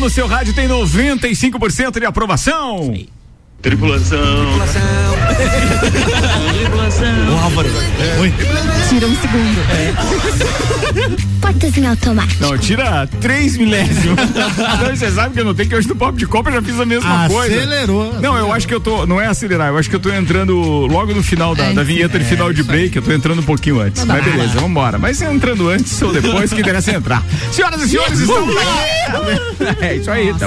no 0.00 0.08
seu 0.08 0.26
rádio 0.26 0.54
tem 0.54 0.66
95% 0.66 2.00
de 2.00 2.06
aprovação. 2.06 2.92
Tripulação. 3.60 4.46
Tripulação. 4.46 5.19
O 7.28 7.38
Álvaro. 7.44 7.68
Oi. 8.20 8.32
Tira 8.88 9.06
um 9.06 9.14
segundo. 9.16 9.60
Portas 11.40 11.76
em 11.78 11.86
automático. 11.86 12.42
Não, 12.42 12.58
tira 12.58 13.06
3 13.20 13.56
milésimos. 13.56 14.18
então, 14.20 14.96
você 14.96 15.10
sabe 15.10 15.34
que 15.34 15.40
eu 15.40 15.44
não 15.44 15.54
tenho 15.54 15.68
que 15.68 15.74
hoje 15.74 15.88
no 15.88 15.96
Pop 15.96 16.16
de 16.18 16.26
Copa 16.26 16.50
eu 16.50 16.54
já 16.54 16.62
fiz 16.62 16.78
a 16.80 16.84
mesma 16.84 17.28
coisa. 17.28 17.54
Acelerou. 17.54 18.20
Não, 18.20 18.36
eu 18.36 18.52
acho 18.52 18.66
que 18.66 18.74
eu 18.74 18.80
tô. 18.80 19.06
Não 19.06 19.20
é 19.20 19.26
acelerar, 19.26 19.68
eu 19.68 19.78
acho 19.78 19.88
que 19.88 19.96
eu 19.96 20.00
tô 20.00 20.10
entrando 20.12 20.54
logo 20.86 21.14
no 21.14 21.22
final 21.22 21.54
da, 21.54 21.66
É, 21.66 21.72
da 21.72 21.82
vinheta 21.82 22.18
de 22.18 22.24
final 22.24 22.52
de 22.52 22.62
break, 22.62 22.96
eu 22.96 23.02
tô 23.02 23.12
entrando 23.12 23.40
um 23.40 23.44
pouquinho 23.44 23.80
antes. 23.80 24.04
Mas 24.04 24.24
beleza, 24.24 24.58
vambora. 24.60 24.98
Mas 24.98 25.22
entrando 25.22 25.68
antes 25.68 26.00
ou 26.02 26.12
depois, 26.12 26.52
que 26.52 26.60
interessa 26.60 26.90
é 26.90 26.96
entrar. 26.96 27.24
Senhoras 27.52 27.80
e 27.82 27.88
senhores, 27.88 28.18
estamos 28.20 28.56
aqui. 28.56 29.84
É 29.84 29.96
isso 29.96 30.10
aí. 30.10 30.34
Tá. 30.34 30.46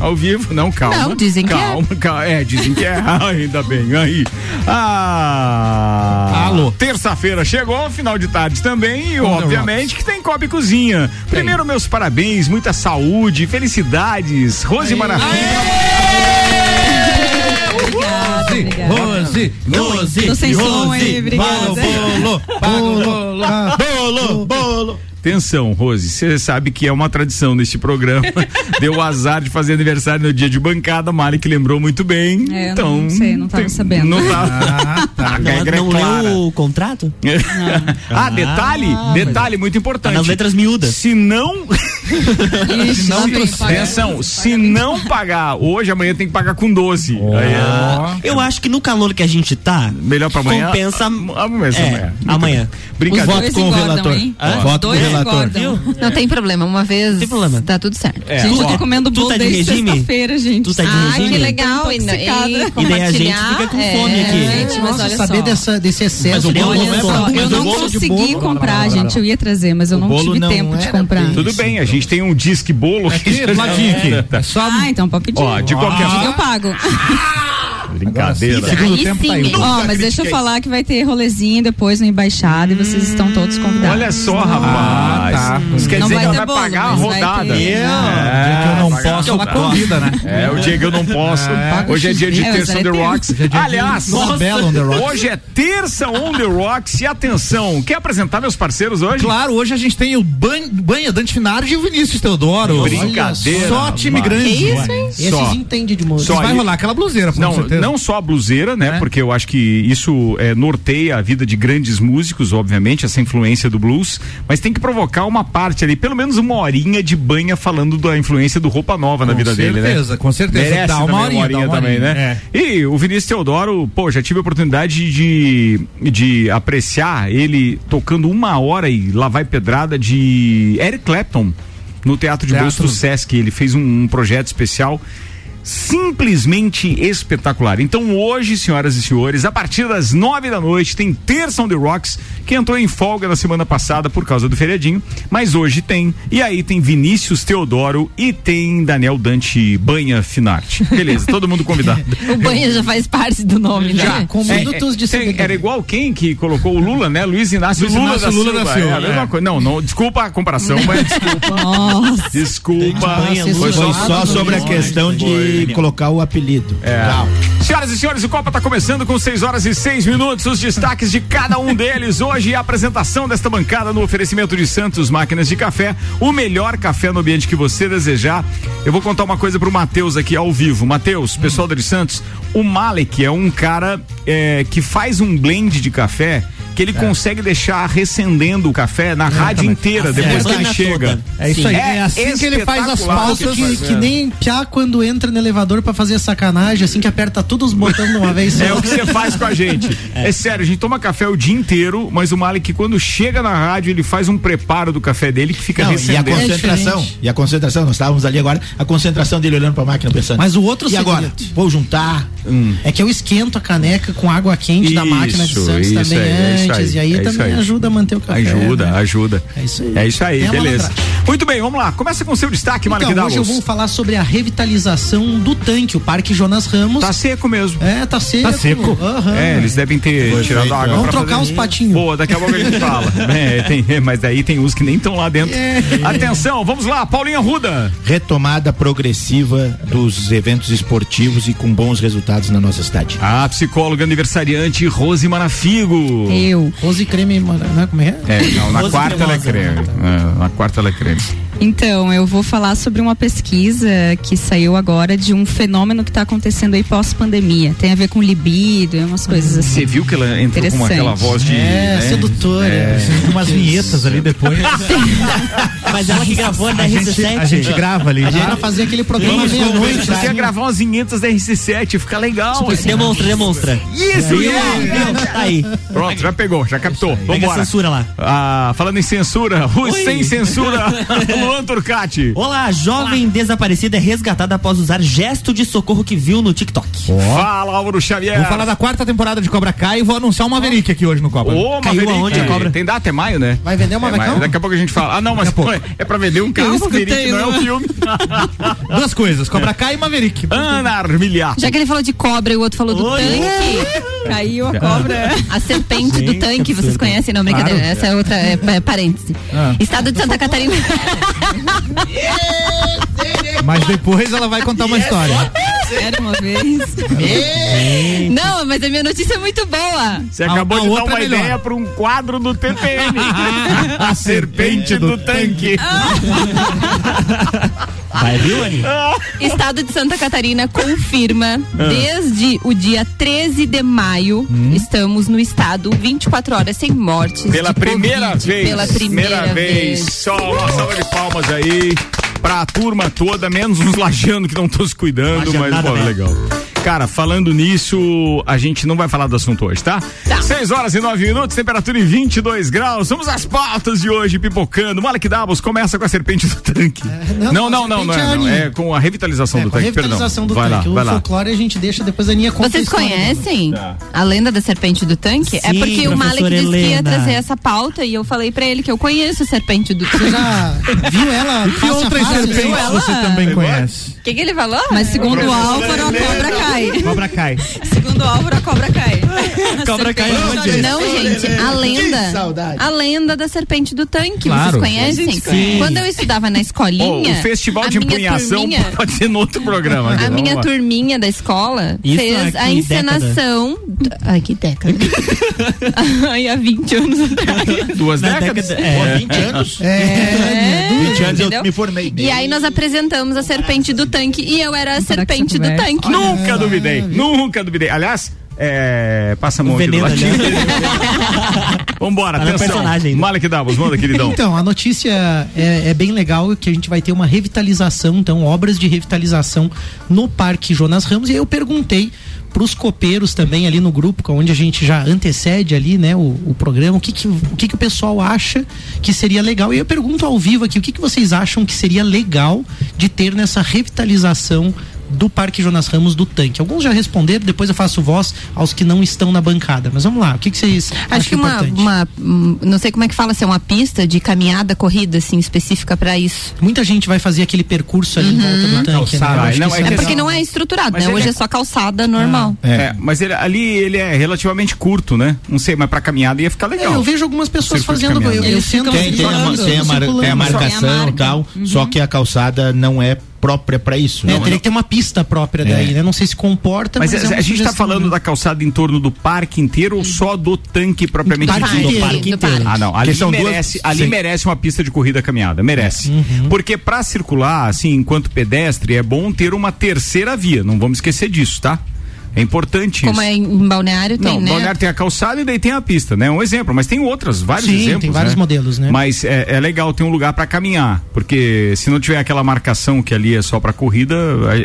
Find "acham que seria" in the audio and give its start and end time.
431.32-432.02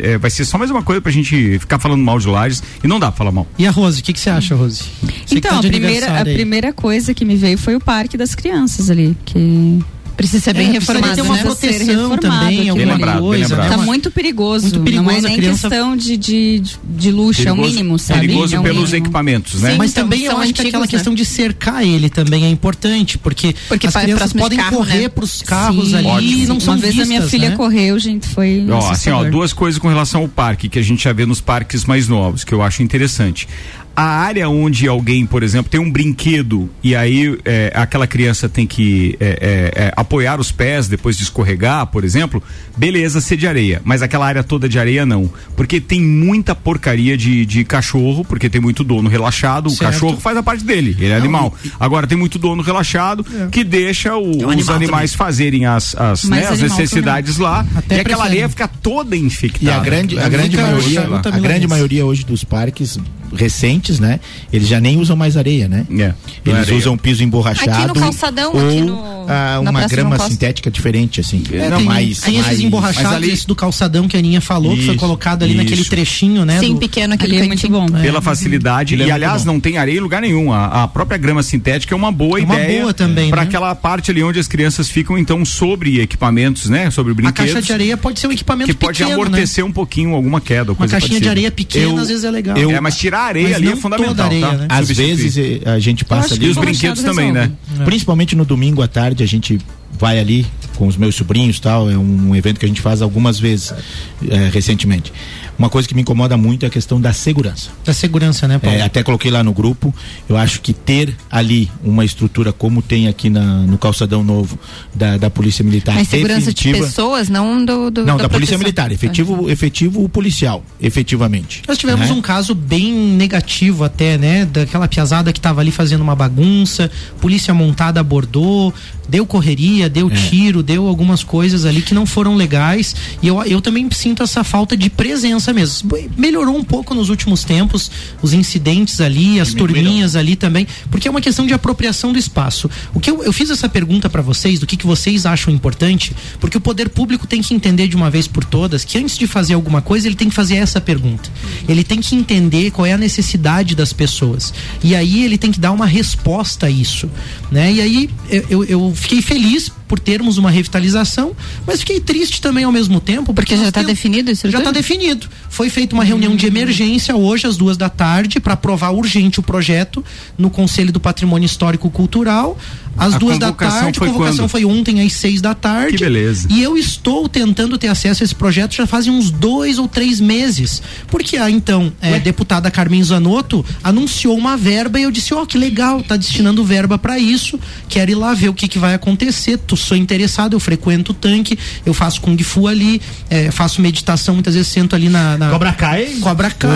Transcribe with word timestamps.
é, 0.02 0.16
vai 0.18 0.30
ser 0.30 0.44
só 0.44 0.56
mais 0.56 0.70
uma 0.70 0.82
coisa 0.82 1.00
pra 1.00 1.10
gente 1.10 1.58
ficar 1.58 1.78
falando 1.78 2.02
mal 2.02 2.18
de 2.18 2.28
lajes 2.28 2.62
e 2.82 2.86
não 2.86 3.00
dá 3.00 3.08
pra 3.10 3.18
falar 3.18 3.32
mal. 3.32 3.46
E 3.58 3.66
a 3.66 3.70
Rose, 3.70 4.00
o 4.00 4.04
que, 4.04 4.12
que 4.12 4.20
você 4.20 4.30
acha, 4.30 4.54
Rose? 4.54 4.84
Você 5.26 5.36
Então, 5.38 5.50
tá 5.50 5.58
a 5.58 5.62
primeira, 5.62 6.10
a 6.12 6.22
aí. 6.22 6.34
primeira 6.34 6.72
coisa 6.72 7.12
que 7.12 7.24
me 7.24 7.34
veio 7.34 7.58
foi 7.58 7.74
o 7.74 7.80
parque 7.80 8.16
das 8.16 8.34
crianças 8.34 8.88
ali, 8.88 9.16
que 9.24 9.80
Precisa 10.16 10.44
ser 10.44 10.54
bem 10.54 10.68
É, 10.68 10.72
reformado, 10.72 11.14
ter 11.14 11.22
uma 11.22 11.34
né? 11.36 11.42
Proteção 11.42 11.86
reformado 11.86 12.20
também, 12.20 12.68
alguma 12.68 12.92
lembrado, 12.92 13.20
coisa, 13.20 13.56
né? 13.56 13.68
tá 13.68 13.76
muito 13.78 14.10
perigoso. 14.10 14.64
muito 14.66 14.78
não 14.78 14.84
perigoso, 14.84 15.10
é 15.10 15.18
a 15.18 15.22
nem 15.22 15.36
criança- 15.36 15.68
questão 15.68 15.96
de, 15.96 16.16
de, 16.16 16.62
de 16.84 17.10
luxo, 17.10 17.46
é 17.48 17.52
o 17.52 17.56
mínimo, 17.56 17.98
sabe? 17.98 18.20
perigoso 18.20 18.54
é 18.56 18.60
pelos 18.60 18.76
mínimo. 18.90 18.96
equipamentos, 18.96 19.60
né? 19.60 19.72
Sim. 19.72 19.76
Mas 19.78 19.90
então, 19.90 20.04
também 20.04 20.24
eu 20.24 20.38
acho 20.38 20.54
que 20.54 20.62
aquela 20.68 20.84
né? 20.84 20.88
questão 20.90 21.14
de 21.14 21.24
cercar 21.24 21.84
ele 21.84 22.08
também 22.08 22.44
é 22.44 22.48
importante, 22.48 23.18
porque, 23.18 23.54
Porque 23.68 23.86
as 23.88 23.92
vai 23.94 24.04
crianças 24.04 24.32
podem 24.32 24.58
carro, 24.58 24.76
correr 24.76 25.02
né? 25.02 25.08
pros 25.08 25.42
carros 25.42 25.88
Sim, 25.90 25.96
ali 25.96 26.06
e 26.06 26.08
Ótimo. 26.34 26.46
não 26.48 26.60
são 26.60 26.74
Uma 26.74 26.80
vez 26.80 26.94
a 26.98 27.04
minha 27.04 27.20
vistas, 27.20 27.30
filha 27.30 27.50
né? 27.50 27.56
correu, 27.56 27.98
gente, 27.98 28.28
foi 28.28 28.64
Ó, 28.70 28.90
assim, 28.90 29.10
ó, 29.10 29.24
duas 29.24 29.52
coisas 29.52 29.78
com 29.80 29.88
relação 29.88 30.22
ao 30.22 30.28
parque 30.28 30.68
que 30.68 30.78
a 30.78 30.82
gente 30.82 31.02
já 31.04 31.12
vê 31.12 31.26
nos 31.26 31.40
parques 31.40 31.84
mais 31.84 32.08
novos, 32.08 32.44
que 32.44 32.52
eu 32.54 32.62
acho 32.62 32.82
interessante. 32.82 33.48
A 33.96 34.02
área 34.02 34.48
onde 34.48 34.88
alguém, 34.88 35.24
por 35.24 35.42
exemplo, 35.44 35.70
tem 35.70 35.80
um 35.80 35.88
brinquedo 35.90 36.68
e 36.82 36.96
aí 36.96 37.38
é, 37.44 37.70
aquela 37.76 38.06
criança 38.08 38.48
tem 38.48 38.66
que 38.66 39.16
é, 39.20 39.72
é, 39.76 39.82
é, 39.84 39.92
apoiar 39.96 40.40
os 40.40 40.50
pés 40.50 40.88
depois 40.88 41.16
de 41.16 41.22
escorregar, 41.22 41.86
por 41.86 42.02
exemplo, 42.04 42.42
beleza, 42.76 43.20
ser 43.20 43.36
de 43.36 43.46
areia. 43.46 43.80
Mas 43.84 44.02
aquela 44.02 44.26
área 44.26 44.42
toda 44.42 44.68
de 44.68 44.78
areia 44.80 45.06
não. 45.06 45.30
Porque 45.56 45.80
tem 45.80 46.00
muita 46.00 46.54
porcaria 46.56 47.16
de, 47.16 47.46
de 47.46 47.64
cachorro, 47.64 48.24
porque 48.24 48.50
tem 48.50 48.60
muito 48.60 48.82
dono 48.82 49.08
relaxado. 49.08 49.66
O 49.68 49.70
Certo. 49.70 49.92
cachorro 49.92 50.16
faz 50.20 50.36
a 50.36 50.42
parte 50.42 50.64
dele, 50.64 50.96
ele 50.98 51.12
é 51.12 51.16
animal. 51.16 51.54
Agora 51.78 52.06
tem 52.06 52.18
muito 52.18 52.36
dono 52.38 52.62
relaxado 52.62 53.24
que 53.52 53.62
deixa 53.62 54.16
o- 54.16 54.42
É 54.42 54.46
um 54.46 54.48
os 54.48 54.68
animal 54.68 54.74
animais 54.76 55.14
fazerem 55.14 55.66
as, 55.66 55.94
as, 55.94 56.24
né, 56.24 56.46
as 56.46 56.60
necessidades 56.60 57.38
lá. 57.38 57.64
Até 57.76 57.98
e 57.98 58.00
aquela 58.00 58.22
prefere. 58.22 58.22
areia 58.42 58.48
fica 58.48 58.66
toda 58.66 59.16
infectada. 59.16 59.64
E 59.64 59.70
a 59.70 59.78
grande, 59.78 60.18
a 60.18 60.22
É 60.24 60.28
grande 60.28 60.56
maioria, 60.56 61.08
a 61.24 61.38
grande 61.38 61.68
maioria 61.68 62.04
hoje 62.04 62.24
dos 62.24 62.42
parques 62.42 62.98
recentes 63.36 63.83
antes, 63.84 64.00
né? 64.00 64.18
Eles 64.52 64.66
já 64.66 64.80
nem 64.80 64.98
usam 64.98 65.14
mais 65.16 65.36
areia, 65.36 65.68
né? 65.68 65.86
É, 65.90 66.02
é 66.02 66.14
Eles 66.46 66.60
areia. 66.60 66.78
usam 66.78 66.96
piso 66.96 67.22
emborrachado. 67.22 67.70
Aqui 67.70 67.86
no 67.88 67.94
calçadão, 67.94 68.52
ou, 68.54 68.68
aqui 68.68 68.80
no- 68.80 69.04
ah, 69.28 69.60
uma 69.60 69.86
grama 69.86 70.18
sintética 70.28 70.70
diferente, 70.70 71.20
assim. 71.20 71.42
É, 71.52 71.68
não, 71.68 71.76
tem, 71.78 71.86
mais, 71.86 72.20
tem 72.20 72.34
mais- 72.34 72.46
esses 72.48 72.60
emborrachados, 72.64 73.12
ali- 73.12 73.30
esse 73.30 73.46
do 73.46 73.54
calçadão 73.54 74.08
que 74.08 74.16
a 74.16 74.18
Aninha 74.18 74.40
falou, 74.40 74.74
que 74.74 74.84
foi 74.84 74.94
Isso, 74.94 75.00
colocado 75.00 75.42
ali 75.42 75.54
naquele 75.54 75.82
isso. 75.82 75.90
trechinho, 75.90 76.44
né? 76.44 76.58
Sim, 76.58 76.74
do- 76.74 76.80
pequeno 76.80 77.14
aquele 77.14 77.34
Ali 77.36 77.44
é 77.44 77.46
muito 77.48 77.68
bom. 77.68 77.86
Pela 77.88 78.20
facilidade. 78.22 78.94
É 78.94 79.06
e 79.06 79.10
aliás, 79.10 79.44
bom. 79.44 79.52
não 79.52 79.60
tem 79.60 79.76
areia 79.76 79.98
em 79.98 80.00
lugar 80.00 80.22
nenhum. 80.22 80.52
A, 80.52 80.84
a 80.84 80.88
própria 80.88 81.18
grama 81.18 81.42
sintética 81.42 81.94
é 81.94 81.96
uma 81.96 82.10
boa 82.12 82.40
É 82.40 82.44
uma 82.44 82.54
ideia. 82.54 82.80
boa 82.82 82.94
também, 82.94 83.28
Para 83.30 83.42
né? 83.42 83.48
aquela 83.48 83.74
parte 83.74 84.10
ali 84.10 84.22
onde 84.22 84.38
as 84.38 84.48
crianças 84.48 84.88
ficam, 84.88 85.18
então, 85.18 85.44
sobre 85.44 86.00
equipamentos, 86.00 86.68
né? 86.70 86.90
Sobre 86.90 87.12
A 87.12 87.14
brinquedos. 87.14 87.52
caixa 87.52 87.62
de 87.66 87.72
areia 87.72 87.96
pode 87.96 88.18
ser 88.20 88.28
um 88.28 88.32
equipamento 88.32 88.68
que 88.70 88.74
pode 88.74 88.98
pequeno, 88.98 89.08
né? 89.10 89.14
amortecer 89.26 89.64
um 89.64 89.72
pouquinho 89.72 90.14
alguma 90.14 90.40
queda. 90.40 90.72
Uma 90.72 90.86
caixinha 90.88 91.00
de 91.20 91.26
parecida. 91.26 91.30
areia 91.30 91.50
pequena 91.50 91.84
Eu- 91.84 91.98
às 91.98 92.08
vezes 92.08 92.24
é 92.24 92.30
legal. 92.30 92.56
eu- 92.56 92.70
É, 92.70 92.80
mas 92.80 92.96
tirar 92.96 93.20
a 93.20 93.24
areia 93.24 93.48
Mas 93.48 93.56
ali 93.56 93.66
é 93.74 93.80
fundamental, 93.80 94.14
toda 94.14 94.24
areia, 94.24 94.46
tá? 94.46 94.52
né? 94.54 94.66
Às 94.68 94.86
Substituir. 94.86 95.16
vezes 95.16 95.36
eh, 95.36 95.70
a 95.70 95.78
gente 95.78 96.04
passa 96.04 96.34
ali. 96.34 96.46
E 96.46 96.48
os 96.50 96.56
brinquedos 96.56 97.02
também, 97.02 97.32
né? 97.32 97.52
resolve. 97.68 97.84
Principalmente 97.84 98.34
no 98.34 98.44
domingo 98.44 98.82
à 98.82 98.88
tarde 98.88 99.22
a 99.22 99.26
gente 99.26 99.58
vai 99.98 100.18
ali 100.18 100.46
com 100.76 100.86
os 100.86 100.96
meus 100.96 101.14
sobrinhos 101.14 101.60
tal. 101.60 101.90
É 101.90 101.96
um 101.96 102.34
evento 102.34 102.58
que 102.58 102.66
a 102.66 102.68
gente 102.68 102.80
faz 102.80 103.00
algumas 103.02 103.38
vezes 103.38 103.72
eh, 104.28 104.50
recentemente. 104.52 105.12
Uma 105.56 105.70
coisa 105.70 105.86
que 105.86 105.94
me 105.94 106.02
incomoda 106.02 106.36
muito 106.36 106.64
é 106.64 106.66
a 106.66 106.70
questão 106.70 107.00
da 107.00 107.12
segurança. 107.12 107.70
Da 107.84 107.92
segurança, 107.94 108.48
né, 108.48 108.58
Paulo? 108.58 108.76
É, 108.76 108.82
até 108.82 109.04
coloquei 109.04 109.30
lá 109.30 109.44
no 109.44 109.52
grupo. 109.52 109.94
Eu 110.28 110.36
acho 110.36 110.60
que 110.60 110.72
ter 110.72 111.16
ali 111.30 111.70
uma 111.84 112.04
estrutura 112.04 112.52
como 112.52 112.82
tem 112.82 113.06
aqui 113.06 113.30
na, 113.30 113.58
no 113.58 113.78
calçadão 113.78 114.24
novo 114.24 114.58
da, 114.92 115.16
da 115.16 115.30
Polícia 115.30 115.64
Militar. 115.64 115.94
Mas 115.94 116.08
segurança 116.08 116.52
de 116.52 116.72
pessoas, 116.72 117.28
não 117.28 117.64
do. 117.64 117.88
do 117.90 118.04
Não, 118.04 118.16
da, 118.16 118.28
Polícia 118.28 118.58
proteção. 118.58 118.58
Militar, 118.58 118.90
efetivo, 118.90 119.48
efetivo 119.48 120.08
policial, 120.08 120.64
efetivamente. 120.80 121.62
Nós 121.68 121.78
tivemos 121.78 122.08
Né? 122.08 122.12
um 122.12 122.20
caso 122.20 122.52
bem 122.52 122.92
negativo 122.92 123.84
até, 123.84 124.18
né? 124.18 124.44
Daquela 124.46 124.88
piazada 124.88 125.32
que 125.32 125.40
tava 125.40 125.60
ali 125.60 125.70
fazendo 125.70 126.00
uma 126.00 126.16
bagunça, 126.16 126.90
polícia 127.20 127.54
montada 127.54 128.00
abordou, 128.00 128.74
deu 129.08 129.26
correria, 129.26 129.88
deu 129.88 130.10
É. 130.10 130.14
tiro, 130.14 130.62
deu 130.62 130.86
algumas 130.86 131.22
coisas 131.22 131.64
ali 131.64 131.82
que 131.82 131.94
não 131.94 132.06
foram 132.06 132.34
legais. 132.36 132.94
E 133.22 133.28
eu, 133.28 133.42
eu 133.44 133.60
também 133.60 133.88
sinto 133.90 134.22
essa 134.22 134.42
falta 134.44 134.76
de 134.76 134.88
presença 134.90 135.52
mesmo. 135.52 135.90
Melhorou 136.16 136.56
um 136.56 136.64
pouco 136.64 136.94
nos 136.94 137.08
últimos 137.08 137.44
tempos, 137.44 137.90
os 138.22 138.32
incidentes 138.32 139.00
ali, 139.00 139.40
as 139.40 139.52
turminhas 139.54 140.16
ali 140.16 140.36
também, 140.36 140.66
porque 140.90 141.08
é 141.08 141.10
uma 141.10 141.20
questão 141.20 141.46
de 141.46 141.54
apropriação 141.54 142.12
do 142.12 142.18
espaço. 142.18 142.70
O 142.94 143.00
que 143.00 143.10
eu, 143.10 143.22
eu 143.22 143.32
fiz 143.32 143.50
essa 143.50 143.68
pergunta 143.68 144.08
para 144.08 144.22
vocês, 144.22 144.58
do 144.60 144.66
que, 144.66 144.76
que 144.76 144.86
vocês 144.86 145.26
acham 145.26 145.52
importante, 145.52 146.12
porque 146.40 146.56
o 146.56 146.60
poder 146.60 146.88
público 146.88 147.26
tem 147.26 147.42
que 147.42 147.54
entender 147.54 147.88
de 147.88 147.96
uma 147.96 148.10
vez 148.10 148.26
por 148.26 148.44
todas 148.44 148.84
que 148.84 148.98
antes 148.98 149.16
de 149.18 149.26
fazer 149.26 149.54
alguma 149.54 149.80
coisa, 149.82 150.06
ele 150.06 150.16
tem 150.16 150.28
que 150.28 150.34
fazer 150.34 150.56
essa 150.56 150.80
pergunta. 150.80 151.30
Ele 151.68 151.82
tem 151.84 152.00
que 152.00 152.14
entender 152.14 152.70
qual 152.70 152.86
é 152.86 152.92
a 152.92 152.98
necessidade 152.98 153.74
das 153.74 153.92
pessoas. 153.92 154.52
E 154.82 154.94
aí 154.94 155.24
ele 155.24 155.38
tem 155.38 155.50
que 155.50 155.60
dar 155.60 155.72
uma 155.72 155.86
resposta 155.86 156.66
a 156.66 156.70
isso. 156.70 157.08
Né? 157.50 157.72
E 157.74 157.80
aí 157.80 158.10
eu, 158.30 158.44
eu, 158.50 158.64
eu 158.64 158.93
fiquei 158.94 159.22
feliz 159.22 159.72
por 159.94 160.00
termos 160.00 160.38
uma 160.38 160.50
revitalização, 160.50 161.36
mas 161.64 161.78
fiquei 161.78 162.00
triste 162.00 162.40
também 162.40 162.64
ao 162.64 162.72
mesmo 162.72 162.98
tempo. 162.98 163.32
Porque 163.32 163.52
já 163.54 163.58
nós 163.58 163.68
está 163.68 163.78
temos- 163.80 163.94
definido 163.94 164.28
isso? 164.32 164.50
já 164.50 164.58
está 164.58 164.72
definido. 164.72 165.28
Foi 165.48 165.70
feita 165.70 165.94
uma 165.94 166.02
reunião 166.02 166.34
de 166.34 166.46
emergência 166.46 167.14
hoje, 167.14 167.46
às 167.46 167.56
duas 167.56 167.76
da 167.76 167.88
tarde, 167.88 168.40
para 168.40 168.54
aprovar 168.54 168.90
urgente 168.90 169.38
o 169.38 169.42
projeto 169.42 170.04
no 170.36 170.50
Conselho 170.50 170.90
do 170.92 170.98
Patrimônio 170.98 171.46
Histórico 171.46 171.88
Cultural. 171.90 172.58
Às 172.96 173.14
A 173.14 173.18
duas 173.18 173.38
da 173.40 173.50
tarde, 173.52 173.98
foi 173.98 174.08
a 174.08 174.12
convocação 174.12 174.44
quando? 174.44 174.50
foi 174.50 174.64
ontem 174.64 175.00
às 175.04 175.12
seis 175.14 175.40
da 175.40 175.52
tarde. 175.52 175.96
Que 175.96 176.04
beleza. 176.04 176.46
E 176.48 176.62
eu 176.62 176.76
estou 176.78 177.28
tentando 177.28 177.76
ter 177.76 177.88
acesso 177.88 178.22
a 178.22 178.24
esse 178.24 178.34
projeto 178.34 178.72
já 178.72 178.86
fazem 178.86 179.12
uns 179.12 179.30
dois 179.32 179.78
ou 179.80 179.88
três 179.88 180.20
meses. 180.20 180.80
Porque 181.08 181.36
a 181.36 181.50
então 181.50 181.92
é, 182.00 182.20
deputada 182.20 182.70
Carmen 182.70 183.02
Zanotto 183.02 183.64
anunciou 183.82 184.36
uma 184.38 184.56
verba 184.56 185.00
e 185.00 185.02
eu 185.02 185.10
disse: 185.10 185.34
Ó, 185.34 185.44
que 185.44 185.58
legal, 185.58 186.02
tá 186.04 186.16
destinando 186.16 186.64
verba 186.64 186.96
para 186.96 187.18
isso. 187.18 187.58
Quero 187.88 188.12
ir 188.12 188.14
lá 188.14 188.32
ver 188.32 188.48
o 188.50 188.54
que, 188.54 188.68
que 188.68 188.78
vai 188.78 188.94
acontecer. 188.94 189.58
Tu 189.58 189.76
sou 189.84 189.96
interessado, 189.96 190.54
eu 190.54 190.60
frequento 190.60 191.12
o 191.12 191.14
tanque, 191.14 191.58
eu 191.84 191.92
faço 191.94 192.20
Kung 192.20 192.36
Fu 192.42 192.66
ali, 192.68 193.00
é, 193.30 193.50
faço 193.50 193.80
meditação, 193.80 194.34
muitas 194.34 194.54
vezes 194.54 194.68
sento 194.72 194.94
ali 194.96 195.08
na. 195.08 195.36
na 195.38 195.50
Cobra 195.50 195.72
Kai? 195.72 196.06
Cobra 196.20 196.50
Kai. 196.50 196.70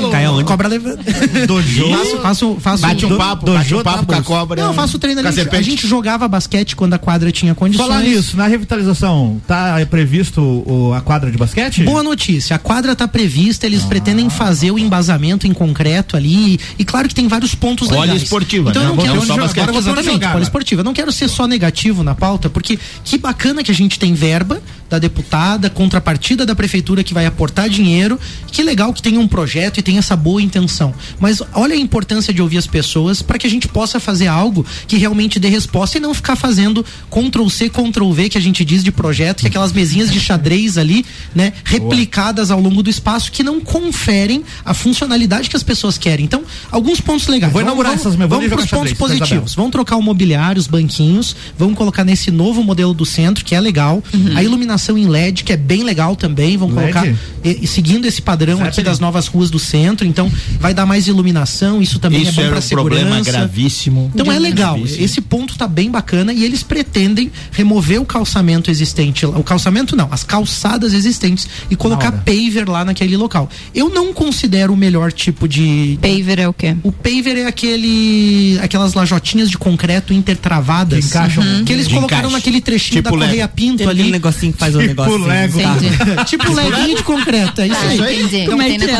Cai- 0.00 0.10
cai 0.10 0.24
aonde? 0.26 0.44
Cobra 0.54 0.68
levanta. 0.68 1.02
Dojo? 1.46 1.88
faço, 1.90 2.16
faço, 2.20 2.56
faço 2.60 2.82
Bate 2.82 3.06
um 3.06 3.08
do- 3.10 3.16
papo, 3.16 3.46
dojo 3.46 3.56
bate 3.56 3.74
um 3.74 3.82
tá 3.82 3.90
papo 3.92 4.06
com 4.06 4.14
a 4.14 4.22
cobra. 4.22 4.60
Não, 4.62 4.68
eu 4.70 4.74
faço 4.74 4.98
treino 4.98 5.20
a 5.20 5.22
ali. 5.22 5.28
A 5.28 5.32
serpente. 5.32 5.62
gente 5.64 5.86
jogava 5.86 6.26
basquete 6.28 6.76
quando 6.76 6.94
a 6.94 6.98
quadra 6.98 7.30
tinha 7.32 7.54
condições. 7.54 7.86
Falar 7.86 8.00
nisso, 8.02 8.36
na 8.36 8.46
revitalização, 8.46 9.40
tá 9.46 9.76
previsto 9.88 10.40
o- 10.40 10.92
a 10.94 11.00
quadra 11.00 11.30
de 11.30 11.36
basquete? 11.38 11.82
Boa 11.82 12.02
notícia, 12.02 12.56
a 12.56 12.58
quadra 12.58 12.92
está 12.92 13.06
prevista, 13.08 13.66
eles 13.66 13.82
pretendem 13.82 14.28
fazer 14.30 14.70
o 14.70 14.78
embasamento 14.78 15.46
em 15.46 15.52
concreto 15.52 16.16
ali, 16.16 16.58
e 16.78 16.84
claro 16.84 17.08
que 17.08 17.14
tem 17.14 17.28
vários 17.28 17.54
pontos 17.54 17.88
legais. 17.88 18.10
Poliesportiva, 18.10 18.70
então 18.70 18.82
né? 18.82 18.88
eu 18.90 18.94
não 18.96 19.02
quero 19.04 19.20
só 19.20 19.26
jogar, 19.26 19.42
basquete, 19.42 19.62
agora 19.64 19.78
exatamente, 19.78 20.12
jogar, 20.12 20.32
poliesportiva. 20.32 20.80
Eu 20.80 20.84
não 20.84 20.94
quero 20.94 21.12
ser 21.12 21.28
só 21.28 21.46
negativo 21.46 22.02
na 22.02 22.14
pauta, 22.24 22.48
porque 22.48 22.78
que 23.04 23.18
bacana 23.18 23.62
que 23.62 23.70
a 23.70 23.74
gente 23.74 23.98
tem 23.98 24.14
verba 24.14 24.62
da 24.94 24.98
deputada, 24.98 25.68
contrapartida 25.68 26.46
da 26.46 26.54
prefeitura 26.54 27.02
que 27.02 27.12
vai 27.12 27.26
aportar 27.26 27.68
dinheiro, 27.68 28.18
que 28.46 28.62
legal 28.62 28.92
que 28.92 29.02
tem 29.02 29.18
um 29.18 29.26
projeto 29.26 29.78
e 29.78 29.82
tem 29.82 29.98
essa 29.98 30.14
boa 30.14 30.40
intenção. 30.40 30.94
Mas 31.18 31.42
olha 31.52 31.74
a 31.74 31.78
importância 31.78 32.32
de 32.32 32.40
ouvir 32.40 32.58
as 32.58 32.66
pessoas 32.66 33.20
para 33.20 33.38
que 33.38 33.46
a 33.46 33.50
gente 33.50 33.66
possa 33.66 33.98
fazer 33.98 34.28
algo 34.28 34.64
que 34.86 34.96
realmente 34.96 35.40
dê 35.40 35.48
resposta 35.48 35.98
e 35.98 36.00
não 36.00 36.14
ficar 36.14 36.36
fazendo 36.36 36.84
Ctrl 37.10 37.48
C, 37.48 37.68
Ctrl 37.68 38.10
V 38.12 38.28
que 38.28 38.38
a 38.38 38.40
gente 38.40 38.64
diz 38.64 38.84
de 38.84 38.92
projeto, 38.92 39.40
que 39.40 39.46
é 39.46 39.48
aquelas 39.48 39.72
mesinhas 39.72 40.10
de 40.10 40.20
xadrez 40.20 40.78
ali, 40.78 41.04
né, 41.34 41.52
replicadas 41.64 42.50
ao 42.50 42.60
longo 42.60 42.82
do 42.82 42.88
espaço 42.90 43.32
que 43.32 43.42
não 43.42 43.60
conferem 43.60 44.44
a 44.64 44.72
funcionalidade 44.72 45.50
que 45.50 45.56
as 45.56 45.62
pessoas 45.62 45.98
querem. 45.98 46.24
Então, 46.24 46.42
alguns 46.70 47.00
pontos 47.00 47.26
legais. 47.26 47.52
Vou 47.52 47.62
inaugurar 47.62 47.92
vamos, 47.92 48.06
essas 48.06 48.14
vamos 48.14 48.46
para 48.48 48.60
os 48.60 48.70
pontos 48.70 48.92
xadrez 48.92 48.92
a 48.92 48.96
positivos. 48.96 49.54
Vamos 49.54 49.72
trocar 49.72 49.96
o 49.96 50.02
mobiliário, 50.02 50.60
os 50.60 50.68
banquinhos, 50.68 51.34
vamos 51.58 51.76
colocar 51.76 52.04
nesse 52.04 52.30
novo 52.30 52.62
modelo 52.62 52.94
do 52.94 53.04
centro, 53.04 53.44
que 53.44 53.54
é 53.54 53.60
legal. 53.60 54.02
A 54.36 54.42
iluminação 54.42 54.83
em 54.92 55.06
LED, 55.06 55.44
que 55.44 55.52
é 55.52 55.56
bem 55.56 55.82
legal 55.82 56.14
também. 56.16 56.56
Vamos 56.56 56.74
LED? 56.74 56.92
colocar, 56.92 57.12
e, 57.44 57.58
e 57.62 57.66
seguindo 57.66 58.04
esse 58.06 58.20
padrão 58.22 58.56
aqui 58.58 58.66
Zeppelin? 58.76 58.84
das 58.84 58.98
novas 59.00 59.26
ruas 59.26 59.50
do 59.50 59.58
centro. 59.58 60.06
Então, 60.06 60.30
vai 60.60 60.74
dar 60.74 60.84
mais 60.86 61.06
iluminação, 61.08 61.80
isso 61.82 61.98
também 61.98 62.22
Isso 62.22 62.40
é 62.40 62.44
bom 62.44 62.50
para 62.50 62.58
um 62.58 62.68
problema 62.68 63.10
segurança. 63.16 63.30
gravíssimo. 63.32 64.10
Então 64.14 64.30
é 64.32 64.38
legal, 64.38 64.74
Gravíssimo. 64.74 65.04
esse 65.04 65.20
ponto 65.20 65.56
tá 65.56 65.66
bem 65.66 65.90
bacana 65.90 66.32
e 66.32 66.44
eles 66.44 66.62
pretendem 66.62 67.30
remover 67.52 68.00
o 68.00 68.04
calçamento 68.04 68.70
existente, 68.70 69.24
o 69.26 69.42
calçamento 69.42 69.96
não, 69.96 70.08
as 70.10 70.22
calçadas 70.24 70.92
existentes 70.92 71.46
e 71.70 71.76
colocar 71.76 72.12
paver 72.12 72.68
lá 72.68 72.84
naquele 72.84 73.16
local. 73.16 73.48
Eu 73.74 73.88
não 73.88 74.12
considero 74.12 74.72
o 74.72 74.76
melhor 74.76 75.12
tipo 75.12 75.48
de 75.48 75.98
Paver 76.00 76.38
é 76.38 76.48
o 76.48 76.52
quê? 76.52 76.76
o 76.82 76.90
paver 76.92 77.36
é 77.38 77.46
aquele 77.46 78.58
aquelas 78.62 78.94
lajotinhas 78.94 79.50
de 79.50 79.58
concreto 79.58 80.12
intertravadas 80.12 80.98
Que 81.00 81.06
encaixam. 81.06 81.44
que 81.64 81.72
eles 81.72 81.88
De 81.88 81.94
colocaram 81.94 82.28
encaixe. 82.28 82.36
naquele 82.36 82.60
trechinho 82.60 83.02
Tipo 83.02 83.16
da. 83.16 83.24
Correia 83.26 83.48
Pinto 83.48 83.78
Tem 83.78 83.88
ali. 83.88 84.10
negocinho 84.10 84.52
que 84.52 84.58
faz 84.64 84.74
o 84.76 84.78
Tipo 84.80 84.88
negócio. 84.88 85.26
Lego. 85.26 85.60
Entendi. 85.60 86.24
tipo 86.26 86.52
leguinho 86.52 86.96
de 86.96 87.02
concreto, 87.02 87.60
é 87.60 87.66
isso 87.68 87.76
aí. 88.02 88.22
Entendi. 88.22 88.46
Como 88.50 88.62
é 88.62 88.70
que 88.70 88.84
é. 88.84 88.90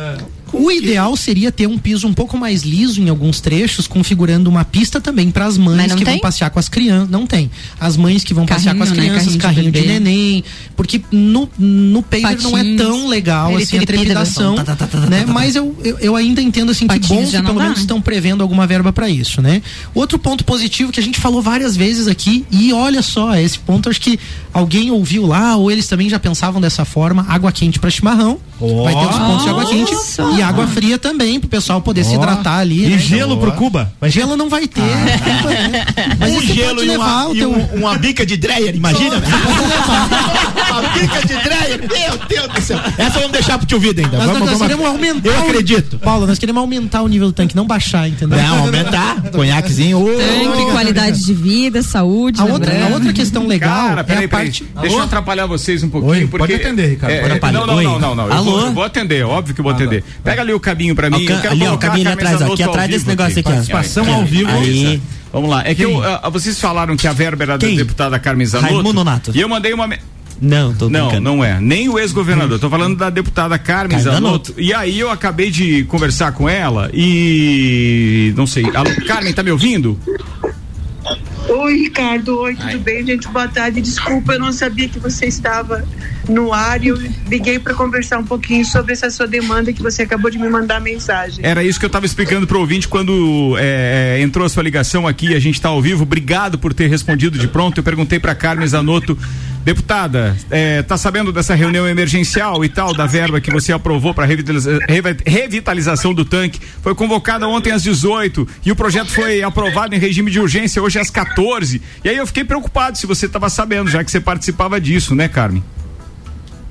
O 0.54 0.72
ideal 0.72 1.16
seria 1.18 1.52
ter 1.52 1.68
um 1.68 1.78
piso 1.78 2.08
um 2.08 2.14
pouco 2.14 2.38
mais 2.38 2.64
liso 2.64 3.02
em 3.02 3.10
alguns 3.10 3.42
trechos, 3.42 3.88
configurando 3.88 4.50
uma 4.50 4.64
pista 4.64 5.02
também 5.02 5.32
para 5.32 5.46
as 5.46 5.58
mães 5.58 5.94
que 5.94 6.04
vão 6.04 6.14
tem? 6.14 6.22
passear 6.22 6.50
com 6.50 6.60
as 6.60 6.70
crianças. 6.70 7.10
Não 7.10 7.26
tem. 7.26 7.50
As 7.80 7.98
mães 7.98 8.24
que 8.24 8.34
vão 8.34 8.46
passear 8.46 8.76
com 8.76 8.84
as 8.84 8.90
Carrinho, 8.90 9.14
né? 9.14 9.20
crianças, 9.20 9.36
Carrinho 9.42 9.72
carrinho, 9.72 9.72
de 9.72 9.82
de, 9.82 9.88
neném. 9.88 10.44
Porque 10.76 11.02
no, 11.12 11.50
no 11.58 12.02
paver 12.02 12.42
não 12.42 12.58
é 12.58 12.76
tão 12.76 13.08
legal 13.08 13.52
Ele 13.52 13.64
assim 13.64 13.78
a 13.78 13.82
trepidação. 13.86 14.56
tá, 14.56 14.64
tá, 14.64 14.76
tá, 14.76 14.88
tá, 14.88 15.02
tá, 15.02 15.10
né? 15.10 15.26
Mas 15.28 15.56
eu, 15.56 15.76
eu, 15.84 15.98
eu 16.00 16.16
ainda 16.16 16.42
entendo 16.42 16.72
assim 16.72 16.88
que 16.88 16.94
Patins 16.94 17.10
bom 17.10 17.26
que 17.26 17.32
já 17.32 17.40
não 17.40 17.48
pelo 17.48 17.60
dá. 17.60 17.64
menos 17.66 17.80
estão 17.80 18.02
prevendo 18.02 18.42
alguma 18.42 18.66
verba 18.68 18.94
para 18.94 19.10
isso, 19.10 19.42
né? 19.42 19.62
Outro 19.94 20.18
ponto 20.18 20.44
positivo 20.46 20.92
que 20.92 21.00
a 21.00 21.04
gente 21.04 21.20
falou 21.20 21.42
várias 21.42 21.76
vezes 21.76 22.08
aqui, 22.08 22.46
e 22.52 22.72
olha 22.72 23.02
só, 23.02 23.36
esse 23.36 23.60
ponto 23.60 23.90
acho 23.90 24.00
que 24.00 24.20
alguém 24.54 24.92
ouviu 24.92 25.26
lá, 25.26 25.56
ou 25.56 25.70
eles 25.70 25.88
também 25.88 26.10
já 26.10 26.20
pensavam 26.20 26.62
dessa 26.62 26.86
forma, 26.86 27.26
água 27.28 27.52
quente 27.52 27.80
para 27.80 27.90
chimarrão. 27.90 28.40
Vai 28.60 28.94
ter 28.94 29.10
os 29.10 29.18
pontos 29.18 29.44
de 29.44 29.50
água 29.50 29.66
quente 29.66 29.96
e 30.38 30.42
água 30.42 30.68
fria 30.68 30.98
também, 30.98 31.40
pro 31.40 31.50
pessoal 31.50 31.82
poder 31.82 32.04
se 32.04 32.12
Ó. 32.16 32.16
hidratar 32.18 32.60
ali. 32.60 32.86
E 32.86 32.90
né? 32.90 32.98
gelo 32.98 33.38
pro 33.38 33.52
Cuba? 33.54 33.92
Ter? 34.00 34.10
Gelo 34.10 34.36
não 34.36 34.50
vai 34.50 34.68
ter. 34.68 34.82
né? 34.82 35.86
Mas 36.20 36.34
um 36.34 36.42
gelo 36.42 36.76
pode 36.76 36.86
e 36.86 36.90
levar 36.90 37.26
uma, 37.28 37.36
e 37.36 37.46
um- 37.46 37.66
uma 37.76 37.98
bica 37.98 38.26
de 38.26 38.38
Dreyer, 38.38 38.76
imagina? 38.76 39.16
uma 39.18 40.65
bica 40.82 41.22
de 41.22 41.34
Dreyer, 41.44 41.80
meu 41.80 42.28
Deus 42.28 42.48
do 42.54 42.62
céu. 42.62 42.80
Essa 42.98 43.20
vamos 43.20 43.32
deixar 43.32 43.58
pro 43.58 43.68
tio 43.68 43.80
Vida 43.80 44.02
ainda. 44.02 44.18
Nós, 44.18 44.26
vamos, 44.28 44.40
nós 44.42 44.50
vamos- 44.52 44.62
queremos 44.68 44.86
aumentar. 44.86 45.30
Eu 45.30 45.40
acredito. 45.40 46.00
Paulo, 46.00 46.26
nós 46.28 46.40
queremos 46.40 46.60
aumentar 46.62 47.02
o 47.02 47.08
nível 47.08 47.28
do 47.28 47.34
tanque, 47.34 47.56
não 47.56 47.66
baixar, 47.68 48.08
entendeu? 48.08 48.38
Não, 48.38 48.60
aumentar. 48.66 49.22
Conhaquezinho. 49.32 50.00
ô, 50.02 50.06
Tanque, 50.18 50.72
qualidade 50.72 51.24
de 51.24 51.34
vida, 51.34 51.82
saúde. 51.82 52.40
A 52.42 52.46
outra, 52.46 52.72
lembrando. 52.72 52.92
a 52.92 52.96
outra 52.96 53.14
questão 53.14 53.46
legal 53.48 53.88
Cara, 53.90 54.02
é 54.02 54.04
peraí, 54.04 54.26
a 54.26 54.30
peraí. 54.30 54.46
parte. 54.46 54.66
Deixa 54.82 54.96
eu 54.96 55.02
atrapalhar 55.02 55.46
vocês 55.46 55.84
um 55.84 55.90
pouquinho. 55.90 56.14
Oi, 56.14 56.22
porque, 56.22 56.38
pode 56.38 56.54
atender, 56.54 56.88
Ricardo, 56.88 57.14
É, 57.14 57.38
pode 57.38 57.56
é, 57.56 57.60
não, 57.60 57.68
não, 57.68 57.76
Oi. 57.76 57.84
não, 57.84 58.00
não, 58.00 58.16
não. 58.16 58.28
Eu 58.28 58.34
Alô? 58.34 58.44
vou, 58.52 58.66
eu 58.66 58.74
vou 58.74 58.84
atender, 58.84 59.26
óbvio 59.26 59.54
que 59.54 59.62
eu 59.62 59.64
vou 59.64 59.74
atender. 59.74 60.04
Pega 60.24 60.42
ali 60.42 60.54
o 60.54 60.60
caminho 60.60 60.96
pra 60.96 61.10
mim. 61.10 61.22
Eu 61.24 61.42
quero 61.42 61.54
ali, 61.54 61.68
ó, 61.68 61.76
o 61.76 61.92
ali 61.92 62.08
atrás, 62.08 62.42
aqui 62.42 62.64
atrás 62.64 62.90
desse 62.90 63.08
negócio 63.08 63.40
aqui, 63.40 63.50
ó. 63.50 63.52
Participação 63.52 64.14
ao 64.14 64.26
vivo. 64.26 64.50
Aí. 64.52 65.02
Vamos 65.32 65.50
lá. 65.50 65.64
É 65.66 65.76
que 65.76 65.84
eu, 65.84 66.02
ah, 66.02 66.30
vocês 66.30 66.60
falaram 66.60 66.96
que 66.96 67.08
a 67.08 67.12
verba 67.14 67.44
era 67.44 67.58
da 67.58 67.68
Quem? 67.68 67.76
deputada 67.76 68.18
Carmen 68.18 68.46
Zanotto. 68.48 68.74
Raimundo 68.74 68.94
Nonato. 68.94 69.32
E 69.34 69.42
eu 69.42 69.50
mandei 69.50 69.74
uma. 69.74 69.90
Não, 70.42 70.74
tô 70.74 70.90
Não, 70.90 71.08
brincando. 71.08 71.22
não 71.22 71.44
é. 71.44 71.60
Nem 71.62 71.88
o 71.90 71.98
ex-governador. 71.98 72.60
Tô 72.60 72.70
falando 72.70 72.98
da 72.98 73.10
deputada 73.10 73.58
Carmen 73.58 74.00
Zanotto. 74.00 74.54
E 74.58 74.74
aí 74.74 75.00
eu 75.00 75.10
acabei 75.10 75.50
de 75.50 75.84
conversar 75.86 76.32
com 76.34 76.48
ela 76.50 76.90
e. 76.94 78.34
Não 78.36 78.46
sei. 78.46 78.66
Alô, 78.74 78.90
Carmen, 79.08 79.34
tá 79.34 79.42
me 79.44 79.52
ouvindo? 79.52 79.98
Oi, 81.48 81.74
Ricardo. 81.84 82.40
Oi, 82.40 82.56
tudo 82.56 82.80
bem, 82.80 83.06
gente? 83.06 83.28
Boa 83.28 83.48
tarde. 83.48 83.80
Desculpa, 83.80 84.34
eu 84.34 84.40
não 84.40 84.52
sabia 84.52 84.90
que 84.90 85.00
você 85.00 85.28
estava 85.28 85.86
no 86.28 86.52
ar 86.52 86.84
e 86.84 86.88
eu 86.88 86.98
liguei 87.30 87.60
para 87.60 87.74
conversar 87.76 88.18
um 88.18 88.24
pouquinho 88.24 88.66
sobre 88.66 88.94
essa 88.94 89.10
sua 89.12 89.28
demanda 89.28 89.72
que 89.72 89.82
você 89.82 90.02
acabou 90.02 90.32
de 90.32 90.40
me 90.40 90.50
mandar 90.50 90.82
mensagem. 90.82 91.46
Era 91.46 91.64
isso 91.64 91.80
que 91.80 91.86
eu 91.86 91.88
estava 91.88 92.06
explicando 92.06 92.48
pro 92.48 92.60
ouvinte 92.60 92.88
quando 92.88 93.56
é, 93.60 94.18
é, 94.18 94.22
entrou 94.24 94.44
a 94.46 94.50
sua 94.50 94.64
ligação 94.64 95.06
aqui, 95.08 95.36
a 95.36 95.40
gente 95.40 95.56
está 95.56 95.70
ao 95.70 95.80
vivo. 95.82 96.02
Obrigado 96.04 96.58
por 96.58 96.74
ter 96.74 96.88
respondido 96.90 97.38
de 97.38 97.48
pronto. 97.48 97.78
Eu 97.80 97.84
perguntei 97.84 98.20
para 98.20 98.34
Carmen 98.34 98.68
Zanotto, 98.68 99.16
deputada, 99.66 100.38
é, 100.52 100.84
tá 100.84 100.96
sabendo 100.96 101.32
dessa 101.34 101.56
reunião 101.56 101.88
emergencial 101.88 102.64
e 102.64 102.70
tal, 102.70 102.94
da 102.94 103.08
verba 103.08 103.42
que 103.42 103.52
você 103.52 103.74
aprovou 103.74 104.14
para 104.14 104.24
revitaliza 104.24 104.78
revi- 104.88 105.18
revitalização 105.26 106.14
do 106.14 106.24
tanque? 106.24 106.62
Foi 106.84 106.94
convocada 106.94 107.48
ontem 107.48 107.72
às 107.72 107.82
18 107.82 108.48
e 108.64 108.72
o 108.72 108.76
projeto 108.76 109.10
foi 109.10 109.42
aprovado 109.42 109.96
em 109.96 109.98
regime 109.98 110.30
de 110.30 110.40
urgência 110.40 110.82
hoje 110.84 111.00
às 111.00 111.10
14. 111.10 111.82
E 112.04 112.10
aí 112.10 112.16
eu 112.16 112.28
fiquei 112.28 112.44
preocupado 112.44 112.96
se 112.96 113.08
você 113.08 113.26
estava 113.26 113.50
sabendo, 113.50 113.90
já 113.90 114.04
que 114.04 114.12
você 114.12 114.20
participava 114.22 114.80
disso, 114.80 115.16
né, 115.16 115.28
Carmen? 115.28 115.64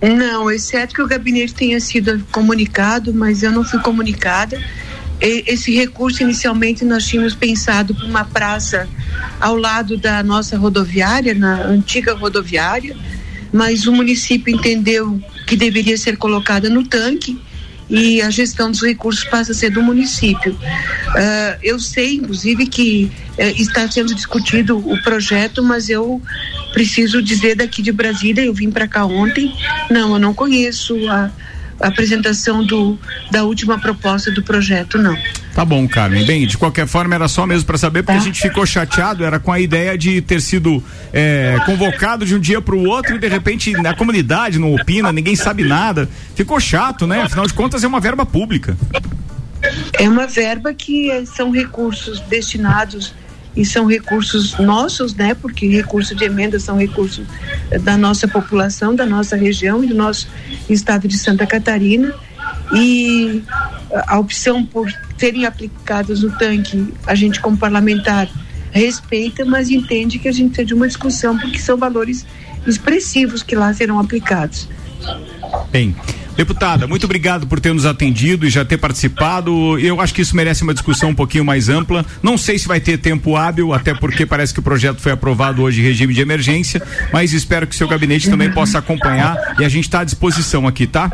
Não, 0.01 0.49
exceto 0.49 0.95
que 0.95 1.03
o 1.03 1.09
gabinete 1.09 1.53
tenha 1.55 1.81
sido 1.81 2.25
comunicado, 2.31 3.13
mas 3.13 3.43
eu 3.43 3.51
não 3.51 3.65
fui 3.65 3.81
comunicada. 3.81 4.63
Esse 5.27 5.75
recurso, 5.75 6.23
inicialmente, 6.23 6.85
nós 6.85 7.07
tínhamos 7.07 7.35
pensado 7.35 7.95
para 7.95 8.05
uma 8.05 8.25
praça 8.25 8.87
ao 9.41 9.57
lado 9.57 9.97
da 9.97 10.23
nossa 10.23 10.59
rodoviária, 10.59 11.35
na 11.35 11.63
antiga 11.63 12.15
rodoviária, 12.15 12.95
mas 13.53 13.87
o 13.87 13.93
município 13.93 14.55
entendeu 14.55 15.19
que 15.47 15.57
deveria 15.57 15.97
ser 15.97 16.17
colocada 16.17 16.69
no 16.69 16.85
tanque 16.85 17.41
e 17.89 18.21
a 18.21 18.31
gestão 18.31 18.71
dos 18.71 18.83
recursos 18.83 19.25
passa 19.25 19.53
a 19.53 19.55
ser 19.55 19.71
do 19.71 19.83
município. 19.83 20.57
Ah, 21.09 21.59
eu 21.63 21.79
sei, 21.79 22.17
inclusive, 22.17 22.67
que 22.67 23.11
eh, 23.39 23.53
está 23.53 23.91
sendo 23.91 24.15
discutido 24.15 24.79
o 24.79 25.01
projeto, 25.03 25.63
mas 25.63 25.89
eu 25.89 26.21
preciso 26.73 27.23
dizer 27.23 27.55
daqui 27.55 27.83
de 27.83 27.93
Brasília, 27.93 28.45
eu 28.45 28.53
vim 28.53 28.71
para 28.71 28.89
cá 28.89 29.05
ontem, 29.05 29.55
não, 29.91 30.15
eu 30.15 30.19
não 30.19 30.35
conheço 30.35 30.97
a 31.09 31.31
apresentação 31.81 32.65
do, 32.65 32.99
da 33.31 33.45
última 33.45 33.79
proposta 33.79 34.31
do 34.31 34.43
projeto, 34.43 34.99
não. 34.99 35.17
Tá 35.55 35.65
bom, 35.65 35.87
Carmen. 35.87 36.25
Bem, 36.25 36.47
de 36.47 36.59
qualquer 36.59 36.87
forma, 36.87 37.15
era 37.15 37.29
só 37.29 37.47
mesmo 37.47 37.65
para 37.65 37.79
saber, 37.79 38.03
porque 38.03 38.19
a 38.19 38.21
gente 38.21 38.41
ficou 38.41 38.67
chateado, 38.67 39.25
era 39.25 39.39
com 39.39 39.53
a 39.53 39.61
ideia 39.61 39.97
de 39.97 40.21
ter 40.21 40.41
sido 40.41 40.83
é, 41.13 41.57
convocado 41.65 42.27
de 42.27 42.35
um 42.35 42.41
dia 42.41 42.61
para 42.61 42.75
o 42.75 42.85
outro 42.85 43.15
e 43.15 43.19
de 43.19 43.29
repente 43.29 43.71
na 43.73 43.95
comunidade 43.95 44.59
não 44.59 44.75
opina, 44.75 45.13
ninguém 45.13 45.37
sabe 45.37 45.63
nada. 45.63 46.09
Ficou 46.35 46.59
chato, 46.59 47.07
né? 47.07 47.23
Afinal 47.23 47.47
de 47.47 47.55
contas, 47.55 47.85
é 47.85 47.87
uma 47.87 48.01
verba 48.01 48.27
pública. 48.27 48.77
É 49.95 50.09
uma 50.09 50.27
verba 50.27 50.75
que 50.75 51.25
são 51.27 51.51
recursos 51.51 52.21
destinados 52.21 53.15
e 53.57 53.65
são 53.65 53.87
recursos 53.87 54.59
nossos, 54.59 55.15
né? 55.15 55.35
Porque 55.35 55.69
recursos 55.69 56.17
de 56.17 56.25
emenda 56.25 56.59
são 56.59 56.77
recursos 56.77 57.25
eh, 57.71 57.79
da 57.79 57.97
nossa 57.97 58.27
população, 58.27 58.95
da 58.95 59.07
nossa 59.07 59.37
região 59.37 59.83
e 59.85 59.87
do 59.87 59.95
nosso 59.95 60.29
estado 60.69 61.07
de 61.07 61.17
Santa 61.17 61.47
Catarina. 61.47 62.13
E 62.75 63.43
a 63.93 64.15
a 64.15 64.19
opção 64.19 64.65
por 64.65 64.93
serem 65.17 65.47
aplicados 65.47 66.23
no 66.23 66.37
tanque, 66.37 66.93
a 67.07 67.15
gente 67.15 67.41
como 67.41 67.57
parlamentar 67.57 68.29
respeita, 68.73 69.45
mas 69.45 69.71
entende 69.71 70.19
que 70.19 70.29
a 70.29 70.33
gente 70.33 70.49
precisa 70.49 70.67
de 70.67 70.75
uma 70.75 70.89
discussão 70.89 71.39
porque 71.39 71.59
são 71.59 71.77
valores 71.77 72.27
expressivos 72.67 73.43
que 73.43 73.55
lá 73.55 73.73
serão 73.73 74.01
aplicados. 74.01 74.69
Bem, 75.71 75.95
deputada, 76.37 76.87
muito 76.87 77.05
obrigado 77.05 77.47
por 77.47 77.61
ter 77.61 77.73
nos 77.73 77.87
atendido 77.87 78.47
e 78.47 78.51
já 78.51 78.65
ter 78.65 78.79
participado. 78.79 79.79
Eu 79.79 80.01
acho 80.01 80.15
que 80.15 80.23
isso 80.23 80.37
merece 80.37 80.63
uma 80.63 80.75
discussão 80.75 81.11
um 81.11 81.15
pouquinho 81.15 81.45
mais 81.45 81.69
ampla. 81.69 82.05
Não 82.23 82.37
sei 82.37 82.59
se 82.59 82.67
vai 82.67 82.81
ter 82.81 82.99
tempo 82.99 83.37
hábil, 83.37 83.73
até 83.73 83.95
porque 83.95 84.27
parece 84.27 84.53
que 84.53 84.61
o 84.61 84.63
projeto 84.63 85.01
foi 85.01 85.13
aprovado 85.13 85.63
hoje 85.63 85.81
em 85.81 85.85
regime 85.85 86.15
de 86.15 86.21
emergência, 86.21 86.83
mas 87.13 87.33
espero 87.33 87.67
que 87.67 87.75
seu 87.75 87.89
gabinete 87.89 88.29
também 88.29 88.51
possa 88.51 88.79
acompanhar 88.79 89.55
e 89.59 89.65
a 89.65 89.69
gente 89.69 89.85
está 89.85 90.01
à 90.01 90.05
disposição 90.05 90.67
aqui, 90.67 90.87
tá? 90.87 91.11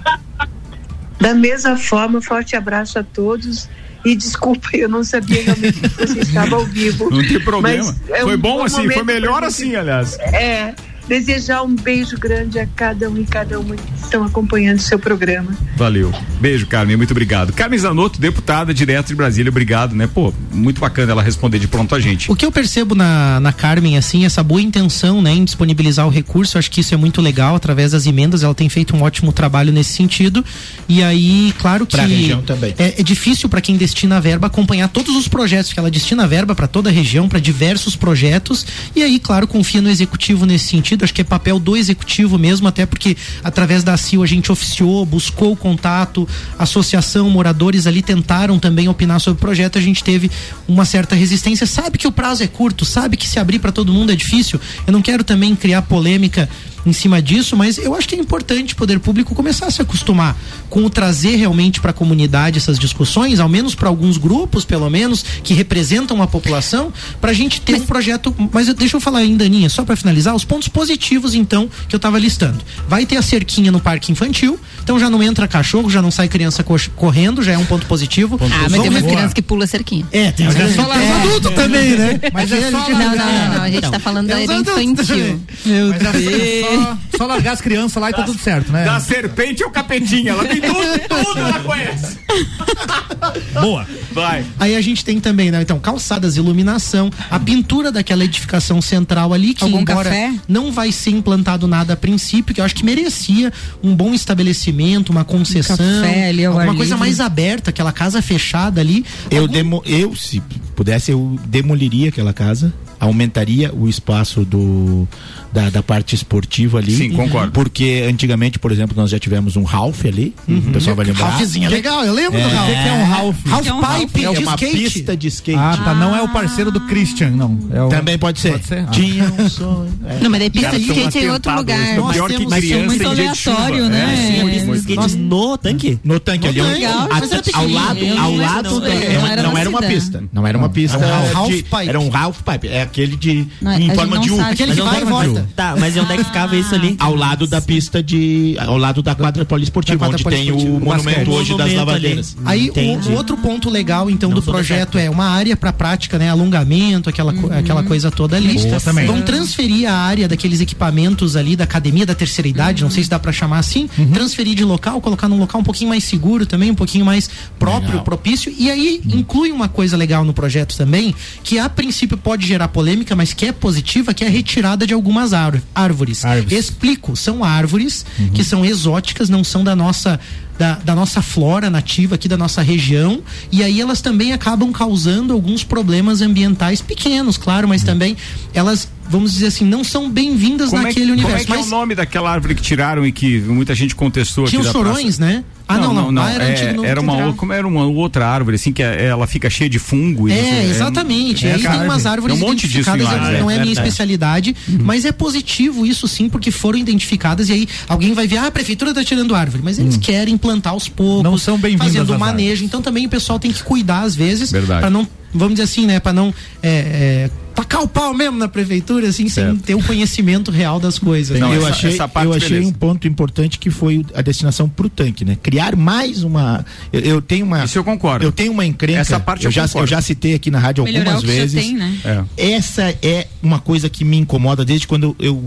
Da 1.21 1.35
mesma 1.35 1.77
forma, 1.77 2.23
forte 2.23 2.57
abraço 2.57 2.99
a 2.99 3.03
todos. 3.03 3.69
E 4.05 4.17
desculpa, 4.17 4.71
eu 4.73 4.89
não 4.89 5.05
sabia 5.05 5.43
realmente 5.43 5.79
que 5.79 5.89
você 5.89 6.21
estava 6.21 6.57
ao 6.57 6.65
vivo. 6.65 7.11
Não 7.11 7.27
tem 7.27 7.39
problema. 7.39 7.95
É 8.09 8.23
foi 8.23 8.37
um 8.37 8.39
bom, 8.39 8.65
assim, 8.65 8.79
momento 8.79 8.95
foi 8.95 9.05
melhor 9.05 9.45
assim, 9.45 9.77
aliás. 9.77 10.19
É, 10.19 10.75
desejar 11.11 11.65
um 11.65 11.75
beijo 11.75 12.17
grande 12.17 12.61
a 12.61 12.67
cada 12.69 13.11
um 13.11 13.19
e 13.19 13.25
cada 13.25 13.59
uma 13.59 13.75
que 13.75 13.83
estão 14.01 14.23
acompanhando 14.23 14.79
o 14.79 14.83
seu 14.83 14.97
programa. 14.97 15.51
Valeu. 15.77 16.13
Beijo, 16.41 16.69
Carmen, 16.69 16.97
muito 16.97 17.11
obrigado. 17.11 17.53
Carmen 17.53 17.77
Zanotto, 17.81 18.21
deputada 18.21 18.73
direto 18.73 19.09
de 19.09 19.17
Brasília, 19.17 19.51
obrigado, 19.51 19.97
né? 19.97 20.07
Pô, 20.07 20.33
muito 20.53 20.81
bacana 20.81 21.11
ela 21.11 21.21
responder 21.21 21.59
de 21.59 21.67
pronto 21.67 21.97
a 21.97 22.01
gente. 22.01 22.31
O 22.31 22.37
que 22.37 22.47
eu 22.47 22.53
percebo 22.53 22.95
na, 22.95 23.41
na 23.41 23.53
Carmen, 23.53 23.99
assim, 23.99 24.25
essa 24.25 24.41
boa 24.45 24.63
intenção, 24.63 25.21
né, 25.21 25.33
em 25.33 25.45
disponibilizar 25.45 26.07
o 26.07 26.11
recurso, 26.11 26.57
acho 26.57 26.71
que 26.71 26.81
isso 26.81 26.95
é 26.95 26.97
muito 26.97 27.21
legal, 27.21 27.57
através 27.57 27.91
das 27.91 28.07
emendas, 28.07 28.45
ela 28.45 28.55
tem 28.55 28.69
feito 28.69 28.95
um 28.95 29.03
ótimo 29.03 29.33
trabalho 29.33 29.73
nesse 29.73 29.93
sentido. 29.93 30.45
E 30.89 31.03
aí, 31.03 31.53
claro 31.59 31.87
que. 31.87 31.97
Pra 31.97 32.07
região 32.07 32.41
também. 32.41 32.73
É, 32.79 33.01
é 33.01 33.03
difícil 33.03 33.49
para 33.49 33.61
quem 33.61 33.77
destina 33.77 34.19
a 34.19 34.21
verba 34.21 34.47
acompanhar 34.47 34.87
todos 34.87 35.17
os 35.17 35.27
projetos, 35.27 35.73
que 35.73 35.81
ela 35.81 35.91
destina 35.91 36.23
a 36.23 36.27
verba 36.29 36.55
para 36.55 36.69
toda 36.69 36.89
a 36.89 36.93
região, 36.93 37.29
para 37.29 37.41
diversos 37.41 37.97
projetos. 37.97 38.65
E 38.95 39.03
aí, 39.03 39.19
claro, 39.19 39.49
confia 39.49 39.83
no 39.83 39.91
executivo 39.91 40.47
nesse 40.47 40.69
sentido. 40.69 41.00
Acho 41.05 41.15
que 41.15 41.21
é 41.21 41.25
papel 41.25 41.59
do 41.59 41.77
executivo 41.77 42.39
mesmo, 42.39 42.69
até 42.69 42.87
porque 42.87 43.17
através 43.43 43.83
da 43.83 43.97
CIO 43.97 44.23
a 44.23 44.27
gente 44.27 44.51
oficiou, 44.51 45.05
buscou 45.05 45.53
o 45.53 45.57
contato, 45.57 46.29
associação, 46.59 47.29
moradores 47.31 47.87
ali 47.87 48.03
tentaram 48.03 48.59
também 48.59 48.89
opinar 48.89 49.21
sobre 49.21 49.39
o 49.39 49.41
projeto. 49.41 49.79
A 49.79 49.81
gente 49.81 50.03
teve 50.03 50.31
uma 50.67 50.85
certa 50.85 51.15
resistência. 51.15 51.67
Sabe 51.67 51.99
que 51.99 52.07
o 52.07 52.13
prazo 52.13 52.43
é 52.43 52.47
curto, 52.47 52.85
sabe 52.85 53.17
que 53.17 53.29
se 53.29 53.39
abrir 53.39 53.59
para 53.59 53.73
todo 53.73 53.93
mundo 53.93 54.13
é 54.13 54.17
difícil. 54.17 54.61
Eu 54.87 54.93
não 54.93 55.03
quero 55.03 55.25
também 55.25 55.55
criar 55.55 55.83
polêmica 55.83 56.49
em 56.87 56.93
cima 56.93 57.21
disso, 57.21 57.57
mas 57.57 57.77
eu 57.79 57.95
acho 57.95 58.09
que 58.09 58.15
é 58.15 58.19
importante 58.19 58.73
o 58.75 58.77
poder 58.77 58.99
público 59.01 59.35
começar 59.35 59.67
a 59.67 59.71
se 59.71 59.83
acostumar 59.83 60.37
com 60.69 60.85
o 60.85 60.91
trazer 60.91 61.37
realmente 61.37 61.81
para 61.81 61.91
a 61.91 61.95
comunidade 61.95 62.59
essas 62.59 62.79
discussões, 62.79 63.41
ao 63.41 63.49
menos 63.49 63.75
para 63.75 63.89
alguns 63.89 64.17
grupos, 64.17 64.65
pelo 64.65 64.89
menos, 64.89 65.23
que 65.43 65.53
representam 65.55 66.23
a 66.23 66.27
população, 66.27 66.93
para 67.21 67.31
a 67.31 67.35
gente 67.35 67.61
ter 67.61 67.75
um 67.77 67.81
projeto. 67.87 68.35
Mas 68.53 68.69
eu- 68.69 68.75
deixa 68.75 68.97
eu 68.97 69.01
falar 69.01 69.19
ainda, 69.19 69.45
Aninha, 69.45 69.69
só 69.69 69.85
para 69.85 69.97
finalizar, 69.97 70.35
os 70.35 70.45
pontos 70.45 70.69
positivos, 70.69 71.35
então, 71.35 71.69
que 71.89 71.95
eu 71.95 71.99
estava 71.99 72.19
listando. 72.19 72.59
Vai 72.89 73.05
ter 73.05 73.17
a 73.17 73.23
cerquinha 73.23 73.71
no 73.73 73.81
parque 73.81 74.11
infantil, 74.13 74.59
então 74.83 74.99
já 74.99 75.11
não 75.11 75.23
entra 75.23 75.47
cachorro, 75.49 75.91
já 75.91 76.01
não 76.01 76.11
sai 76.11 76.29
criança 76.29 76.63
co- 76.63 76.77
correndo, 76.97 77.43
já 77.43 77.53
é 77.53 77.59
um 77.59 77.65
ponto 77.65 77.87
positivo. 77.87 78.39
Ah, 78.41 78.47
mas 78.49 78.71
Vamos 78.73 78.81
tem 78.81 78.91
umas 78.91 79.03
crianças 79.03 79.35
que 79.35 79.43
pula 79.43 79.67
cerquinha. 79.67 80.07
É, 80.13 80.31
tem 80.33 80.47
as 80.47 80.55
Mas 80.55 80.75
é 80.77 80.81
largar- 80.81 81.03
é, 81.03 81.13
adulto 81.23 81.51
também, 81.51 81.91
né? 81.97 82.21
Mas 82.33 82.53
é 82.53 82.71
só 82.71 82.79
Não, 82.79 82.91
não, 82.91 82.99
não, 83.17 83.55
não, 83.55 83.63
a 83.63 83.71
gente 83.71 83.91
tá 83.91 83.99
falando 83.99 84.29
da 84.29 84.35
Tem 84.37 84.45
os 84.45 84.51
era 84.51 84.61
adultos 84.61 84.83
infantil. 84.83 85.41
Meu 85.67 85.89
Mas 85.89 86.01
é 86.27 86.70
só, 86.77 86.99
só 87.19 87.27
largar 87.27 87.53
as 87.53 87.61
crianças 87.61 88.01
lá 88.01 88.11
e 88.11 88.13
tá 88.13 88.23
tudo 88.23 88.39
certo, 88.39 88.71
né? 88.73 88.85
Da 88.85 89.01
serpente 89.01 89.63
ao 89.63 89.71
capetinha, 89.71 90.33
ela 90.33 90.45
tem 90.45 90.61
tudo, 90.61 90.75
tudo 91.09 91.39
ela 91.41 91.61
conhece. 91.61 92.19
Boa. 93.61 93.87
Vai. 94.13 94.45
Aí 94.59 94.75
a 94.75 94.81
gente 94.81 95.05
tem 95.05 95.21
também, 95.21 95.51
né? 95.51 95.63
Então, 95.63 95.79
calçadas, 95.79 96.37
iluminação, 96.37 97.11
a 97.31 97.39
pintura 97.39 97.93
daquela 97.93 98.25
edificação 98.25 98.81
central 98.83 99.33
ali, 99.33 99.55
que 99.55 99.63
Algum 99.65 99.81
embora 99.81 100.09
café? 100.11 100.35
não 100.49 100.73
vai 100.73 100.91
ser 100.93 101.11
implantado 101.11 101.67
nada 101.67 101.93
a 101.95 101.97
princípio, 101.97 102.55
que 102.55 102.61
eu 102.61 102.65
acho 102.65 102.75
que 102.75 102.85
merecia 102.85 103.53
um 103.83 103.95
bom 103.95 104.13
estabelecimento, 104.15 105.11
uma 105.11 105.25
concessão, 105.25 105.77
café 105.77 106.29
ali 106.29 106.45
alguma 106.45 106.71
ar 106.73 106.77
coisa 106.77 106.97
mais 106.97 107.21
aberta, 107.21 107.71
aquela 107.71 107.93
casa 107.93 108.21
fechada 108.23 108.81
ali. 108.81 109.05
Eu, 109.31 109.43
Algum- 109.43 109.53
demo, 109.53 109.83
eu, 109.87 110.15
se 110.17 110.41
pudesse, 110.75 111.11
eu 111.13 111.39
demoliria 111.47 112.09
aquela 112.09 112.33
casa, 112.33 112.73
aumentaria 112.99 113.73
o 113.75 113.89
espaço 113.89 114.45
do, 114.45 115.07
da, 115.53 115.69
da 115.71 115.83
parte 115.83 116.15
esportiva 116.15 116.79
ali. 116.79 116.93
Sim, 116.95 117.11
concordo. 117.11 117.53
Porque 117.53 118.05
antigamente, 118.09 118.59
por 118.59 118.71
exemplo, 118.73 118.95
nós 118.97 119.11
já 119.11 119.19
tivemos 119.19 119.57
um 119.57 119.63
Ralph 119.65 120.05
ali, 120.05 120.35
o 120.49 120.73
pessoal 120.73 120.95
vai 120.97 121.07
lembrar. 121.07 121.29
Ralphzinho 121.31 121.67
é 121.67 121.69
legal, 121.69 122.05
eu 122.05 122.13
lembro 122.15 122.39
do 122.41 122.47
O 122.47 122.51
Ralph. 122.51 122.67
que, 122.69 122.73
que 122.83 122.89
é 122.89 122.93
um 122.93 123.05
Ralph? 123.05 123.37
Ralph 123.47 123.67
é 123.67 123.73
um 123.73 123.81
Pipe 124.07 124.25
É 124.25 124.33
de 124.33 124.43
uma 124.43 124.55
skate. 124.55 124.77
pista 124.77 125.17
de 125.17 125.27
skate. 125.29 125.59
Ah, 125.59 125.77
tá. 125.85 125.95
Não 125.95 126.15
é 126.17 126.23
o 126.23 126.29
parceiro 126.29 126.71
do 126.71 126.81
Christian, 126.83 127.31
não. 127.31 127.59
É 127.73 127.83
o... 127.83 127.89
Também 127.89 128.17
pode 128.19 128.41
ser. 128.41 128.53
Pode 128.53 128.67
ser? 128.67 128.85
Ah. 128.87 128.91
Tinha 128.91 129.25
um 129.39 129.49
sonho. 129.51 129.93
É. 130.07 130.19
Não, 130.23 130.31
mas 130.31 130.41
daí 130.41 130.51
pista 130.51 130.79
de 130.79 130.87
skate 130.87 131.19
é 131.19 131.25
em 131.25 131.31
outro 131.31 131.55
lugar. 131.55 131.97
Nós 131.97 132.13
pior 132.13 132.29
que 132.31 132.47
criança 132.47 132.85
muito 132.87 133.09
aleatório, 133.09 133.85
É, 133.87 133.89
né? 133.89 134.43
muito. 134.65 134.75
skate 134.81 135.17
no 135.17 135.59
tanque? 135.59 135.99
No 136.05 136.21
tanque 136.21 136.49
ali, 136.49 136.61
ao 136.61 137.69
lado, 137.69 137.99
Eu 137.99 138.19
ao 138.19 138.31
não- 138.33 138.37
lado, 138.39 138.81
não, 138.81 138.87
é, 138.87 138.91
é, 138.91 139.61
era 139.61 139.69
uma 139.69 139.83
pista. 139.83 140.23
Não 140.33 140.47
era 140.47 140.57
uma 140.59 140.69
pista. 140.69 140.97
Era 140.99 141.19
um 141.21 141.37
half 141.37 141.51
pipe. 141.53 141.89
Era 141.89 142.01
um 142.01 142.17
half 142.17 142.39
pipe. 142.43 142.69
É 142.69 142.83
aquele 142.83 143.17
de. 143.17 143.47
Em 143.79 143.95
forma 143.95 144.19
de 144.19 144.31
U. 144.31 144.41
Aquele 144.41 144.75
que 144.75 144.81
vai 144.83 145.01
é 145.01 145.03
e 145.03 145.07
que- 145.35 145.40
volta. 145.41 145.53
Tá, 145.55 145.77
mas 145.79 145.97
onde 145.97 146.13
é 146.13 146.17
que 146.17 146.25
ficava 146.25 146.57
isso 146.57 146.75
ali? 146.75 146.97
Ao 146.99 147.15
lado 147.15 147.47
da 147.47 147.61
pista 147.61 148.03
de. 148.03 148.57
Ao 148.59 148.77
lado 148.77 149.03
da 149.03 149.15
quadra 149.15 149.45
poliesportiva, 149.45 149.99
Da 149.99 150.19
quadra 150.19 150.27
onde 150.27 150.37
tem 150.37 150.53
o 150.53 150.81
monumento 150.81 151.31
hoje 151.31 151.51
das 151.51 151.59
Monumento 151.59 151.77
lavadeiras. 151.77 152.37
Aí 152.45 152.71
o, 152.71 153.13
outro 153.13 153.37
ponto 153.37 153.69
legal 153.69 154.11
então 154.11 154.31
Não 154.31 154.37
do 154.37 154.43
projeto 154.43 154.99
é 154.99 155.09
uma 155.09 155.27
área 155.27 155.57
para 155.57 155.73
prática, 155.73 156.19
né, 156.19 156.29
alongamento, 156.29 157.09
aquela 157.09 157.33
aquela 157.59 157.83
coisa 157.83 158.11
toda 158.11 158.37
ali. 158.37 158.55
Boa 158.55 158.81
também. 158.81 159.07
Vão 159.07 159.23
transferir 159.23 159.89
a 159.91 159.95
área 159.95 160.29
daqueles 160.29 160.61
equipamentos 160.61 161.37
ali 161.37 161.57
da 161.57 161.65
academia 161.65 162.07
da 162.07 162.15
terceira 162.15 162.49
idade, 162.49 162.83
não 162.83 162.91
sei 162.91 163.05
se 163.05 163.11
dá 163.11 163.19
para 163.19 163.33
chamar 163.33 163.59
assim, 163.59 163.89
transferir 164.13 164.55
de 164.55 164.65
local, 164.65 165.01
colocar 165.01 165.29
num 165.29 165.39
local 165.39 165.61
um 165.61 165.65
pouquinho 165.65 165.91
mais 165.91 166.05
seguro 166.05 166.47
também, 166.47 166.71
um 166.71 166.75
pouquinho 166.75 167.05
mais 167.05 167.31
próprio, 167.59 167.91
Legal. 167.91 168.05
propício. 168.05 168.53
E 168.57 168.71
aí 168.71 169.01
inclui 169.07 169.51
uma 169.51 169.69
coisa 169.69 169.97
legal 169.97 170.25
no 170.25 170.33
projeto 170.33 170.77
também, 170.77 171.15
que 171.43 171.59
a 171.59 171.69
princípio 171.69 172.17
pode 172.17 172.47
gerar 172.47 172.69
polêmica, 172.69 173.15
mas 173.15 173.33
que 173.33 173.47
é 173.47 173.53
positiva, 173.53 174.13
que 174.15 174.25
é 174.25 174.27
a 174.27 174.31
retirada 174.31 174.87
de 174.87 174.95
algumas 174.95 175.30
ár- 175.33 175.63
árvores. 175.75 176.23
Explico, 176.51 177.17
são 177.17 177.43
árvores 177.45 178.05
que 178.35 178.45
são 178.45 178.65
exóticas, 178.65 179.29
não 179.29 179.43
são 179.45 179.63
da 179.65 179.75
nossa 179.77 180.19
da, 180.59 180.75
da 180.75 180.95
nossa 180.95 181.23
flora 181.23 181.71
nativa 181.71 182.17
aqui 182.17 182.29
da 182.29 182.37
nossa 182.37 182.61
região 182.61 183.23
e 183.51 183.63
aí 183.65 183.81
elas 183.81 184.03
também 184.03 184.35
acabam 184.35 184.71
causando 184.71 185.33
alguns 185.33 185.65
problemas 185.65 186.21
ambientais 186.21 186.83
pequenos, 186.83 187.39
claro, 187.39 187.67
mas 187.67 187.83
também 187.83 188.15
elas 188.53 188.87
vamos 189.09 189.33
dizer 189.33 189.47
assim 189.47 189.65
não 189.65 189.83
são 189.83 190.11
bem-vindas 190.11 190.69
Como 190.69 190.83
é, 190.83 190.85
naquele 190.85 191.07
que- 191.07 191.23
como 191.23 191.29
universo. 191.29 191.43
é 191.45 191.47
que 191.47 191.53
é 191.53 191.57
o 191.57 191.61
mas 191.61 191.71
nome 191.71 191.95
daquela 191.95 192.31
árvore 192.31 192.55
que 192.55 192.61
tiraram 192.61 193.07
e 193.07 193.11
que 193.11 193.41
muita 193.41 193.75
gente 193.75 193.95
contestou 193.95 194.45
aqui 194.45 194.51
tinha 194.51 194.61
os 194.61 194.67
da 194.67 194.73
chorões, 194.73 195.17
praça? 195.17 195.33
né? 195.33 195.45
Ah, 195.75 195.79
não, 195.79 195.95
não, 195.95 196.11
lá 196.23 196.33
era 196.33 196.45
é, 196.45 196.53
antigo 196.53 196.73
no 196.83 196.85
era 196.85 197.01
uma, 197.01 197.33
como 197.35 197.53
era 197.53 197.67
uma 197.67 197.85
outra 197.87 198.27
árvore 198.27 198.57
assim 198.57 198.73
que 198.73 198.83
é- 198.83 199.07
ela 199.07 199.27
fica 199.27 199.49
cheia 199.49 199.69
de 199.71 199.79
fungo 199.79 200.29
e 200.29 200.33
É, 200.33 200.37
você- 200.65 200.71
exatamente. 200.71 201.47
é 201.47 201.55
aí 201.55 201.63
tem 201.63 201.83
umas 201.83 202.07
árvores 202.07 202.37
Tem 202.37 202.45
um 202.45 202.49
monte 202.49 202.67
disso 202.69 202.91
Lages, 202.91 203.09
não 203.41 203.51
é 203.51 203.55
é, 203.55 203.59
a 203.59 203.61
minha 203.61 203.73
especialidade, 203.73 204.55
mas 204.81 205.05
é 205.05 205.13
positivo 205.13 205.87
isso 205.87 206.07
sim, 206.09 206.29
porque 206.29 206.51
foram 206.51 206.79
identificadas 206.79 207.49
e 207.49 207.53
aí 207.53 207.69
alguém 207.89 208.13
vai 208.13 208.27
ver, 208.27 208.39
ah, 208.39 208.47
a 208.47 208.51
prefeitura 208.51 208.93
tá 208.95 209.05
tirando 209.05 209.35
árvore, 209.35 209.63
mas 209.65 209.79
eles 209.79 209.97
querem 209.97 210.37
plantar 210.37 210.71
aos 210.71 210.89
poucos, 210.89 211.23
Não 211.23 211.39
são 211.39 211.59
bem-vindas 211.59 211.87
fazendo 211.93 212.15
o 212.15 212.19
manejo, 212.19 212.51
árvores. 212.51 212.63
então 212.63 212.83
também 212.83 213.07
o 213.07 213.09
pessoal 213.09 213.39
tem 213.39 213.53
que 213.53 213.63
cuidar 213.63 214.01
às 214.03 214.15
vezes, 214.15 214.51
para 214.51 214.91
não, 214.91 215.07
vamos 215.33 215.55
dizer 215.55 215.65
assim, 215.65 215.87
né, 215.87 216.01
para 216.01 216.13
não 216.13 216.33
é, 216.63 216.69
é, 216.69 217.31
tacar 217.55 217.83
o 217.83 217.89
pau 217.89 218.15
mesmo 218.15 218.39
na 218.39 218.49
prefeitura, 218.49 219.09
assim, 219.09 219.29
sem 219.29 219.45
Certo. 219.45 219.59
ter 219.63 219.75
o 219.75 219.83
conhecimento 219.83 220.51
real 220.51 220.81
das 220.81 220.99
coisas. 220.99 221.39
Não, 221.39 221.51
né? 221.51 221.57
eu 221.57 221.61
essa- 221.63 221.71
achei, 221.71 221.93
essa 221.93 222.09
parte, 222.09 222.27
eu 222.27 222.35
achei 222.35 222.49
beleza. 222.51 222.69
um 222.69 222.73
ponto 222.73 223.07
importante 223.07 223.59
que 223.59 223.71
foi 223.71 224.05
a 224.15 224.23
destinação 224.23 224.69
pro 224.69 224.89
tanque, 224.89 225.25
né? 225.25 225.37
Criar 225.43 225.77
mais 225.77 226.23
uma. 226.23 226.65
Eu, 226.93 227.01
eu 227.01 227.23
tenho 227.23 227.45
uma. 227.45 227.65
Isso 227.65 227.79
eu 227.79 227.85
concordo. 227.85 228.25
Eu 228.25 228.33
tenho 228.33 228.53
uma 228.53 228.65
encrenca. 228.65 229.01
Essa 229.01 229.21
parte 229.21 229.45
eu, 229.45 229.49
eu 229.49 229.53
já, 229.53 229.63
concordo. 229.67 229.85
eu 229.85 229.87
já 229.89 230.01
citei 230.01 230.35
aqui 230.35 230.51
na 230.51 230.59
rádio 230.59 230.85
Melhorar 230.85 231.13
algumas 231.15 231.25
o 231.25 231.27
vezes. 231.27 231.63
tem, 231.63 231.75
né? 231.77 231.99
É. 232.05 232.53
Essa 232.53 232.95
é 233.03 233.27
uma 233.43 233.59
coisa 233.59 233.89
que 233.89 234.05
me 234.05 234.17
incomoda 234.17 234.65
desde 234.65 234.87
quando 234.87 235.15
eu 235.19 235.43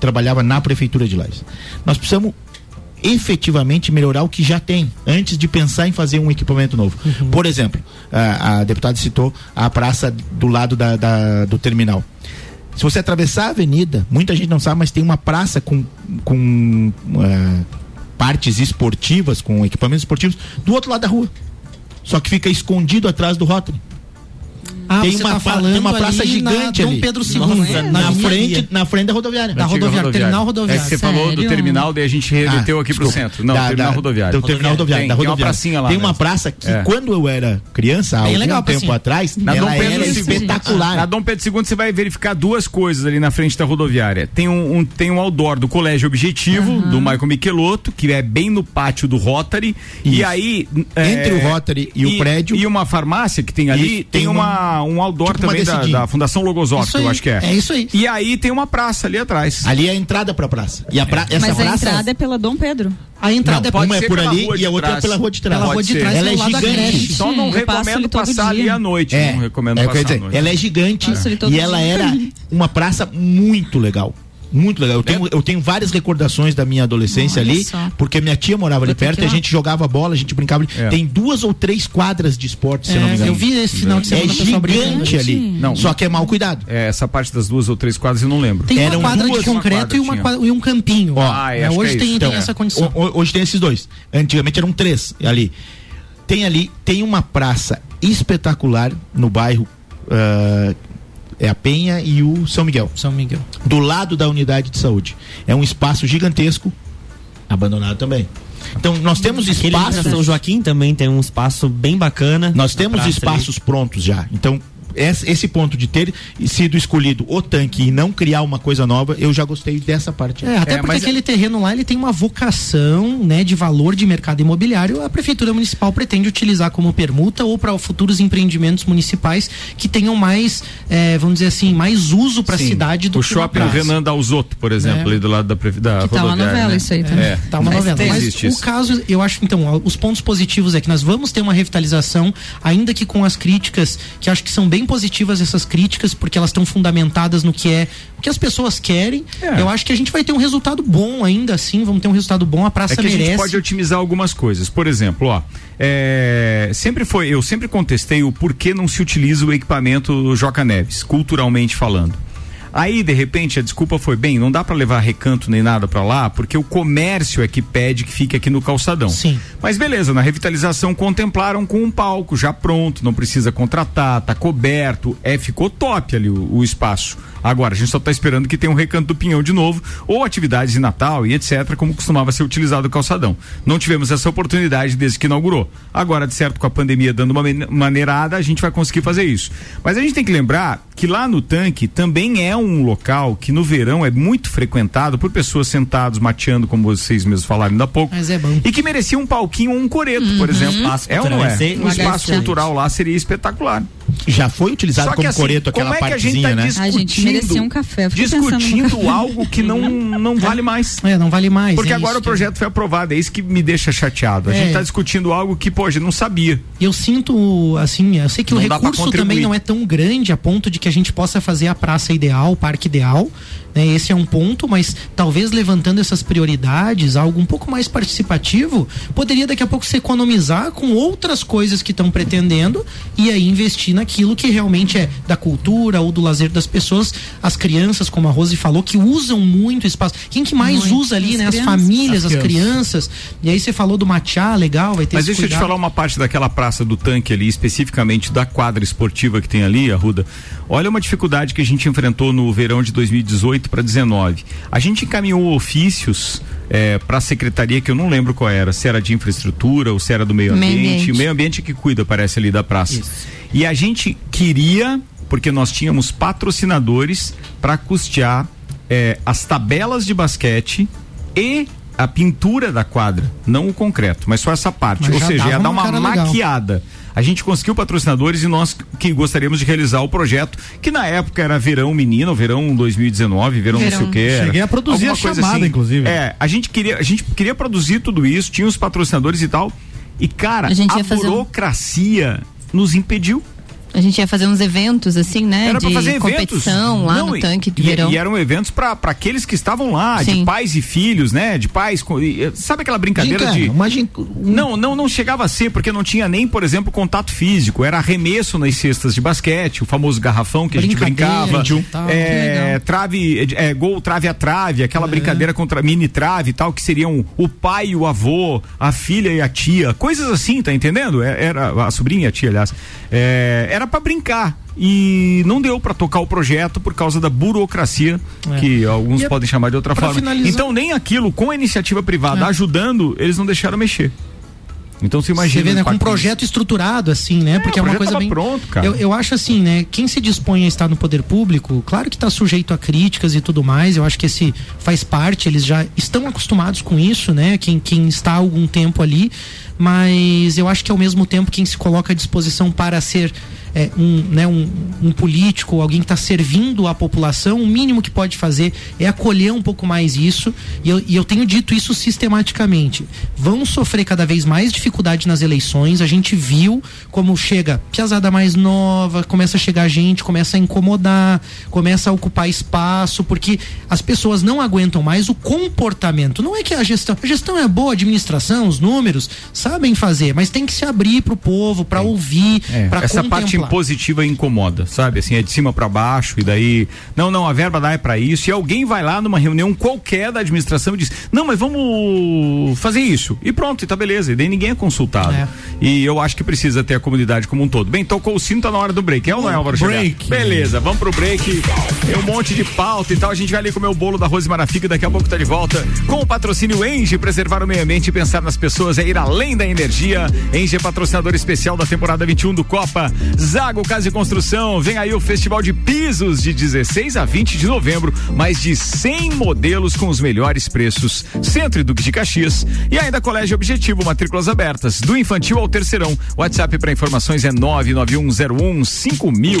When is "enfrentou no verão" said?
251.88-252.82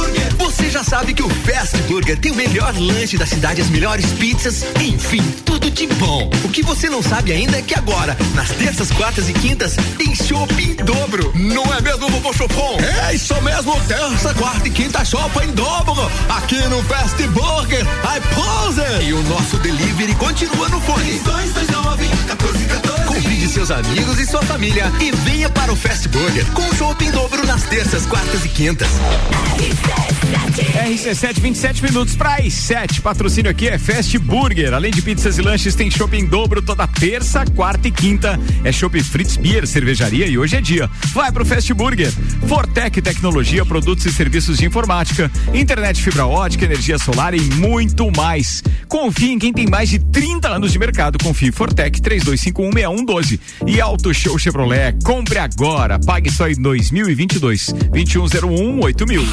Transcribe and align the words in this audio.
Você 0.51 0.69
já 0.69 0.83
sabe 0.83 1.13
que 1.13 1.23
o 1.23 1.29
Fast 1.29 1.77
Burger 1.83 2.19
tem 2.19 2.29
o 2.29 2.35
melhor 2.35 2.75
lanche 2.77 3.17
da 3.17 3.25
cidade, 3.25 3.61
as 3.61 3.69
melhores 3.69 4.05
pizzas, 4.11 4.65
enfim, 4.81 5.21
tudo 5.45 5.71
de 5.71 5.87
bom. 5.87 6.29
O 6.43 6.49
que 6.49 6.61
você 6.61 6.89
não 6.89 7.01
sabe 7.01 7.31
ainda 7.31 7.57
é 7.57 7.61
que 7.61 7.73
agora, 7.73 8.17
nas 8.35 8.49
terças, 8.49 8.91
quartas 8.91 9.29
e 9.29 9.33
quintas, 9.33 9.77
tem 9.97 10.13
chopp 10.13 10.53
em 10.61 10.75
dobro. 10.75 11.31
Não 11.35 11.63
é 11.73 11.79
mesmo, 11.79 12.09
vovô 12.09 12.33
Chopon? 12.33 12.77
É 13.07 13.15
isso 13.15 13.33
mesmo, 13.41 13.79
terça, 13.87 14.33
quarta 14.33 14.67
e 14.67 14.71
quinta 14.71 15.05
chopp 15.05 15.39
em 15.41 15.51
dobro. 15.53 16.11
Aqui 16.27 16.61
no 16.67 16.83
Fast 16.83 17.15
Burger, 17.29 17.85
I 17.85 18.19
pose. 18.35 19.05
E 19.07 19.13
o 19.13 19.23
nosso 19.23 19.57
delivery 19.59 20.13
continua 20.15 20.67
no 20.67 20.81
fone. 20.81 21.17
229 21.19 22.03
1414. 22.03 23.00
Convide 23.13 23.49
seus 23.49 23.69
amigos 23.69 24.17
e 24.19 24.25
sua 24.25 24.41
família 24.43 24.89
e 25.01 25.11
venha 25.11 25.49
para 25.49 25.69
o 25.69 25.75
Fast 25.75 26.07
Burger 26.07 26.45
com 26.53 26.73
chopp 26.75 27.03
em 27.03 27.11
dobro 27.11 27.45
nas 27.45 27.63
terças, 27.63 28.05
quartas 28.05 28.45
e 28.45 28.47
quintas. 28.47 28.87
RC7, 30.87 31.39
27 31.41 31.83
minutos 31.83 32.15
para 32.15 32.35
as 32.35 32.53
7. 32.53 33.01
Patrocínio 33.01 33.51
aqui 33.51 33.67
é 33.67 33.77
Fast 33.77 34.17
Burger. 34.17 34.73
Além 34.73 34.91
de 34.91 35.01
pizzas 35.01 35.37
e 35.37 35.41
lanches, 35.41 35.75
tem 35.75 35.91
shopping 35.91 36.25
dobro 36.25 36.61
toda 36.61 36.87
terça, 36.87 37.43
quarta 37.53 37.89
e 37.89 37.91
quinta. 37.91 38.39
É 38.63 38.71
shopping 38.71 39.03
Fritz 39.03 39.35
Beer, 39.35 39.67
cervejaria 39.67 40.25
e 40.27 40.37
hoje 40.37 40.55
é 40.55 40.61
dia. 40.61 40.89
Vai 41.13 41.33
pro 41.33 41.45
Fast 41.45 41.73
Burger. 41.73 42.11
Fortec 42.47 43.01
Tecnologia, 43.01 43.65
produtos 43.65 44.05
e 44.05 44.13
serviços 44.13 44.57
de 44.57 44.65
informática, 44.65 45.29
internet 45.53 46.01
fibra 46.01 46.25
ótica, 46.25 46.63
energia 46.63 46.97
solar 46.97 47.33
e 47.33 47.41
muito 47.41 48.09
mais. 48.15 48.63
Confie 48.87 49.31
em 49.31 49.39
quem 49.39 49.51
tem 49.51 49.67
mais 49.67 49.89
de 49.89 49.99
30 49.99 50.47
anos 50.47 50.71
de 50.71 50.79
mercado. 50.79 51.17
Confie 51.21 51.51
Fortec 51.51 52.01
32516112. 53.05 53.39
E 53.67 53.81
Auto 53.81 54.13
Show 54.13 54.37
Chevrolet. 54.37 54.95
Compre 55.03 55.39
agora. 55.39 55.99
Pague 55.99 56.31
só 56.31 56.47
em 56.47 56.55
2022. 56.55 57.73
2101 57.91 58.79
8000. 58.81 59.25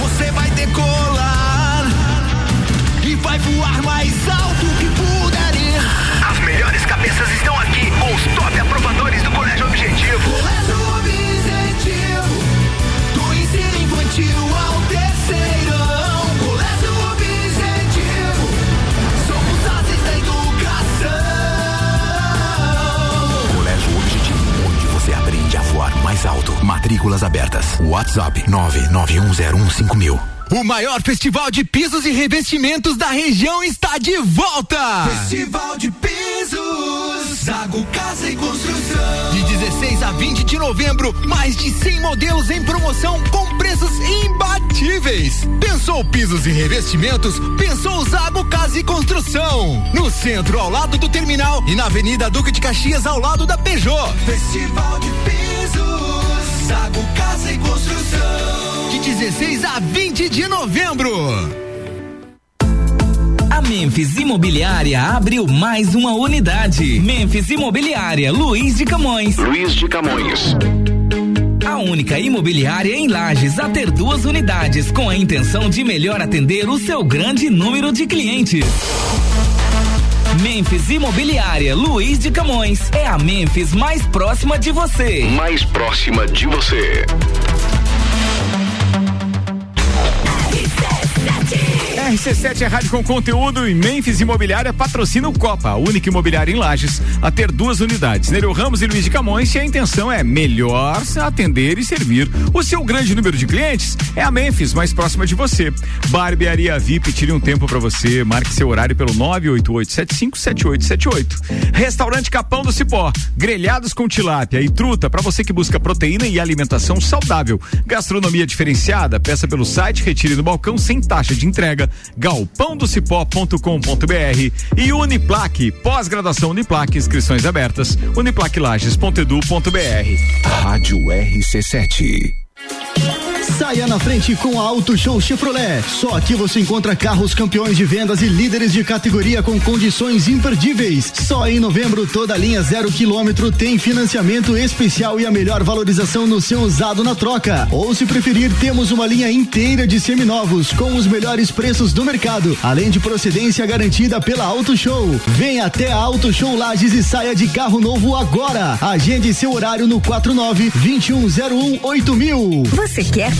Você 0.00 0.30
vai 0.32 0.50
decolar 0.50 1.86
e 3.04 3.14
vai 3.16 3.38
voar 3.38 3.82
mais 3.82 3.99
mais 26.20 26.26
alto. 26.26 26.52
Matrículas 26.64 27.22
abertas. 27.22 27.78
WhatsApp 27.80 28.42
991015000. 28.48 30.20
O 30.50 30.64
maior 30.64 31.00
festival 31.00 31.50
de 31.50 31.62
pisos 31.62 32.04
e 32.04 32.10
revestimentos 32.10 32.96
da 32.96 33.08
região 33.08 33.62
está 33.62 33.98
de 33.98 34.16
volta! 34.18 35.06
Festival 35.08 35.78
de 35.78 35.92
Pisos, 35.92 37.44
Zago 37.44 37.86
Casa 37.86 38.28
e 38.28 38.34
Construção. 38.34 39.30
De 39.32 39.44
16 39.44 40.02
a 40.02 40.10
20 40.10 40.44
de 40.44 40.58
novembro, 40.58 41.14
mais 41.24 41.56
de 41.56 41.70
100 41.70 42.00
modelos 42.00 42.50
em 42.50 42.64
promoção 42.64 43.22
com 43.30 43.56
preços 43.58 43.92
imbatíveis. 44.24 45.46
Pensou 45.60 46.04
pisos 46.04 46.44
e 46.46 46.50
revestimentos? 46.50 47.36
Pensou 47.56 48.04
Zago 48.08 48.44
Casa 48.46 48.80
e 48.80 48.82
Construção. 48.82 49.80
No 49.94 50.10
centro, 50.10 50.58
ao 50.58 50.68
lado 50.68 50.98
do 50.98 51.08
terminal 51.08 51.62
e 51.68 51.76
na 51.76 51.84
Avenida 51.84 52.28
Duque 52.28 52.50
de 52.50 52.60
Caxias, 52.60 53.06
ao 53.06 53.20
lado 53.20 53.46
da 53.46 53.56
Peugeot. 53.56 54.12
Festival 54.26 54.98
de 54.98 55.10
Pisos, 55.30 56.09
Zago 56.70 57.04
Casa 57.16 57.52
e 57.52 57.58
Construção. 57.58 58.90
De 58.92 58.98
16 59.00 59.64
a 59.64 59.80
20 59.80 60.28
de 60.28 60.46
novembro. 60.46 61.10
A 63.50 63.60
Memphis 63.60 64.16
Imobiliária 64.16 65.02
abriu 65.02 65.48
mais 65.48 65.96
uma 65.96 66.12
unidade. 66.12 67.00
Memphis 67.00 67.50
Imobiliária, 67.50 68.30
Luiz 68.30 68.76
de 68.76 68.84
Camões. 68.84 69.36
Luiz 69.36 69.74
de 69.74 69.88
Camões. 69.88 70.54
A 71.66 71.78
única 71.78 72.20
imobiliária 72.20 72.94
em 72.94 73.08
Lages 73.08 73.58
a 73.58 73.68
ter 73.68 73.90
duas 73.90 74.24
unidades 74.24 74.92
com 74.92 75.08
a 75.08 75.16
intenção 75.16 75.68
de 75.68 75.82
melhor 75.82 76.20
atender 76.20 76.68
o 76.68 76.78
seu 76.78 77.02
grande 77.02 77.50
número 77.50 77.90
de 77.90 78.06
clientes. 78.06 78.64
Memphis 80.40 80.88
Imobiliária 80.88 81.76
Luiz 81.76 82.18
de 82.18 82.30
Camões 82.30 82.90
é 82.92 83.06
a 83.06 83.18
Memphis 83.18 83.74
mais 83.74 84.06
próxima 84.06 84.58
de 84.58 84.72
você. 84.72 85.24
Mais 85.36 85.62
próxima 85.64 86.26
de 86.26 86.46
você. 86.46 87.04
RC7 92.10 92.62
é 92.62 92.66
rádio 92.66 92.90
com 92.90 93.04
conteúdo 93.04 93.68
e 93.68 93.74
Memphis 93.74 94.20
Imobiliária 94.20 94.72
patrocina 94.72 95.28
o 95.28 95.38
Copa, 95.38 95.68
a 95.68 95.76
única 95.76 96.08
imobiliária 96.08 96.50
em 96.50 96.56
Lages 96.56 97.00
a 97.22 97.30
ter 97.30 97.52
duas 97.52 97.78
unidades, 97.78 98.30
Nereu 98.30 98.50
Ramos 98.50 98.82
e 98.82 98.88
Luiz 98.88 99.04
de 99.04 99.10
Camões, 99.10 99.54
e 99.54 99.60
a 99.60 99.64
intenção 99.64 100.10
é 100.10 100.24
melhor 100.24 101.00
atender 101.20 101.78
e 101.78 101.84
servir 101.84 102.28
o 102.52 102.64
seu 102.64 102.82
grande 102.82 103.14
número 103.14 103.36
de 103.36 103.46
clientes. 103.46 103.96
É 104.16 104.24
a 104.24 104.30
Memphis, 104.32 104.74
mais 104.74 104.92
próxima 104.92 105.24
de 105.24 105.36
você. 105.36 105.72
Barbearia 106.08 106.76
VIP, 106.80 107.12
tire 107.12 107.30
um 107.30 107.38
tempo 107.38 107.68
para 107.68 107.78
você, 107.78 108.24
marque 108.24 108.52
seu 108.52 108.68
horário 108.68 108.96
pelo 108.96 109.14
988757878. 109.14 111.72
Restaurante 111.72 112.28
Capão 112.28 112.62
do 112.62 112.72
Cipó, 112.72 113.12
grelhados 113.36 113.92
com 113.92 114.08
tilápia 114.08 114.60
e 114.60 114.68
truta 114.68 115.08
para 115.08 115.22
você 115.22 115.44
que 115.44 115.52
busca 115.52 115.78
proteína 115.78 116.26
e 116.26 116.40
alimentação 116.40 117.00
saudável. 117.00 117.60
Gastronomia 117.86 118.44
diferenciada, 118.44 119.20
peça 119.20 119.46
pelo 119.46 119.64
site, 119.64 120.02
retire 120.02 120.34
no 120.34 120.42
balcão 120.42 120.76
sem 120.76 121.00
taxa 121.00 121.36
de 121.36 121.46
entrega 121.46 121.88
galpãodocipó.com.br 122.16 124.50
e 124.76 124.92
Uniplaque, 124.92 125.70
pós-graduação 125.70 126.50
Uniplaque, 126.50 126.98
inscrições 126.98 127.46
abertas, 127.46 127.96
uniplaquelages.edu.br. 128.16 130.44
Rádio 130.44 130.98
RC7. 130.98 132.32
Saia 133.58 133.86
na 133.86 133.98
frente 133.98 134.36
com 134.36 134.60
a 134.60 134.64
Auto 134.64 134.96
Show 134.96 135.20
Chevrolet. 135.20 135.82
Só 135.88 136.16
aqui 136.16 136.34
você 136.34 136.60
encontra 136.60 136.94
carros 136.94 137.34
campeões 137.34 137.76
de 137.76 137.84
vendas 137.84 138.22
e 138.22 138.26
líderes 138.26 138.72
de 138.72 138.84
categoria 138.84 139.42
com 139.42 139.58
condições 139.60 140.28
imperdíveis. 140.28 141.12
Só 141.14 141.46
em 141.48 141.58
novembro 141.58 142.06
toda 142.06 142.36
linha 142.36 142.62
zero 142.62 142.90
quilômetro 142.90 143.50
tem 143.50 143.78
financiamento 143.78 144.56
especial 144.56 145.20
e 145.20 145.26
a 145.26 145.30
melhor 145.30 145.62
valorização 145.62 146.26
no 146.26 146.40
seu 146.40 146.60
usado 146.60 147.02
na 147.02 147.14
troca. 147.14 147.66
Ou 147.70 147.94
se 147.94 148.06
preferir, 148.06 148.52
temos 148.60 148.90
uma 148.90 149.06
linha 149.06 149.30
inteira 149.30 149.86
de 149.86 149.98
seminovos 149.98 150.72
com 150.72 150.94
os 150.94 151.06
melhores 151.06 151.50
preços 151.50 151.92
do 151.92 152.04
mercado, 152.04 152.56
além 152.62 152.90
de 152.90 153.00
procedência 153.00 153.66
garantida 153.66 154.20
pela 154.20 154.44
Auto 154.44 154.76
Show. 154.76 155.20
Venha 155.26 155.66
até 155.66 155.90
a 155.90 155.96
Auto 155.96 156.32
Show 156.32 156.56
Lages 156.56 156.92
e 156.92 157.02
saia 157.02 157.34
de 157.34 157.48
carro 157.48 157.80
novo 157.80 158.14
agora. 158.14 158.78
Agende 158.80 159.34
seu 159.34 159.52
horário 159.52 159.86
no 159.86 160.00
49 160.00 160.70
2101 160.70 161.80
8000. 161.82 162.62
Você 162.64 163.02
quer 163.02 163.39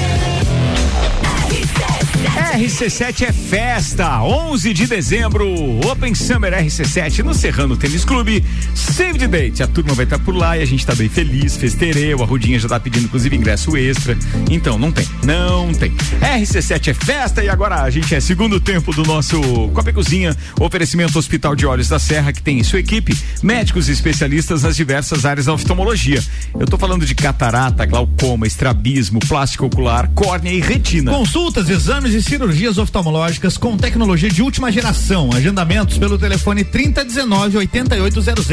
RC7 2.31 3.23
é 3.23 3.31
festa, 3.33 4.21
11 4.21 4.73
de 4.73 4.87
dezembro, 4.87 5.45
Open 5.85 6.15
Summer 6.15 6.53
RC7 6.53 7.19
no 7.23 7.33
Serrano 7.33 7.75
Tênis 7.75 8.05
Clube, 8.05 8.43
Save 8.73 9.19
the 9.19 9.27
Date, 9.27 9.61
a 9.61 9.67
turma 9.67 9.93
vai 9.93 10.05
estar 10.05 10.17
por 10.19 10.33
lá 10.33 10.57
e 10.57 10.61
a 10.61 10.65
gente 10.65 10.85
tá 10.85 10.95
bem 10.95 11.09
feliz, 11.09 11.57
festereu, 11.57 12.23
a 12.23 12.25
Rudinha 12.25 12.57
já 12.57 12.69
tá 12.69 12.79
pedindo 12.79 13.05
inclusive 13.05 13.35
ingresso 13.35 13.75
extra, 13.75 14.17
então 14.49 14.79
não 14.79 14.91
tem, 14.91 15.05
não 15.23 15.73
tem. 15.73 15.91
RC7 16.21 16.87
é 16.87 16.93
festa 16.93 17.43
e 17.43 17.49
agora 17.49 17.81
a 17.81 17.89
gente 17.89 18.15
é 18.15 18.19
segundo 18.21 18.59
tempo 18.61 18.93
do 18.93 19.03
nosso 19.03 19.39
Copa 19.73 19.91
Cozinha, 19.91 20.35
oferecimento 20.59 21.19
Hospital 21.19 21.53
de 21.53 21.65
Olhos 21.65 21.89
da 21.89 21.99
Serra 21.99 22.31
que 22.31 22.41
tem 22.41 22.59
em 22.59 22.63
sua 22.63 22.79
equipe 22.79 23.17
médicos 23.43 23.89
e 23.89 23.91
especialistas 23.91 24.63
nas 24.63 24.75
diversas 24.75 25.25
áreas 25.25 25.47
da 25.47 25.53
oftalmologia. 25.53 26.23
Eu 26.57 26.65
tô 26.65 26.77
falando 26.77 27.05
de 27.05 27.13
catarata, 27.13 27.85
glaucoma, 27.85 28.47
estrabismo, 28.47 29.19
plástico 29.19 29.65
ocular, 29.65 30.09
córnea 30.13 30.51
e 30.51 30.61
retina. 30.61 31.11
Consultas, 31.11 31.69
exames 31.69 32.13
e 32.13 32.20
cirurgias 32.21 32.77
oftalmológicas 32.77 33.57
com 33.57 33.77
tecnologia 33.77 34.29
de 34.29 34.41
última 34.41 34.71
geração. 34.71 35.29
Agendamentos 35.33 35.97
pelo 35.97 36.17
telefone 36.17 36.63
3019 36.63 37.57
8800 37.57 38.47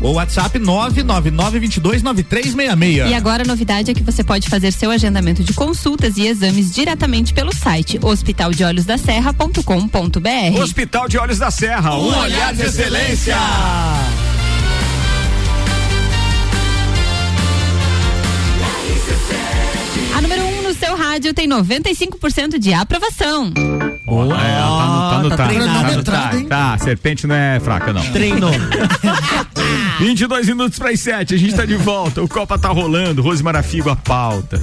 ou 0.00 0.14
WhatsApp 0.14 0.58
999 0.58 1.60
22 1.60 2.02
9366. 2.02 3.10
E 3.10 3.14
agora 3.14 3.42
a 3.42 3.46
novidade 3.46 3.90
é 3.90 3.94
que 3.94 4.02
você 4.02 4.24
pode 4.24 4.48
fazer 4.48 4.72
seu 4.72 4.90
agendamento 4.90 5.44
de 5.44 5.52
consultas 5.52 6.16
e 6.16 6.26
exames 6.26 6.74
diretamente 6.74 7.32
pelo 7.32 7.54
site 7.54 7.98
hospitaldeolhosdaserra.com.br. 8.02 10.60
Hospital 10.60 11.08
de 11.08 11.18
Olhos 11.18 11.38
da 11.38 11.50
Serra, 11.50 11.96
um, 11.96 12.18
olhar 12.18 12.54
de 12.54 12.62
excelência. 12.62 13.36
Número 20.72 20.72
1 20.72 20.72
um 20.72 20.72
no 20.72 20.74
seu 20.74 20.96
rádio 20.96 21.34
tem 21.34 21.48
95% 21.48 22.58
de 22.58 22.72
aprovação. 22.72 23.50
Boa. 24.04 24.40
É, 24.42 24.52
ela 24.58 24.78
tá 24.78 24.86
no, 24.86 25.10
tá 25.10 25.22
no, 25.22 25.30
tá 25.30 25.36
tá, 25.36 25.46
treinado, 25.48 26.02
tá, 26.02 26.30
tá, 26.30 26.44
tá, 26.48 26.78
serpente 26.78 27.26
não 27.26 27.34
é 27.34 27.60
fraca, 27.60 27.92
não. 27.92 28.02
Treinou. 28.12 28.52
22 30.00 30.48
minutos 30.48 30.78
para 30.78 30.90
as 30.90 31.00
7, 31.00 31.34
a 31.34 31.38
gente 31.38 31.54
tá 31.54 31.64
de 31.64 31.76
volta. 31.76 32.22
O 32.22 32.28
Copa 32.28 32.58
tá 32.58 32.68
rolando, 32.68 33.22
Rose 33.22 33.42
Marafigo 33.42 33.90
a 33.90 33.96
pauta. 33.96 34.60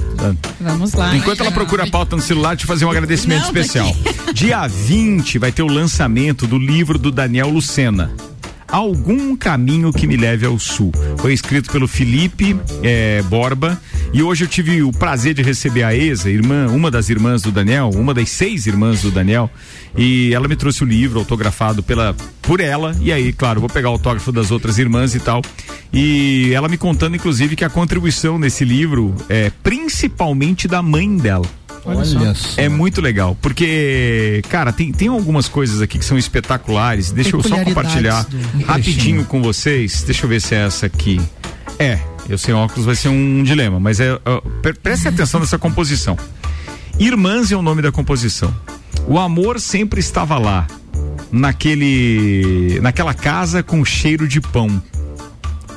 Vamos 0.60 0.92
lá. 0.92 1.16
Enquanto 1.16 1.40
ela 1.40 1.52
procura 1.52 1.84
a 1.84 1.90
pauta 1.90 2.16
no 2.16 2.22
celular, 2.22 2.50
deixa 2.50 2.64
eu 2.64 2.68
fazer 2.68 2.84
um 2.84 2.90
agradecimento 2.90 3.46
Não, 3.46 3.52
tá 3.52 3.60
especial. 3.60 3.96
Dia 4.34 4.66
20 4.66 5.38
vai 5.38 5.52
ter 5.52 5.62
o 5.62 5.68
lançamento 5.68 6.46
do 6.46 6.58
livro 6.58 6.98
do 6.98 7.10
Daniel 7.10 7.48
Lucena. 7.48 8.12
Algum 8.70 9.36
caminho 9.36 9.92
que 9.92 10.06
me 10.06 10.16
leve 10.16 10.46
ao 10.46 10.58
sul. 10.58 10.92
Foi 11.18 11.32
escrito 11.32 11.70
pelo 11.72 11.88
Felipe 11.88 12.56
eh, 12.82 13.22
Borba 13.28 13.80
e 14.12 14.22
hoje 14.22 14.44
eu 14.44 14.48
tive 14.48 14.82
o 14.82 14.92
prazer 14.92 15.34
de 15.34 15.42
receber 15.42 15.82
a 15.82 15.94
Eza, 15.94 16.30
irmã, 16.30 16.66
uma 16.68 16.90
das 16.90 17.08
irmãs 17.08 17.42
do 17.42 17.52
Daniel, 17.52 17.90
uma 17.94 18.12
das 18.12 18.30
seis 18.30 18.66
irmãs 18.66 19.02
do 19.02 19.10
Daniel, 19.10 19.48
e 19.96 20.34
ela 20.34 20.48
me 20.48 20.56
trouxe 20.56 20.82
o 20.82 20.86
livro 20.86 21.20
autografado 21.20 21.82
pela 21.82 22.14
por 22.42 22.60
ela 22.60 22.96
e 23.00 23.12
aí, 23.12 23.32
claro, 23.32 23.60
vou 23.60 23.68
pegar 23.68 23.90
o 23.90 23.92
autógrafo 23.92 24.32
das 24.32 24.50
outras 24.50 24.78
irmãs 24.78 25.14
e 25.14 25.20
tal. 25.20 25.42
E 25.92 26.52
ela 26.52 26.68
me 26.68 26.76
contando 26.76 27.16
inclusive 27.16 27.54
que 27.54 27.64
a 27.64 27.70
contribuição 27.70 28.38
nesse 28.38 28.64
livro 28.64 29.14
é 29.28 29.50
principalmente 29.62 30.66
da 30.66 30.82
mãe 30.82 31.16
dela. 31.16 31.46
Olha 31.84 32.04
só. 32.04 32.18
É 32.56 32.68
muito 32.68 33.00
legal, 33.00 33.36
porque, 33.40 34.42
cara, 34.50 34.72
tem, 34.72 34.92
tem 34.92 35.08
algumas 35.08 35.48
coisas 35.48 35.80
aqui 35.80 35.98
que 35.98 36.04
são 36.04 36.18
espetaculares. 36.18 37.10
Deixa 37.10 37.34
eu 37.36 37.42
só 37.42 37.56
compartilhar 37.64 38.24
do- 38.24 38.64
rapidinho 38.64 39.24
com 39.24 39.42
vocês. 39.42 40.02
Deixa 40.02 40.24
eu 40.24 40.28
ver 40.28 40.40
se 40.40 40.54
é 40.54 40.66
essa 40.66 40.86
aqui. 40.86 41.20
É, 41.78 41.98
eu 42.28 42.36
sem 42.36 42.52
óculos 42.54 42.84
vai 42.84 42.94
ser 42.94 43.08
um 43.08 43.42
dilema, 43.42 43.80
mas 43.80 43.98
é. 44.00 44.18
pre- 44.60 44.74
preste 44.74 45.08
atenção 45.08 45.40
nessa 45.40 45.58
composição. 45.58 46.16
Irmãs 46.98 47.50
é 47.50 47.56
o 47.56 47.62
nome 47.62 47.80
da 47.80 47.90
composição. 47.90 48.54
O 49.08 49.18
amor 49.18 49.58
sempre 49.58 50.00
estava 50.00 50.36
lá, 50.38 50.66
naquele, 51.32 52.78
naquela 52.82 53.14
casa 53.14 53.62
com 53.62 53.84
cheiro 53.84 54.26
de 54.28 54.40
pão. 54.40 54.82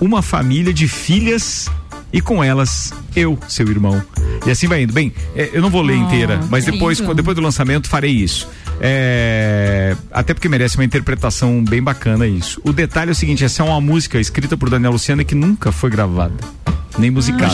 Uma 0.02 0.22
família 0.22 0.74
de 0.74 0.88
filhas 0.88 1.70
e 2.14 2.22
com 2.22 2.44
elas 2.44 2.94
eu, 3.16 3.38
seu 3.50 3.68
irmão. 3.68 4.02
E 4.46 4.52
assim 4.52 4.68
vai 4.68 4.84
indo. 4.84 4.94
Bem, 4.94 5.12
é, 5.36 5.50
eu 5.52 5.62
não 5.62 5.70
vou 5.70 5.82
ler 5.82 5.98
Oh, 5.98 6.06
inteira, 6.06 6.40
mas 6.50 6.64
depois, 6.66 7.00
lindo. 7.00 7.14
depois 7.16 7.36
do 7.36 7.42
lançamento 7.42 7.90
farei 7.90 8.12
isso. 8.12 8.48
É, 8.80 9.96
até 10.12 10.34
porque 10.34 10.48
merece 10.48 10.78
uma 10.78 10.84
interpretação 10.86 11.64
bem 11.64 11.82
bacana 11.82 12.28
isso. 12.28 12.62
O 12.64 12.72
detalhe 12.72 13.10
é 13.10 13.14
o 13.14 13.16
seguinte: 13.16 13.44
essa 13.44 13.64
é 13.64 13.66
uma 13.66 13.82
música 13.82 14.20
escrita 14.20 14.56
por 14.56 14.70
Daniel 14.70 14.92
Luciano 14.92 15.24
que 15.26 15.34
nunca 15.36 15.72
foi 15.72 15.90
gravada, 15.90 16.36
nem 17.00 17.10
musicada. 17.10 17.54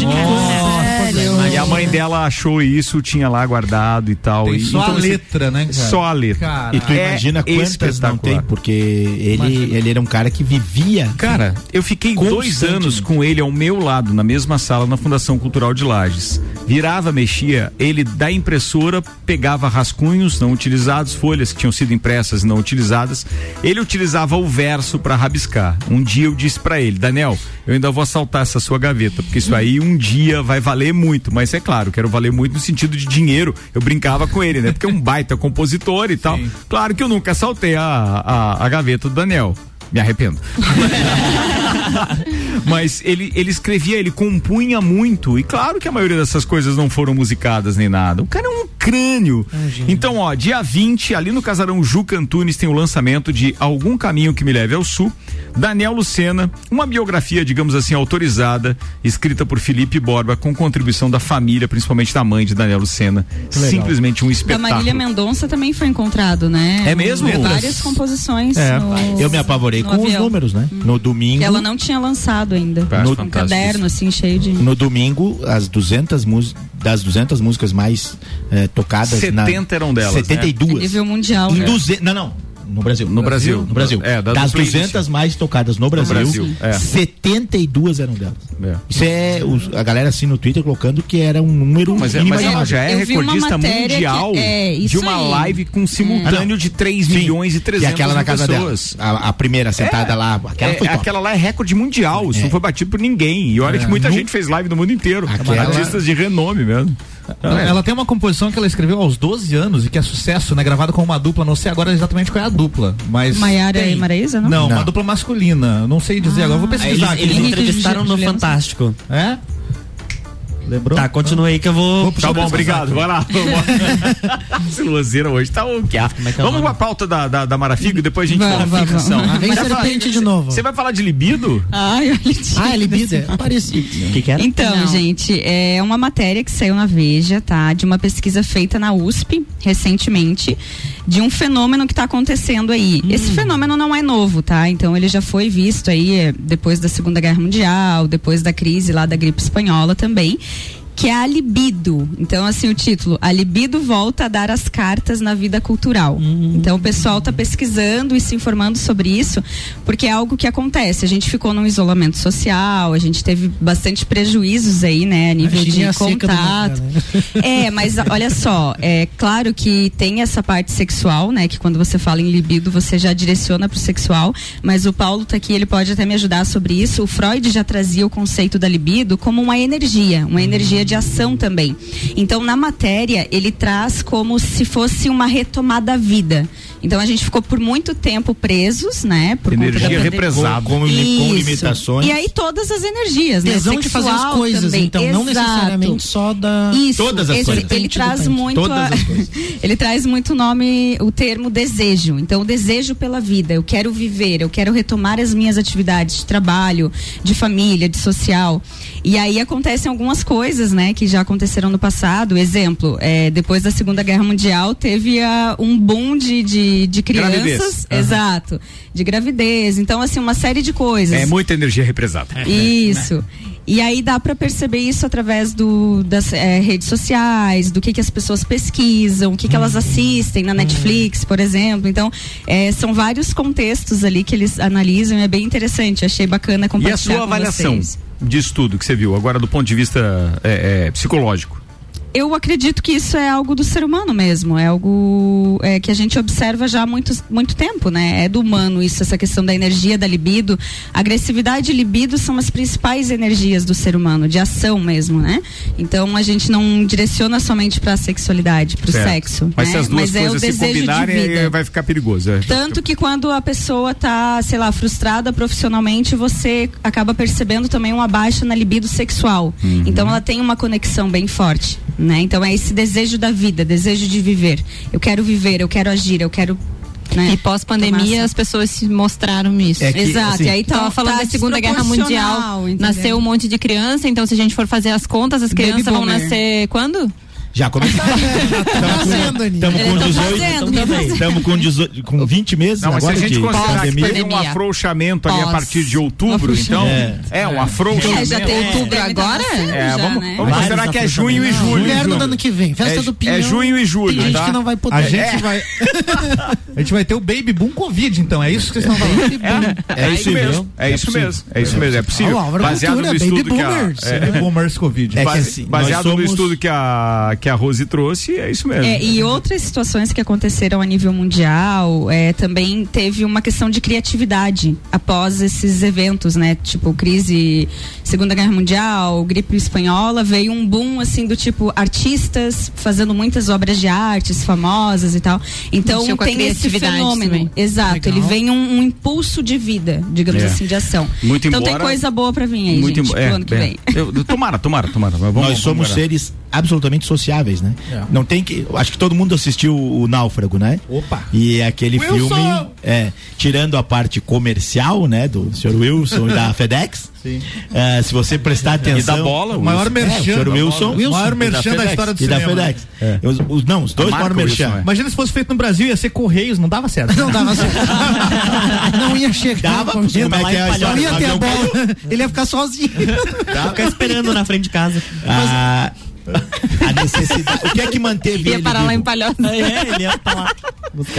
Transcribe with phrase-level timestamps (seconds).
[1.51, 4.45] E a mãe dela achou isso, tinha lá guardado e tal.
[4.45, 5.73] Tem e, só a assim, letra, né, cara?
[5.73, 6.47] Só a letra.
[6.47, 10.43] Cara, E tu É imagina quantas não tem, porque ele, ele era um cara que
[10.43, 11.09] vivia.
[11.17, 15.39] Cara, eu fiquei dois anos com ele ao meu lado, na mesma sala, na Fundação
[15.39, 16.41] Cultural de Lages.
[16.67, 22.47] Virava, mexia, ele da impressora pegava rascunhos não utilizados, folhas que tinham sido impressas e
[22.47, 23.25] não utilizadas.
[23.63, 25.77] Ele utilizava o verso para rabiscar.
[25.89, 27.37] Um dia eu disse para ele, Daniel,
[27.69, 31.31] eu ainda vou assaltar essa sua gaveta, porque isso aí um dia vai valer muito.
[31.31, 33.53] Mas é claro, quero valer muito no sentido de dinheiro.
[33.75, 34.71] Eu brincava com ele, né?
[34.71, 36.39] Porque é um baita compositor e tal.
[36.67, 39.53] Claro que eu nunca assaltei a, a, a gaveta do Daniel.
[39.91, 40.39] Me arrependo.
[42.65, 45.37] Mas ele, ele escrevia, ele compunha muito.
[45.37, 48.23] E claro que a maioria dessas coisas não foram musicadas nem nada.
[48.23, 49.45] O cara é um crânio.
[49.87, 54.33] Então, ó, dia 20, ali no Casarão Juca Antunes, tem o lançamento de Algum Caminho
[54.33, 55.11] que Me Leve ao Sul.
[55.57, 61.67] Daniel Lucena, uma biografia, digamos assim, autorizada, escrita por Felipe Borba, com contribuição da família,
[61.67, 63.25] principalmente da mãe de Daniel Lucena.
[63.55, 63.69] legal.
[63.69, 64.69] Simplesmente um Da espetáculo.
[64.69, 66.83] Marília Mendonça também foi encontrado, né?
[66.85, 67.27] É mesmo?
[67.41, 68.55] Várias composições.
[68.57, 70.23] É, no- eu me apavorei no com os avião.
[70.23, 70.67] números, né?
[70.71, 71.43] No domingo.
[71.43, 72.87] Ela não tinha lançado ainda.
[72.91, 74.49] Acho Um caderno, assim, cheio de.
[74.51, 78.17] No domingo, as 200 músicas, das 200 músicas mais
[78.51, 79.19] eh, tocadas.
[79.19, 80.21] 70 eram delas, né?
[80.21, 80.79] 72.
[80.79, 81.51] Nível mundial.
[81.55, 81.65] Em né?
[81.65, 82.49] 200, não, não.
[82.69, 83.09] No Brasil.
[83.09, 83.57] No Brasil.
[83.67, 83.99] No Brasil.
[84.03, 84.75] É, da- das do playlist.
[84.75, 86.73] 200 mais tocadas no Brasil, Brasil, é.
[86.73, 88.35] 72 eram delas.
[88.61, 88.75] É.
[88.87, 92.21] Isso é os- a galera assim no Twitter colocando que era um número Mas, é,
[92.23, 95.29] mas ela já é recordista mundial que- é, de uma aí.
[95.31, 97.15] live com simultâneo de 3 Sim.
[97.15, 98.93] milhões e 300 E aquela na casa pessoas.
[98.95, 99.19] dela.
[99.19, 100.15] A, a primeira sentada É.
[100.15, 100.99] lá, aquela É, foi top.
[100.99, 102.43] aquela lá é recorde mundial, isso É.
[102.43, 103.49] não foi batido por ninguém.
[103.49, 105.27] E olha É, que muita nu- gente fez live no mundo inteiro.
[105.27, 106.95] Aquela- Artistas de renome mesmo.
[107.41, 110.55] Ela, ela tem uma composição que ela escreveu aos 12 anos e que é sucesso,
[110.55, 110.63] né?
[110.63, 113.37] Gravada com uma dupla, não sei agora exatamente qual é a dupla, mas.
[113.37, 113.93] Maiara tem.
[113.93, 114.49] e Maraísa, não?
[114.49, 114.77] Não, Não.
[114.77, 115.87] uma dupla masculina.
[115.87, 117.23] Não sei dizer agora, vou pesquisar eles, aqui.
[117.23, 118.17] eles entrevistaram no.
[118.17, 118.93] Fantástico.
[119.09, 119.37] É?
[120.69, 120.97] Lembrou?
[120.97, 122.11] Tá, continua aí que eu vou.
[122.13, 122.93] Tá bom, obrigado.
[122.93, 123.25] Vai lá.
[123.29, 124.69] Vamos.
[124.71, 125.97] Esse luzeiro hoje tá o que?
[125.97, 126.61] é que é o Vamos nome?
[126.63, 129.19] pra pauta da, da, da Marafigo e depois a gente Vamos, fala vamos, fixação.
[129.19, 129.35] vamos.
[129.35, 130.51] Ah, vem vai serpente falar- de novo.
[130.51, 131.65] Você vai falar de libido?
[131.71, 132.19] Ai, olha
[132.57, 133.87] Ah, é libido, é parecido.
[134.07, 134.41] O que, que era?
[134.43, 134.87] Então, Não.
[134.87, 137.73] gente, é uma matéria que saiu na Veja, tá?
[137.73, 140.57] De uma pesquisa feita na USP recentemente,
[141.07, 143.01] de um fenômeno que está acontecendo aí.
[143.09, 144.69] Esse fenômeno não é novo, tá?
[144.69, 148.91] Então ele já foi visto aí é, depois da Segunda Guerra Mundial, depois da crise
[148.91, 150.37] lá da gripe espanhola também.
[150.99, 152.09] Que é a libido.
[152.17, 156.17] Então, assim, o título: A libido volta a dar as cartas na vida cultural.
[156.55, 159.41] Então, o pessoal está pesquisando e se informando sobre isso,
[159.85, 161.05] porque é algo que acontece.
[161.05, 165.63] A gente ficou num isolamento social, a gente teve bastante prejuízos aí, né, a nível
[165.63, 166.81] de a do contato.
[166.81, 167.23] né?
[167.41, 171.47] É, mas olha só, é claro que tem essa parte sexual, né?
[171.47, 175.37] Que quando você fala em libido, você já direciona pro sexual, mas o Paulo tá
[175.37, 177.03] aqui, ele pode até me ajudar sobre isso.
[177.03, 181.37] O Freud já trazia o conceito da libido como uma energia, uma energia de ação
[181.37, 181.75] também.
[182.17, 186.49] Então, na matéria, ele traz como se fosse uma retomada à vida.
[186.81, 189.37] Então, a gente ficou por muito tempo presos, né?
[189.41, 190.61] Por conta da Energia represada.
[190.61, 191.33] Com, com Isso.
[191.33, 192.07] limitações.
[192.07, 193.51] E aí todas as energias, né?
[193.53, 194.85] Tesão de fazer as coisas, também.
[194.85, 195.47] então, não Exato.
[195.49, 196.71] necessariamente só da.
[196.75, 197.71] Isso, Todas as esse- coisas.
[197.71, 199.29] ele traz muito Todas a- as coisas.
[199.61, 202.17] ele traz muito o nome, o termo desejo.
[202.19, 203.53] Então, o desejo pela vida.
[203.53, 206.91] Eu quero viver, eu quero retomar as minhas atividades de trabalho,
[207.23, 208.61] de família, de social.
[209.03, 212.37] E aí acontecem algumas coisas, né, que já aconteceram no passado.
[212.37, 217.31] Exemplo, é, depois da Segunda Guerra Mundial teve ah, um boom de, de, de crianças.
[217.31, 217.87] Gravidez.
[217.89, 218.61] Exato.
[218.93, 219.77] De gravidez.
[219.77, 221.19] Então, assim, uma série de coisas.
[221.19, 222.29] É muita energia represada.
[222.47, 223.23] Isso.
[223.67, 228.01] E aí dá para perceber isso através do, das eh, redes sociais, do que, que
[228.01, 231.87] as pessoas pesquisam, o que, que elas assistem na Netflix, por exemplo.
[231.87, 232.11] Então,
[232.47, 236.03] eh, são vários contextos ali que eles analisam e é bem interessante.
[236.03, 237.99] Achei bacana E compartilhar a sua avaliação vocês.
[238.19, 239.99] disso tudo que você viu, agora do ponto de vista
[240.43, 241.61] é, é, psicológico?
[242.13, 245.93] Eu acredito que isso é algo do ser humano mesmo, é algo é, que a
[245.93, 248.25] gente observa já há muito, muito tempo, né?
[248.25, 250.57] É do humano isso, essa questão da energia, da libido.
[250.93, 255.41] Agressividade e libido são as principais energias do ser humano, de ação mesmo, né?
[255.77, 259.51] Então a gente não direciona somente para a sexualidade, para o sexo.
[259.55, 259.71] Mas né?
[259.73, 261.49] se as duas Mas é o coisas se desejo de combinarem, vida.
[261.49, 262.31] vai ficar perigoso.
[262.31, 262.39] é.
[262.39, 268.07] Tanto que quando a pessoa tá, sei lá, frustrada profissionalmente, você acaba percebendo também uma
[268.07, 269.53] baixa na libido sexual.
[269.63, 269.83] Uhum.
[269.85, 272.21] Então ela tem uma conexão bem forte, né?
[272.21, 274.63] Então é esse desejo da vida, desejo de viver.
[274.91, 276.57] Eu quero viver, eu quero agir, eu quero
[277.15, 279.83] né, E pós-pandemia as pessoas se mostraram isso.
[279.83, 282.87] É que, Exato, assim, e aí tá, Tava falando tá da Segunda Guerra Mundial, entendeu?
[282.87, 285.85] nasceu um monte de criança, então se a gente for fazer as contas, as crianças
[285.85, 287.11] vão nascer quando?
[287.51, 289.67] Já fazendo, Aninha.
[289.67, 290.29] Estamos com tá 18.
[290.29, 291.13] fazendo, tá fazendo.
[291.13, 293.95] Estamos com 18, com 20 meses Não, mas se a agora gente de considerar que
[293.95, 296.85] teve um afrouxamento ali a partir de outubro, então.
[296.85, 297.19] É.
[297.31, 298.19] É, um afrouxamento.
[298.21, 299.43] É, já tem outubro Deve tá agora?
[299.43, 300.33] É, já, vamos, né?
[300.37, 301.83] vamos considerar que é junho e julho.
[301.83, 303.35] Inverno do ano que vem, festa É- do Pinhão.
[303.35, 304.45] é junho e julho, Tem gente tá?
[304.45, 304.95] que não vai poder.
[304.95, 305.37] A gente É.
[305.37, 305.61] vai.
[306.75, 308.43] a gente vai ter o Baby Boom Covid, então.
[308.43, 309.79] É isso que vocês estão falando.
[309.95, 310.71] É, é isso mesmo.
[310.77, 311.43] É É isso mesmo.
[311.53, 311.97] É isso mesmo.
[311.97, 312.51] É possível.
[312.59, 313.69] Baseado no estudo que a.
[313.69, 314.03] Boomers.
[314.03, 315.19] é, Baby Boomers Covid.
[315.19, 315.25] É
[315.67, 318.83] baseado no estudo que a, que a Rose trouxe, é isso mesmo.
[318.85, 323.79] É, e outras situações que aconteceram a nível mundial, é, também teve uma questão de
[323.81, 326.55] criatividade após esses eventos, né?
[326.61, 327.67] Tipo, crise,
[328.03, 333.79] Segunda Guerra Mundial, gripe espanhola, veio um boom, assim, do tipo, artistas fazendo muitas obras
[333.79, 335.41] de artes famosas e tal.
[335.71, 337.31] Então, Mexeu tem esse fenômeno.
[337.31, 337.51] também.
[337.55, 338.13] Exato, Legal.
[338.17, 340.47] ele vem um, um impulso de vida, digamos É.
[340.47, 341.07] assim, de ação.
[341.23, 343.45] Muito então embora- tem coisa boa pra vir aí, Muito gente, embo- pro é, ano
[343.45, 343.57] que é.
[343.57, 343.77] vem.
[343.95, 345.15] Eu- tomara, tomara, tomara.
[345.17, 347.05] Vamos, Nós somos vamos seres absolutamente
[347.61, 347.73] né?
[348.11, 348.65] Não tem que.
[348.75, 350.79] Acho que todo mundo assistiu o Náufrago, né?
[350.89, 351.23] Opa!
[351.31, 352.27] E aquele Wilson!
[352.35, 355.75] filme, é, tirando a parte comercial, né, do Sr.
[355.75, 357.09] Wilson e da FedEx.
[357.21, 357.41] Sim.
[357.73, 359.15] é, se você prestar atenção.
[359.15, 360.15] E da bola, O maior é, merchan.
[360.15, 360.45] o Sr.
[360.45, 360.91] da Wilson.
[360.93, 362.55] O maior e da merchan da FedEx, história do e da cinema.
[362.61, 362.87] FedEx.
[363.23, 364.77] Os- os- não, os dois marca maior Wilson, merchan.
[364.77, 364.81] é.
[364.81, 367.13] Imagina se fosse feito no Brasil, ia ser Correios, não dava certo.
[367.19, 367.75] Não dava certo.
[368.97, 369.71] não ia chegar.
[369.79, 371.01] Dava, com como é que é a Não história?
[371.01, 371.69] ia ter a bola.
[372.09, 372.89] Ele ia ficar sozinho.
[372.89, 375.01] Ficar esperando na frente de casa.
[375.27, 375.91] Ah,
[376.87, 377.59] A necessidade.
[377.67, 379.01] O que é que manteve Ia ele parar lá em?
[379.01, 379.35] Palhoça.
[379.51, 380.53] É, ele ia falar.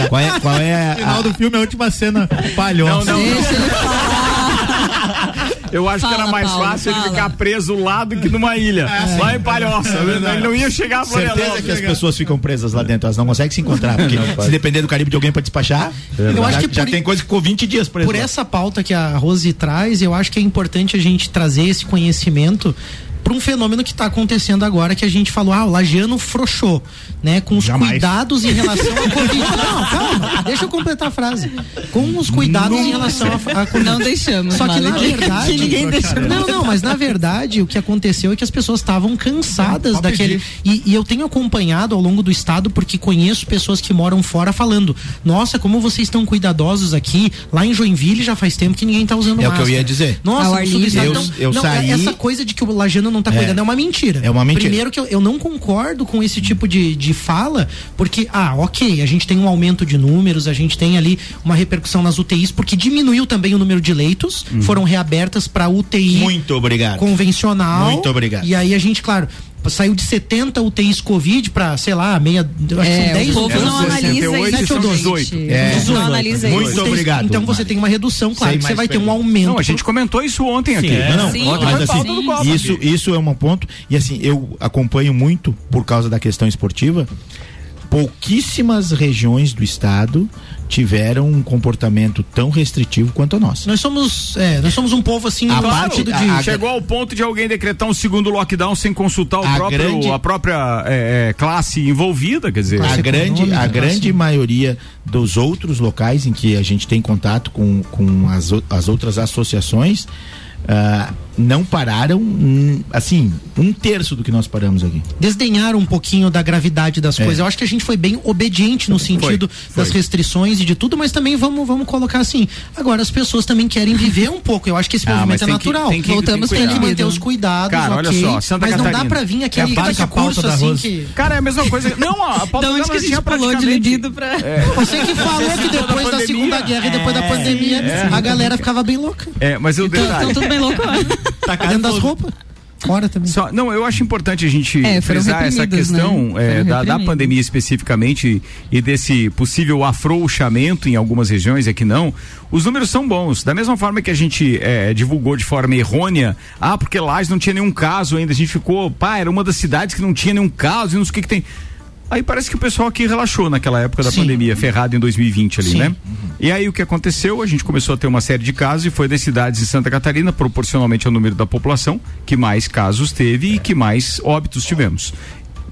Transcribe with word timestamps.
Qual 0.09 0.19
é, 0.21 0.39
qual 0.41 0.57
é 0.57 0.95
Final 0.97 1.19
a, 1.19 1.21
do 1.21 1.33
filme, 1.33 1.55
a 1.55 1.59
última 1.61 1.89
cena, 1.89 2.27
palhoça. 2.57 3.05
Não, 3.05 3.17
não. 3.17 3.23
Deixa 3.23 3.53
ele 3.53 3.69
falar. 3.69 5.51
Eu 5.71 5.87
acho 5.87 6.05
que 6.05 6.11
Fala, 6.11 6.23
era 6.23 6.31
mais 6.31 6.49
Paulo, 6.49 6.65
fácil 6.65 6.91
ele 6.91 6.99
fala. 6.99 7.09
ficar 7.11 7.29
preso 7.29 7.75
lá 7.75 8.03
do 8.03 8.17
que 8.17 8.27
numa 8.27 8.57
ilha. 8.57 8.85
lá 9.17 9.33
em 9.35 9.39
Palhoça. 9.39 9.97
ele 9.99 10.41
não 10.41 10.53
ia 10.53 10.69
chegar 10.69 10.99
a 11.01 11.05
certeza 11.05 11.29
Florianópolis. 11.33 11.65
que 11.65 11.71
as 11.71 11.79
pessoas 11.79 12.17
ficam 12.17 12.37
presas 12.37 12.73
lá 12.73 12.83
dentro, 12.83 13.07
elas 13.07 13.15
não 13.15 13.25
conseguem 13.25 13.51
se 13.51 13.61
encontrar. 13.61 13.95
Porque 13.95 14.17
se 14.43 14.49
depender 14.51 14.81
do 14.81 14.87
Caribe 14.89 15.09
de 15.09 15.15
alguém 15.15 15.31
pra 15.31 15.41
despachar, 15.41 15.89
Eu 16.19 16.43
acho 16.43 16.59
já, 16.61 16.67
que 16.67 16.75
já 16.75 16.83
por- 16.83 16.91
tem 16.91 17.01
coisa 17.01 17.21
que 17.21 17.25
ficou 17.25 17.39
20 17.39 17.65
dias 17.65 17.87
preso. 17.87 18.05
Por 18.09 18.15
lá. 18.17 18.21
essa 18.21 18.43
pauta 18.43 18.83
que 18.83 18.93
a 18.93 19.15
Rose 19.15 19.53
traz, 19.53 20.01
eu 20.01 20.13
acho 20.13 20.29
que 20.29 20.39
é 20.39 20.41
importante 20.41 20.97
a 20.97 20.99
gente 20.99 21.29
trazer 21.29 21.63
esse 21.69 21.85
conhecimento 21.85 22.75
para 23.23 23.33
um 23.33 23.39
fenômeno 23.39 23.83
que 23.83 23.91
está 23.91 24.05
acontecendo 24.05 24.63
agora, 24.63 24.95
que 24.95 25.05
a 25.05 25.09
gente 25.09 25.31
falou, 25.31 25.53
ah, 25.53 25.65
o 25.65 25.69
Lagiano 25.71 26.17
frouxou, 26.17 26.81
né? 27.23 27.39
Com 27.41 27.57
os 27.57 27.63
Jamais. 27.65 27.91
cuidados 27.91 28.43
em 28.45 28.51
relação 28.51 28.91
à 28.91 29.09
Covid. 29.09 29.39
Não, 29.39 29.85
calma, 29.89 30.43
deixa 30.45 30.65
eu 30.65 30.69
completar 30.69 31.07
a 31.07 31.11
frase. 31.11 31.51
Com 31.91 32.17
os 32.17 32.29
cuidados 32.29 32.77
em 32.79 32.89
relação 32.91 33.27
à 33.55 33.65
Covid. 33.65 33.83
Não 33.89 33.99
deixamos. 33.99 34.55
Só 34.55 34.67
que 34.67 34.79
na 34.79 34.91
verdade. 34.91 35.51
que 35.51 35.57
ninguém 35.59 35.89
deixou. 35.89 36.19
Não, 36.21 36.47
não, 36.47 36.65
mas 36.65 36.81
na 36.81 36.95
verdade 36.95 37.61
o 37.61 37.67
que 37.67 37.77
aconteceu 37.77 38.31
é 38.31 38.35
que 38.35 38.43
as 38.43 38.51
pessoas 38.51 38.79
estavam 38.79 39.15
cansadas 39.15 39.99
daquele. 40.01 40.41
E, 40.63 40.83
e 40.85 40.93
eu 40.93 41.03
tenho 41.03 41.25
acompanhado 41.25 41.95
ao 41.95 42.01
longo 42.01 42.21
do 42.23 42.31
estado, 42.31 42.69
porque 42.69 42.97
conheço 42.97 43.45
pessoas 43.45 43.79
que 43.81 43.93
moram 43.93 44.21
fora 44.23 44.51
falando: 44.53 44.95
Nossa, 45.23 45.57
como 45.59 45.79
vocês 45.79 46.07
estão 46.07 46.25
cuidadosos 46.25 46.93
aqui. 46.93 47.31
Lá 47.51 47.65
em 47.65 47.73
Joinville 47.73 48.23
já 48.23 48.35
faz 48.35 48.55
tempo 48.57 48.75
que 48.77 48.85
ninguém 48.85 49.05
tá 49.05 49.15
usando 49.15 49.41
É 49.41 49.47
o 49.47 49.51
que 49.51 49.57
eu 49.57 49.59
máscara. 49.59 49.71
ia 49.71 49.83
dizer. 49.83 50.19
Nossa, 50.23 50.49
Eu- 51.37 51.47
eu 51.47 51.53
não, 51.53 51.61
saí- 51.61 51.91
Essa 51.91 52.13
coisa 52.13 52.43
de 52.45 52.53
que 52.53 52.63
o 52.63 52.67
Não 53.11 53.21
tá 53.21 53.31
É. 53.33 53.37
cuidando 53.37 53.59
é 53.59 53.61
uma 53.61 53.75
mentira. 53.75 54.21
É 54.23 54.29
uma 54.29 54.43
mentira. 54.45 54.65
Primeiro 54.65 54.89
que 54.91 54.99
eu, 54.99 55.05
eu 55.05 55.19
não 55.21 55.37
concordo 55.37 56.05
com 56.05 56.23
esse 56.23 56.41
tipo 56.41 56.67
de, 56.67 56.95
de 56.95 57.13
fala, 57.13 57.67
porque, 57.97 58.27
ah, 58.31 58.55
ok, 58.57 59.01
a 59.01 59.05
gente 59.05 59.27
tem 59.27 59.37
um 59.37 59.47
aumento 59.47 59.85
de 59.85 59.97
números, 59.97 60.47
a 60.47 60.53
gente 60.53 60.77
tem 60.77 60.97
ali 60.97 61.19
uma 61.43 61.55
repercussão 61.55 62.01
nas 62.01 62.17
UTIs, 62.17 62.51
porque 62.51 62.75
diminuiu 62.75 63.25
também 63.25 63.53
o 63.53 63.57
número 63.57 63.81
de 63.81 63.93
leitos, 63.93 64.45
foram 64.61 64.83
reabertas 64.83 65.47
para 65.47 65.67
UTI 65.69 66.15
Uhum. 66.15 66.19
Muito 66.21 66.53
obrigado. 66.55 66.97
convencional. 66.99 67.91
Muito 67.91 68.09
obrigado. 68.09 68.45
E 68.45 68.55
aí 68.55 68.73
a 68.73 68.79
gente, 68.79 69.01
claro, 69.01 69.27
saiu 69.69 69.93
de 69.95 70.01
70 70.01 70.61
UTIs 70.61 71.01
Covid 71.01 71.49
para, 71.51 71.77
sei 71.77 71.93
lá, 71.93 72.19
meia. 72.19 72.41
Acho 72.41 72.67
que 72.67 72.73
É, 72.87 73.05
são 73.05 73.13
10 73.13 73.29
o 73.29 73.33
povo 73.33 73.59
não 73.65 73.77
analisa 73.79 74.13
68 74.31 74.53
isso, 74.55 74.63
e 74.63 74.67
são 74.67 74.81
gente. 74.81 74.97
18. 74.97 75.35
É. 75.51 75.83
Não 75.87 76.01
analisa 76.01 76.49
Muito 76.49 76.69
isso. 76.71 76.81
obrigado, 76.81 77.25
Então 77.25 77.45
você 77.45 77.63
tem 77.65 77.77
uma 77.77 77.87
redução, 77.87 78.33
claro, 78.33 78.57
que 78.57 78.63
você 78.63 78.73
vai 78.73 78.87
ter 78.87 78.97
um 78.97 79.09
aumento. 79.11 79.47
Não, 79.47 79.59
a 79.59 79.61
gente 79.63 79.83
comentou 79.83 80.21
isso 80.23 80.45
ontem 80.45 80.77
aqui. 80.77 80.89
Não, 80.91 81.17
não, 81.17 81.31
Sim, 81.31 81.47
ontem 81.47 81.65
mas 81.65 81.73
foi 81.75 81.83
assim, 81.83 81.93
pauta 81.93 82.13
do 82.13 82.23
Copa. 82.25 82.45
isso, 82.47 82.77
isso 82.81 83.13
é 83.13 83.17
um 83.19 83.33
ponto. 83.33 83.67
E 83.89 83.95
assim, 83.95 84.19
eu 84.21 84.55
acompanho 84.59 85.13
muito 85.13 85.53
por 85.69 85.85
causa 85.85 86.09
da 86.09 86.19
questão 86.19 86.47
esportiva. 86.47 87.07
Pouquíssimas 87.91 88.91
regiões 88.91 89.51
do 89.51 89.61
estado 89.61 90.27
tiveram 90.69 91.29
um 91.29 91.43
comportamento 91.43 92.23
tão 92.23 92.49
restritivo 92.49 93.11
quanto 93.11 93.35
a 93.35 93.39
nossa. 93.39 93.69
Nós 93.69 93.81
somos, 93.81 94.37
é, 94.37 94.61
nós 94.61 94.73
somos 94.73 94.93
um 94.93 95.01
povo 95.01 95.27
assim, 95.27 95.49
A 95.51 95.61
parte- 95.61 96.01
de. 96.01 96.09
a- 96.13 96.37
a- 96.37 96.41
Chegou 96.41 96.69
ao 96.69 96.81
ponto 96.81 97.13
de 97.13 97.21
alguém 97.21 97.49
decretar 97.49 97.87
um 97.89 97.93
segundo 97.93 98.29
lockdown 98.29 98.73
sem 98.75 98.93
consultar 98.93 99.41
o 99.41 99.45
A 99.45 99.55
próprio, 99.55 99.77
grande- 99.77 100.09
a 100.09 100.17
própria 100.17 100.83
é, 100.87 101.29
é, 101.29 101.33
classe 101.33 101.81
envolvida, 101.81 102.49
quer 102.49 102.61
dizer. 102.61 102.81
A 102.81 102.95
grande, 102.95 103.51
a 103.53 103.67
grande 103.67 104.13
maioria 104.13 104.77
dos 105.05 105.35
outros 105.35 105.79
locais 105.81 106.25
em 106.25 106.31
que 106.31 106.55
a 106.55 106.61
gente 106.63 106.87
tem 106.87 107.01
contato 107.01 107.51
com, 107.51 107.83
com 107.91 108.29
as, 108.29 108.51
as 108.69 108.87
outras 108.87 109.17
associações 109.17 110.07
ah, 110.67 111.11
não 111.37 111.63
pararam, 111.63 112.21
assim, 112.91 113.33
um 113.57 113.71
terço 113.73 114.15
do 114.15 114.23
que 114.23 114.31
nós 114.31 114.47
paramos 114.47 114.83
aqui. 114.83 115.01
desdenharam 115.19 115.79
um 115.79 115.85
pouquinho 115.85 116.29
da 116.29 116.41
gravidade 116.41 116.99
das 117.01 117.19
É. 117.19 117.23
coisas. 117.23 117.39
Eu 117.39 117.45
acho 117.45 117.57
que 117.57 117.63
a 117.63 117.67
gente 117.67 117.83
foi 117.83 117.95
bem 117.97 118.19
obediente 118.23 118.89
no 118.91 118.99
sentido 118.99 119.49
foi. 119.69 119.83
das 119.83 119.91
restrições 119.93 120.59
e 120.59 120.65
de 120.65 120.75
tudo, 120.75 120.97
mas 120.97 121.11
também 121.11 121.35
vamos, 121.37 121.65
vamos 121.65 121.87
colocar 121.87 122.19
assim. 122.19 122.47
Agora 122.75 123.01
as 123.01 123.09
pessoas 123.09 123.45
também 123.45 123.67
querem 123.67 123.95
viver 123.95 124.29
um 124.29 124.39
pouco. 124.41 124.67
Eu 124.69 124.75
acho 124.77 124.89
que 124.89 124.97
esse 124.97 125.07
Ah, 125.09 125.15
movimento 125.15 125.43
é 125.43 125.45
tem 125.47 125.57
que- 125.57 125.65
natural. 125.69 125.89
tem 125.89 126.01
que- 126.01 126.11
Voltamos 126.11 126.49
tem 126.49 126.59
que 126.59 126.65
Tem 126.65 126.67
que 126.67 126.73
cuidar. 126.79 126.87
manter 126.89 127.03
os 127.05 127.17
cuidados, 127.17 127.71
Cara, 127.71 127.95
olha 127.95 128.09
ok, 128.09 128.21
só, 128.21 128.41
Santa 128.41 128.65
mas 128.67 128.75
não 128.75 128.83
dá 128.85 128.91
Catarina. 128.91 129.09
pra 129.15 129.23
vir 129.23 129.43
aquele 129.45 129.71
É 129.71 129.73
a 130.01 130.07
pauta 130.07 130.41
da 130.41 130.53
assim 130.53 130.75
que... 130.75 131.07
Cara, 131.15 131.35
é 131.35 131.37
a 131.37 131.41
mesma 131.41 131.67
coisa. 131.69 131.95
Não, 131.97 132.23
a 132.23 132.45
Paulo 132.45 132.61
Da 132.67 132.73
onde 132.73 132.83
que 132.89 132.97
a 132.97 132.99
gente 132.99 133.57
de 133.59 133.65
Libido 133.65 134.11
pra. 134.11 134.37
Você 134.75 134.97
que 134.99 135.15
falou 135.15 135.49
que 135.51 135.69
depois 135.69 135.87
da. 136.51 136.57
Segunda 136.57 136.61
Guerra 136.61 136.87
e 136.87 136.89
depois 136.91 137.15
da 137.15 137.21
pandemia, 137.23 137.81
a 138.11 138.21
galera 138.21 138.57
ficava 138.57 138.83
bem 138.83 138.97
louca. 138.97 139.27
É, 139.39 139.57
mas 139.57 139.79
o 139.79 139.85
Então, 139.85 140.01
detalhe. 140.03 140.29
então 140.31 140.41
tudo 140.41 140.49
bem 140.49 140.59
louco. 140.59 140.81
Tá 141.45 141.55
dentro 141.55 141.79
das 141.79 141.97
roupas. 141.97 142.31
Fora 142.79 143.07
também. 143.07 143.29
Só, 143.29 143.51
não, 143.51 143.71
eu 143.71 143.85
acho 143.85 144.01
importante 144.01 144.43
a 144.43 144.49
gente 144.49 144.83
É, 144.83 144.99
frisar 145.01 145.43
essa 145.43 145.61
reprimidos, 145.61 145.91
questão 145.91 146.33
né? 146.33 146.61
é, 146.61 146.63
da, 146.63 146.83
da 146.83 146.99
pandemia 146.99 147.39
especificamente 147.39 148.41
e 148.71 148.81
desse 148.81 149.29
possível 149.31 149.83
afrouxamento 149.83 150.89
em 150.89 150.95
algumas 150.95 151.29
regiões, 151.29 151.67
é 151.67 151.73
que 151.73 151.85
não. 151.85 152.11
Os 152.51 152.65
números 152.65 152.89
são 152.89 153.07
bons. 153.07 153.43
Da 153.43 153.53
mesma 153.53 153.77
forma 153.77 154.01
que 154.01 154.09
a 154.09 154.15
gente 154.15 154.57
é, 154.61 154.93
divulgou 154.95 155.37
de 155.37 155.45
forma 155.45 155.75
errônea, 155.75 156.35
ah, 156.59 156.75
porque 156.77 156.99
lá 156.99 157.21
não 157.29 157.37
tinha 157.37 157.53
nenhum 157.53 157.71
caso 157.71 158.17
ainda, 158.17 158.31
a 158.31 158.35
gente 158.35 158.51
ficou, 158.51 158.89
pá, 158.89 159.17
era 159.19 159.29
uma 159.29 159.43
das 159.43 159.57
cidades 159.57 159.93
que 159.93 160.01
não 160.01 160.13
tinha 160.13 160.33
nenhum 160.33 160.49
caso 160.49 160.95
e 160.95 160.97
não 160.97 161.05
sei 161.05 161.11
o 161.11 161.13
que, 161.13 161.21
que 161.21 161.27
tem. 161.27 161.43
Aí 162.11 162.21
parece 162.21 162.49
que 162.49 162.57
o 162.57 162.59
pessoal 162.59 162.89
aqui 162.89 163.07
relaxou 163.07 163.49
naquela 163.49 163.79
época 163.79 164.03
da 164.03 164.11
Sim. 164.11 164.21
pandemia, 164.23 164.53
ferrado 164.53 164.93
em 164.93 164.99
2020 164.99 165.61
ali, 165.61 165.69
Sim. 165.69 165.77
né? 165.77 165.95
E 166.41 166.51
aí 166.51 166.67
o 166.67 166.73
que 166.73 166.81
aconteceu? 166.81 167.41
A 167.41 167.45
gente 167.45 167.63
começou 167.63 167.95
a 167.95 167.97
ter 167.97 168.05
uma 168.05 168.19
série 168.19 168.43
de 168.43 168.51
casos 168.51 168.85
e 168.85 168.89
foi 168.89 169.07
das 169.07 169.21
cidades 169.21 169.61
de 169.61 169.65
Santa 169.65 169.89
Catarina, 169.89 170.33
proporcionalmente 170.33 171.07
ao 171.07 171.13
número 171.13 171.35
da 171.35 171.45
população, 171.45 172.01
que 172.25 172.35
mais 172.35 172.67
casos 172.67 173.13
teve 173.13 173.53
e 173.55 173.59
que 173.59 173.73
mais 173.73 174.19
óbitos 174.25 174.65
tivemos. 174.65 175.13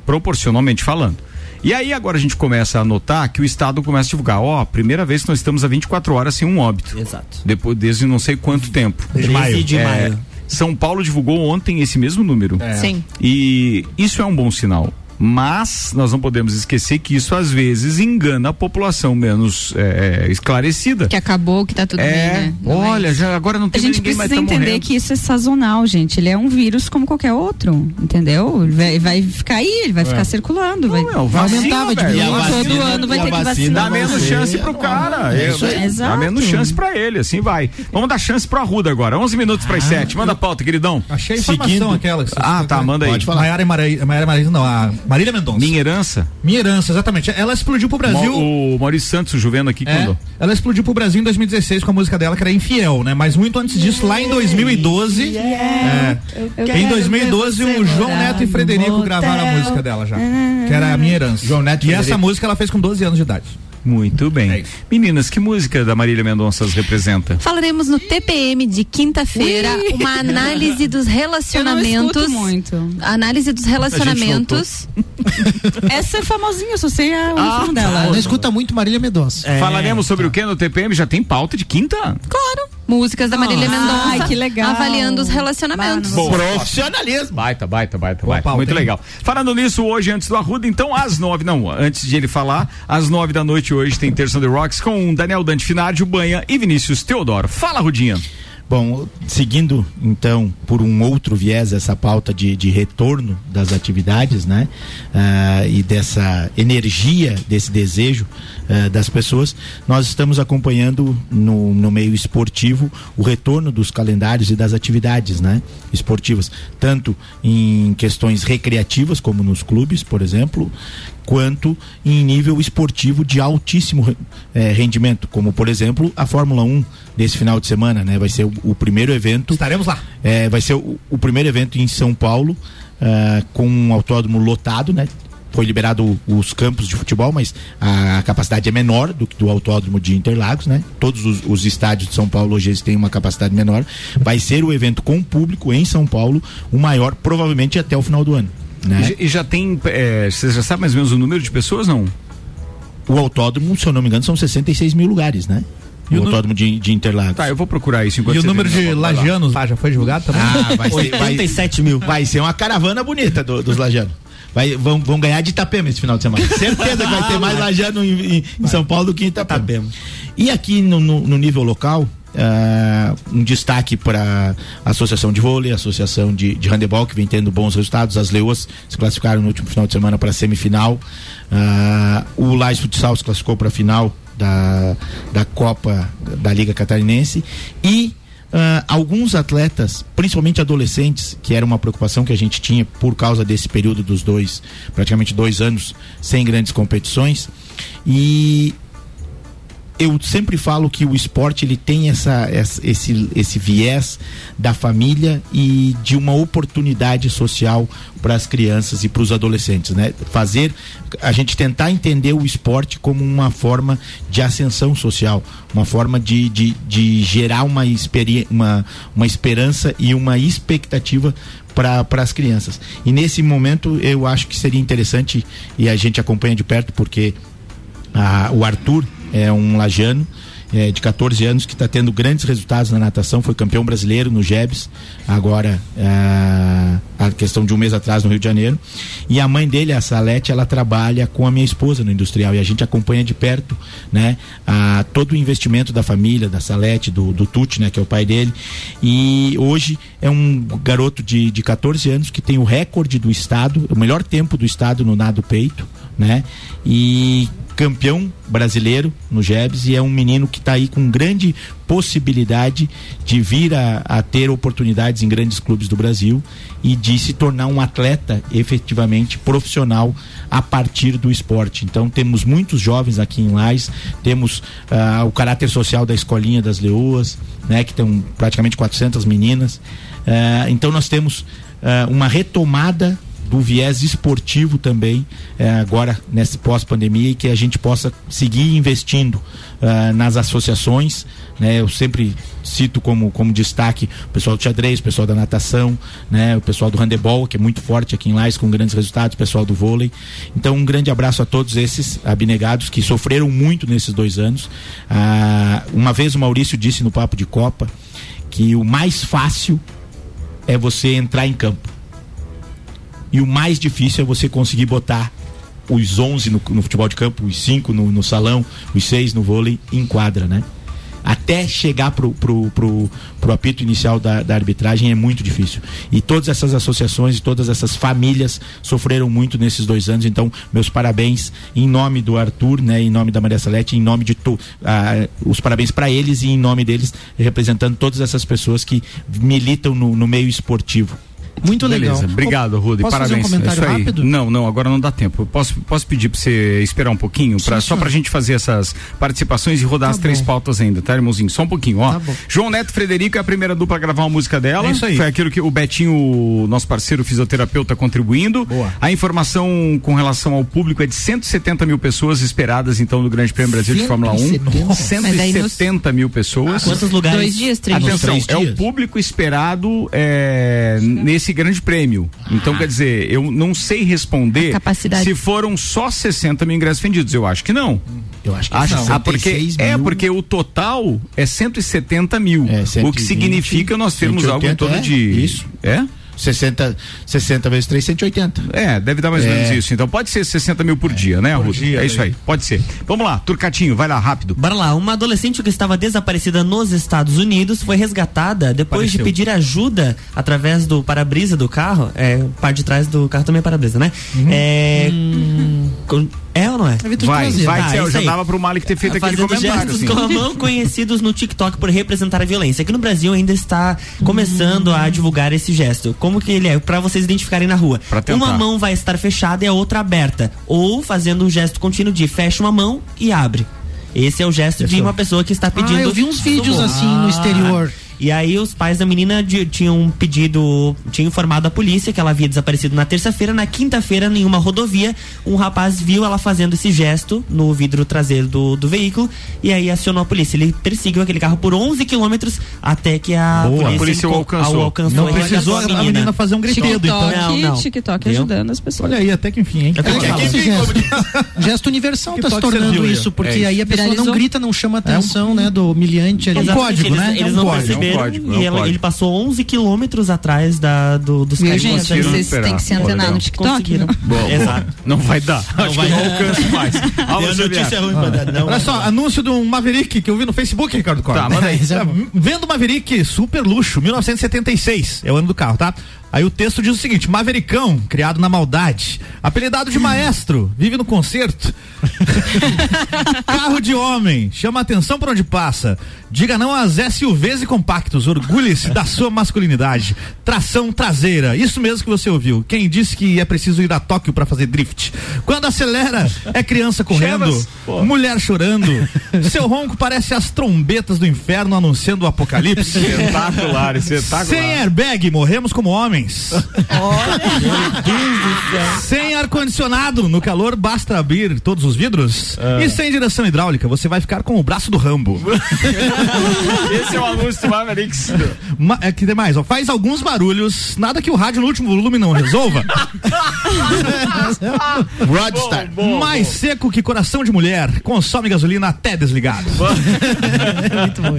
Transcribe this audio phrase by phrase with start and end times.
[0.05, 1.17] Proporcionalmente falando.
[1.61, 4.63] E aí agora a gente começa a notar que o Estado começa a divulgar, ó,
[4.63, 6.97] primeira vez que nós estamos há 24 horas sem um óbito.
[6.97, 7.41] Exato.
[7.43, 9.03] Depois, desde não sei quanto tempo.
[9.13, 9.61] Desde maio.
[9.61, 10.19] de É, maio.
[10.47, 12.57] São Paulo divulgou ontem esse mesmo número.
[12.79, 13.03] Sim.
[13.19, 14.93] E isso é um bom sinal.
[15.19, 20.31] Mas nós não podemos esquecer que isso às vezes engana a população menos é, é,
[20.31, 21.07] esclarecida.
[21.09, 22.53] Que acabou, que tá tudo é, bem, né?
[22.63, 23.19] Não é olha, isso.
[23.19, 24.85] já agora não A tem gente ninguém mais precisa entender morrendo.
[24.85, 26.19] que isso é sazonal, gente.
[26.19, 28.65] Ele é um vírus como qualquer outro, entendeu?
[28.71, 30.87] Vai, vai ficar aí, ele vai ficar circulando.
[30.89, 32.39] vai, meu, vai vacina, aumentar, vai diminuir.
[32.39, 33.83] A Todo ano vai a ter que vacina vacinar.
[33.83, 35.35] Dá menos chance pro cara.
[35.37, 35.75] É isso aí.
[35.75, 36.17] Dá Exato.
[36.17, 37.69] menos chance pra ele, assim vai.
[37.91, 39.17] Vamos dar chance pro Arruda agora.
[39.19, 40.15] 11 minutos para as 7.
[40.15, 41.03] Manda a pauta, queridão.
[41.09, 42.23] Achei a informação aquela.
[42.23, 43.11] que você Ah, tá, manda aí.
[43.11, 43.41] Pode falar.
[43.41, 45.57] Maiara Mara- Maiara Marisa, não, a Marília Mendonça.
[45.59, 46.27] Minha herança.
[46.43, 47.31] Minha herança, exatamente.
[47.35, 48.31] Ela explodiu pro Brasil.
[48.31, 50.17] O Maurício Santos, o Juveno aqui, É, mandou.
[50.39, 53.15] ela explodiu pro Brasil em 2016 com a música dela, que era Infiel, né?
[53.15, 55.35] Mas muito antes disso, lá em 2012.
[55.35, 56.17] é,
[56.77, 60.15] em 2012, o João Neto e Frederico gravaram a música dela já.
[60.15, 61.45] Que era a minha herança.
[61.45, 63.45] João Neto e e essa música ela fez com 12 anos de idade.
[63.89, 64.51] Muito bem.
[64.51, 64.63] É.
[64.91, 67.37] Meninas, que música da Marília Mendonça representa?
[67.39, 69.93] Falaremos no TPM de quinta-feira Ui.
[69.93, 72.21] uma análise dos Eu não relacionamentos.
[72.21, 72.89] escuto muito.
[73.01, 74.87] Análise dos relacionamentos.
[75.89, 77.71] Essa é famosinha, eu só sei a, Ah, tá.
[77.71, 78.03] dela.
[78.05, 79.47] Não escuta muito Marília Mendonça.
[79.59, 80.93] Falaremos sobre o que no TPM?
[80.93, 81.95] Já tem pauta de quinta?
[81.97, 82.68] Claro.
[82.89, 84.03] Músicas da Marília Ah, Mendonça.
[84.07, 84.71] ai, que legal.
[84.71, 86.11] Avaliando os relacionamentos.
[86.13, 87.35] Não Profissionalismo.
[87.35, 88.43] Baita, baita, baita, Boa baita.
[88.43, 88.75] pauta, Muito hein?
[88.75, 88.99] legal.
[89.23, 93.07] Falando nisso, hoje, antes do Arruda, então, às nove, não, antes de ele falar, às
[93.09, 96.57] nove da noite hoje tem Terça the Rocks com Daniel Dante Finardi, o Banha e
[96.57, 97.47] Vinícius Teodoro.
[97.47, 98.17] Fala, Rudinha.
[98.69, 104.67] Bom, seguindo então por um outro viés essa pauta de, de retorno das atividades, né?
[105.11, 108.27] Ah, e dessa energia, desse desejo
[108.69, 109.55] ah, das pessoas,
[109.87, 115.59] nós estamos acompanhando no, no meio esportivo o retorno dos calendários e das atividades, né?
[115.91, 120.71] Esportivas, tanto em questões recreativas, como nos clubes, por exemplo,
[121.25, 124.15] quanto em nível esportivo de altíssimo
[124.53, 126.85] eh, rendimento, como por exemplo a Fórmula 1
[127.17, 128.19] desse final de semana, né?
[128.19, 129.53] Vai ser o, o primeiro evento.
[129.53, 129.97] Estaremos lá.
[130.23, 132.55] É, vai ser o, o primeiro evento em São Paulo
[133.01, 135.07] ah, com um autódromo lotado, né?
[135.51, 139.99] Foi liberado os campos de futebol, mas a capacidade é menor do que do autódromo
[139.99, 140.83] de Interlagos, né?
[140.99, 143.83] Todos os, os estádios de São Paulo hoje eles têm uma capacidade menor.
[144.19, 146.41] Vai ser o evento com público em São Paulo,
[146.71, 148.47] o maior provavelmente até o final do ano.
[148.85, 148.99] Né?
[149.01, 151.49] E já- E já tem, é, você já sabe mais ou menos o número de
[151.51, 152.05] pessoas, não?
[153.07, 155.63] O autódromo, se eu não me engano, são 66 mil lugares, né?
[156.11, 157.35] E o autódromo de, de Interlagos.
[157.35, 159.11] Tá, eu vou procurar isso enquanto E o número de vai lá.
[159.11, 160.41] lagianos lá já foi divulgado também?
[160.41, 161.99] Ah, vai ser, vai, 87 mil.
[161.99, 164.11] Vai ser uma caravana bonita do- dos lajanos.
[164.53, 166.45] Vai, vão, vão ganhar de Itapema esse final de semana.
[166.57, 169.85] Certeza que vai ter mais lajano em, em- em São Paulo do que em Itapema.
[170.37, 175.71] E aqui no, no- no nível local, ah, um destaque para a Associação de Vôlei,
[175.71, 178.17] a Associação de, de Handebol, que vem tendo bons resultados.
[178.17, 180.99] As Leoas se classificaram no último final de semana para a semifinal.
[181.51, 184.95] Ah, o Lais Futsal se classificou para a final da,
[185.33, 187.43] da Copa da Liga Catarinense.
[187.83, 188.13] E
[188.51, 193.45] ah, alguns atletas, principalmente adolescentes, que era uma preocupação que a gente tinha por causa
[193.45, 194.61] desse período dos dois,
[194.95, 197.47] praticamente dois anos sem grandes competições.
[198.05, 198.73] E
[199.99, 204.17] eu sempre falo que o esporte ele tem essa, essa- esse, esse viés
[204.57, 207.87] da família e de uma oportunidade social
[208.21, 210.13] para as crianças e para os adolescentes, né?
[210.31, 210.73] Fazer
[211.21, 213.99] a gente tentar entender o esporte como uma forma
[214.31, 215.43] de ascensão social,
[215.73, 217.83] uma forma de, de, de gerar uma,
[218.49, 218.85] uma,
[219.15, 221.35] uma esperança e uma expectativa
[221.75, 222.79] para as crianças.
[223.05, 225.45] E nesse momento eu acho que seria interessante
[225.77, 227.33] e a gente acompanha de perto porque
[228.13, 230.25] ah, o Arthur é um lajano
[230.73, 234.43] é, de 14 anos que está tendo grandes resultados na natação, foi campeão brasileiro no
[234.43, 234.89] JEBS,
[235.27, 238.77] agora ah, a questão de um mês atrás no Rio de Janeiro.
[239.27, 242.59] E a mãe dele, a Salete, ela trabalha com a minha esposa no industrial e
[242.59, 243.75] a gente acompanha de perto,
[244.11, 248.03] né, a, todo o investimento da família, da Salete, do, do Tuti, né, que é
[248.03, 248.53] o pai dele.
[249.01, 253.87] E hoje é um garoto de, de 14 anos que tem o recorde do estado,
[253.89, 255.87] o melhor tempo do estado no nado peito,
[256.17, 256.43] né?
[256.85, 257.47] E
[257.79, 261.55] campeão brasileiro no JEBS e é um menino que está aí com grande
[261.87, 262.89] possibilidade
[263.23, 266.43] de vir a, a ter oportunidades em grandes clubes do Brasil
[266.83, 270.13] e de se tornar um atleta efetivamente profissional
[270.51, 271.85] a partir do esporte.
[271.85, 273.89] Então temos muitos jovens aqui em Lais,
[274.21, 274.61] temos
[274.91, 277.37] ah, o caráter social da escolinha das Leoas,
[277.69, 279.79] né, que tem praticamente 400 meninas.
[280.27, 281.45] Ah, então nós temos
[281.81, 283.17] ah, uma retomada
[283.49, 285.25] do viés esportivo também,
[285.57, 289.41] eh, agora nesse pós-pandemia, e que a gente possa seguir investindo
[289.81, 291.25] ah, nas associações.
[291.57, 291.79] Né?
[291.79, 295.97] Eu sempre cito como, como destaque o pessoal do xadrez, o pessoal da natação,
[296.29, 296.57] né?
[296.57, 299.37] o pessoal do handebol, que é muito forte aqui em Lais, com grandes resultados, o
[299.37, 300.11] pessoal do vôlei.
[300.55, 304.69] Então, um grande abraço a todos esses abnegados que sofreram muito nesses dois anos.
[305.09, 307.87] Ah, uma vez o Maurício disse no Papo de Copa
[308.49, 309.79] que o mais fácil
[310.67, 311.98] é você entrar em campo.
[313.31, 315.31] E o mais difícil é você conseguir botar
[315.89, 319.41] os 11 no, no futebol de campo, os 5 no, no salão, os 6 no
[319.41, 320.63] vôlei em quadra, né?
[321.23, 323.11] Até chegar pro, pro, pro,
[323.41, 325.81] pro apito inicial da, da arbitragem é muito difícil.
[326.11, 330.25] E todas essas associações e todas essas famílias sofreram muito nesses dois anos.
[330.25, 333.01] Então, meus parabéns em nome do Arthur, né?
[333.01, 334.57] Em nome da Maria Salete, em nome de tu,
[335.45, 339.03] os parabéns para eles e em nome deles, representando todas essas pessoas que
[339.41, 341.17] militam no, no meio esportivo.
[341.65, 342.29] Muito Beleza, legal.
[342.31, 343.01] obrigado, Rudy.
[343.03, 343.47] Posso fazer Parabéns.
[343.47, 343.99] um comentário É isso aí.
[344.03, 344.23] rápido?
[344.23, 345.41] Não, não, agora não dá tempo.
[345.43, 347.99] Eu Posso, posso pedir pra você esperar um pouquinho, pra, Sim, só senhor.
[347.99, 350.45] pra gente fazer essas participações e rodar Tá as três bom.
[350.45, 351.49] pautas ainda, tá, irmãozinho?
[351.49, 352.13] Só um pouquinho, ó.
[352.13, 352.21] Tá.
[352.47, 354.87] João Neto Frederico é a primeira dupla a gravar uma música dela.
[354.87, 355.17] É isso aí.
[355.17, 358.65] Foi aquilo que o Betinho, nosso parceiro fisioterapeuta, contribuindo.
[358.65, 358.93] Boa.
[359.01, 363.53] A informação com relação ao público é de 170 mil pessoas esperadas, então, no Grande
[363.53, 364.37] Prêmio Brasil de Fórmula 1.
[364.37, 365.21] 170?
[365.21, 366.83] Mas aí nos- 170 mil pessoas.
[366.83, 367.39] Quantos lugares?
[367.39, 368.13] Dois dias, três dias.
[368.23, 372.29] Atenção, três é o público esperado é, nesse grande prêmio.
[372.51, 374.73] Então, quer dizer, eu não sei responder
[375.23, 377.33] se foram só 60 mil ingressos vendidos.
[377.33, 378.01] Eu acho que não.
[378.43, 379.13] Eu acho que Acho, não.
[379.13, 380.03] ah, porque, 66 é, mil.
[380.03, 382.65] porque o total é 170 mil.
[382.67, 385.43] É, o que 120, significa nós termos algo em 180, torno é, de.
[385.43, 385.65] isso.
[385.83, 386.03] É?
[386.39, 388.63] 60, 60 vezes 3, 180.
[388.73, 389.55] É, deve dar mais ou É.
[389.55, 389.93] menos isso.
[389.93, 391.81] Então pode ser 60 mil por dia, né, Ruth?
[391.81, 392.81] é isso aí, pode ser.
[393.07, 394.55] Vamos lá, Turcatinho, vai lá, rápido.
[394.55, 399.25] Bora lá, uma adolescente que estava desaparecida nos Estados Unidos foi resgatada depois de Apareceu.
[399.25, 402.11] pedir ajuda através do para-brisa do carro.
[402.15, 404.11] É, parte de trás do carro também é para-brisa, né?
[404.35, 404.47] Uhum.
[404.49, 405.11] É.
[406.07, 406.97] com- é ou não é?
[407.25, 409.81] Vai, vai, Tá, Céu, já dava pro Malik ter feito aquele Fazendo comentário.
[409.81, 410.05] gestos assim.
[410.05, 412.81] com a mão conhecidos no TikTok por representar a violência.
[412.81, 416.15] Aqui no Brasil ainda está começando a divulgar esse gesto.
[416.19, 416.79] Como que ele é?
[416.79, 417.99] Pra vocês identificarem na rua.
[418.33, 420.51] Uma mão vai estar fechada e a outra aberta.
[420.67, 423.65] Ou fazendo um gesto contínuo de fecha uma mão e abre.
[424.13, 425.97] Esse é o gesto de uma pessoa que está pedindo.
[425.99, 427.91] Ah, eu vi uns vídeos assim no exterior.
[428.19, 432.31] E aí os pais da menina de- tinham pedido, tinham informado a polícia que ela
[432.31, 433.53] havia desaparecido na terça-feira.
[433.53, 435.15] Na quinta-feira, em uma rodovia,
[435.45, 439.29] um rapaz viu ela fazendo esse gesto no vidro traseiro do, do veículo
[439.63, 440.57] e aí acionou a polícia.
[440.57, 443.77] Ele perseguiu aquele carro por 11 quilômetros até que a Boa.
[443.77, 444.81] polícia, A polícia o alcançou.
[444.81, 447.31] a- alcançou Não precisou resgatou a menina fazer um gritedo, então.
[447.31, 447.75] Não, não.
[447.75, 449.09] TikTok ajudando as pessoas.
[449.11, 449.93] Olha aí, até que enfim, hein?
[449.97, 450.93] É, esse gesto,
[451.57, 454.33] gesto universal está se TikTok tornando serviu isso, porque É aí a pessoa não Viralizou.
[454.33, 456.59] grita, não chama atenção, né, do humilhante ali.
[456.59, 457.31] Exatamente, código, eles, né?
[457.31, 458.91] Eles É um não código, perceberam é um código, é um e ela- código.
[458.91, 461.81] ele passou 11 quilômetros atrás da, do, dos caras.
[461.81, 462.05] gente?
[462.23, 463.69] Vocês têm que se antenar no TikTok.
[463.69, 464.07] Conseguiram.
[464.07, 464.13] né?
[464.23, 464.49] Boa.
[464.51, 464.87] Exato.
[465.05, 465.63] Não vai dar.
[465.77, 466.31] Acho vai que não dar.
[466.31, 466.95] alcanço mais.
[467.29, 468.51] Alô, notícia ruim pra dar.
[468.51, 471.41] Não, Olha só, anúncio de um Maverick que eu vi no Facebook, Ricardo Costa.
[471.41, 471.79] Tá, manda aí.
[471.89, 472.15] É bom.
[472.33, 475.93] Vendo Maverick super luxo, 1976, é o ano do carro, tá?
[476.31, 481.05] Aí o texto diz o seguinte: Mavericão, criado na maldade, apelidado de maestro, vive no
[481.05, 481.73] concerto.
[483.45, 485.97] Carro de homem, chama atenção por onde passa.
[486.31, 490.15] Diga não às SUVs e compactos, orgulhe-se da sua masculinidade.
[490.45, 492.63] Tração traseira, isso mesmo que você ouviu.
[492.67, 495.11] Quem disse que é preciso ir a Tóquio para fazer drift?
[495.45, 497.67] Quando acelera, é criança correndo,
[498.05, 498.87] mulher chorando.
[499.49, 502.99] Seu ronco parece as trombetas do inferno anunciando o apocalipse.
[502.99, 504.45] Espetacular, espetacular.
[504.45, 505.89] Sem airbag, morremos como
[506.19, 506.51] homens.
[509.01, 512.57] sem ar-condicionado, no calor basta abrir todos os vidros.
[512.59, 512.83] Ah.
[512.83, 515.39] E sem direção hidráulica, você vai ficar com o braço do Rambo.
[516.91, 518.31] Esse é o anúncio do Mavericks.
[518.77, 522.17] Ma é, que demais, ó, faz alguns barulhos, nada que o rádio no último volume
[522.17, 522.83] não resolva.
[525.25, 525.89] Rodstar.
[526.19, 529.69] Mais seco que coração de mulher, consome gasolina até desligado.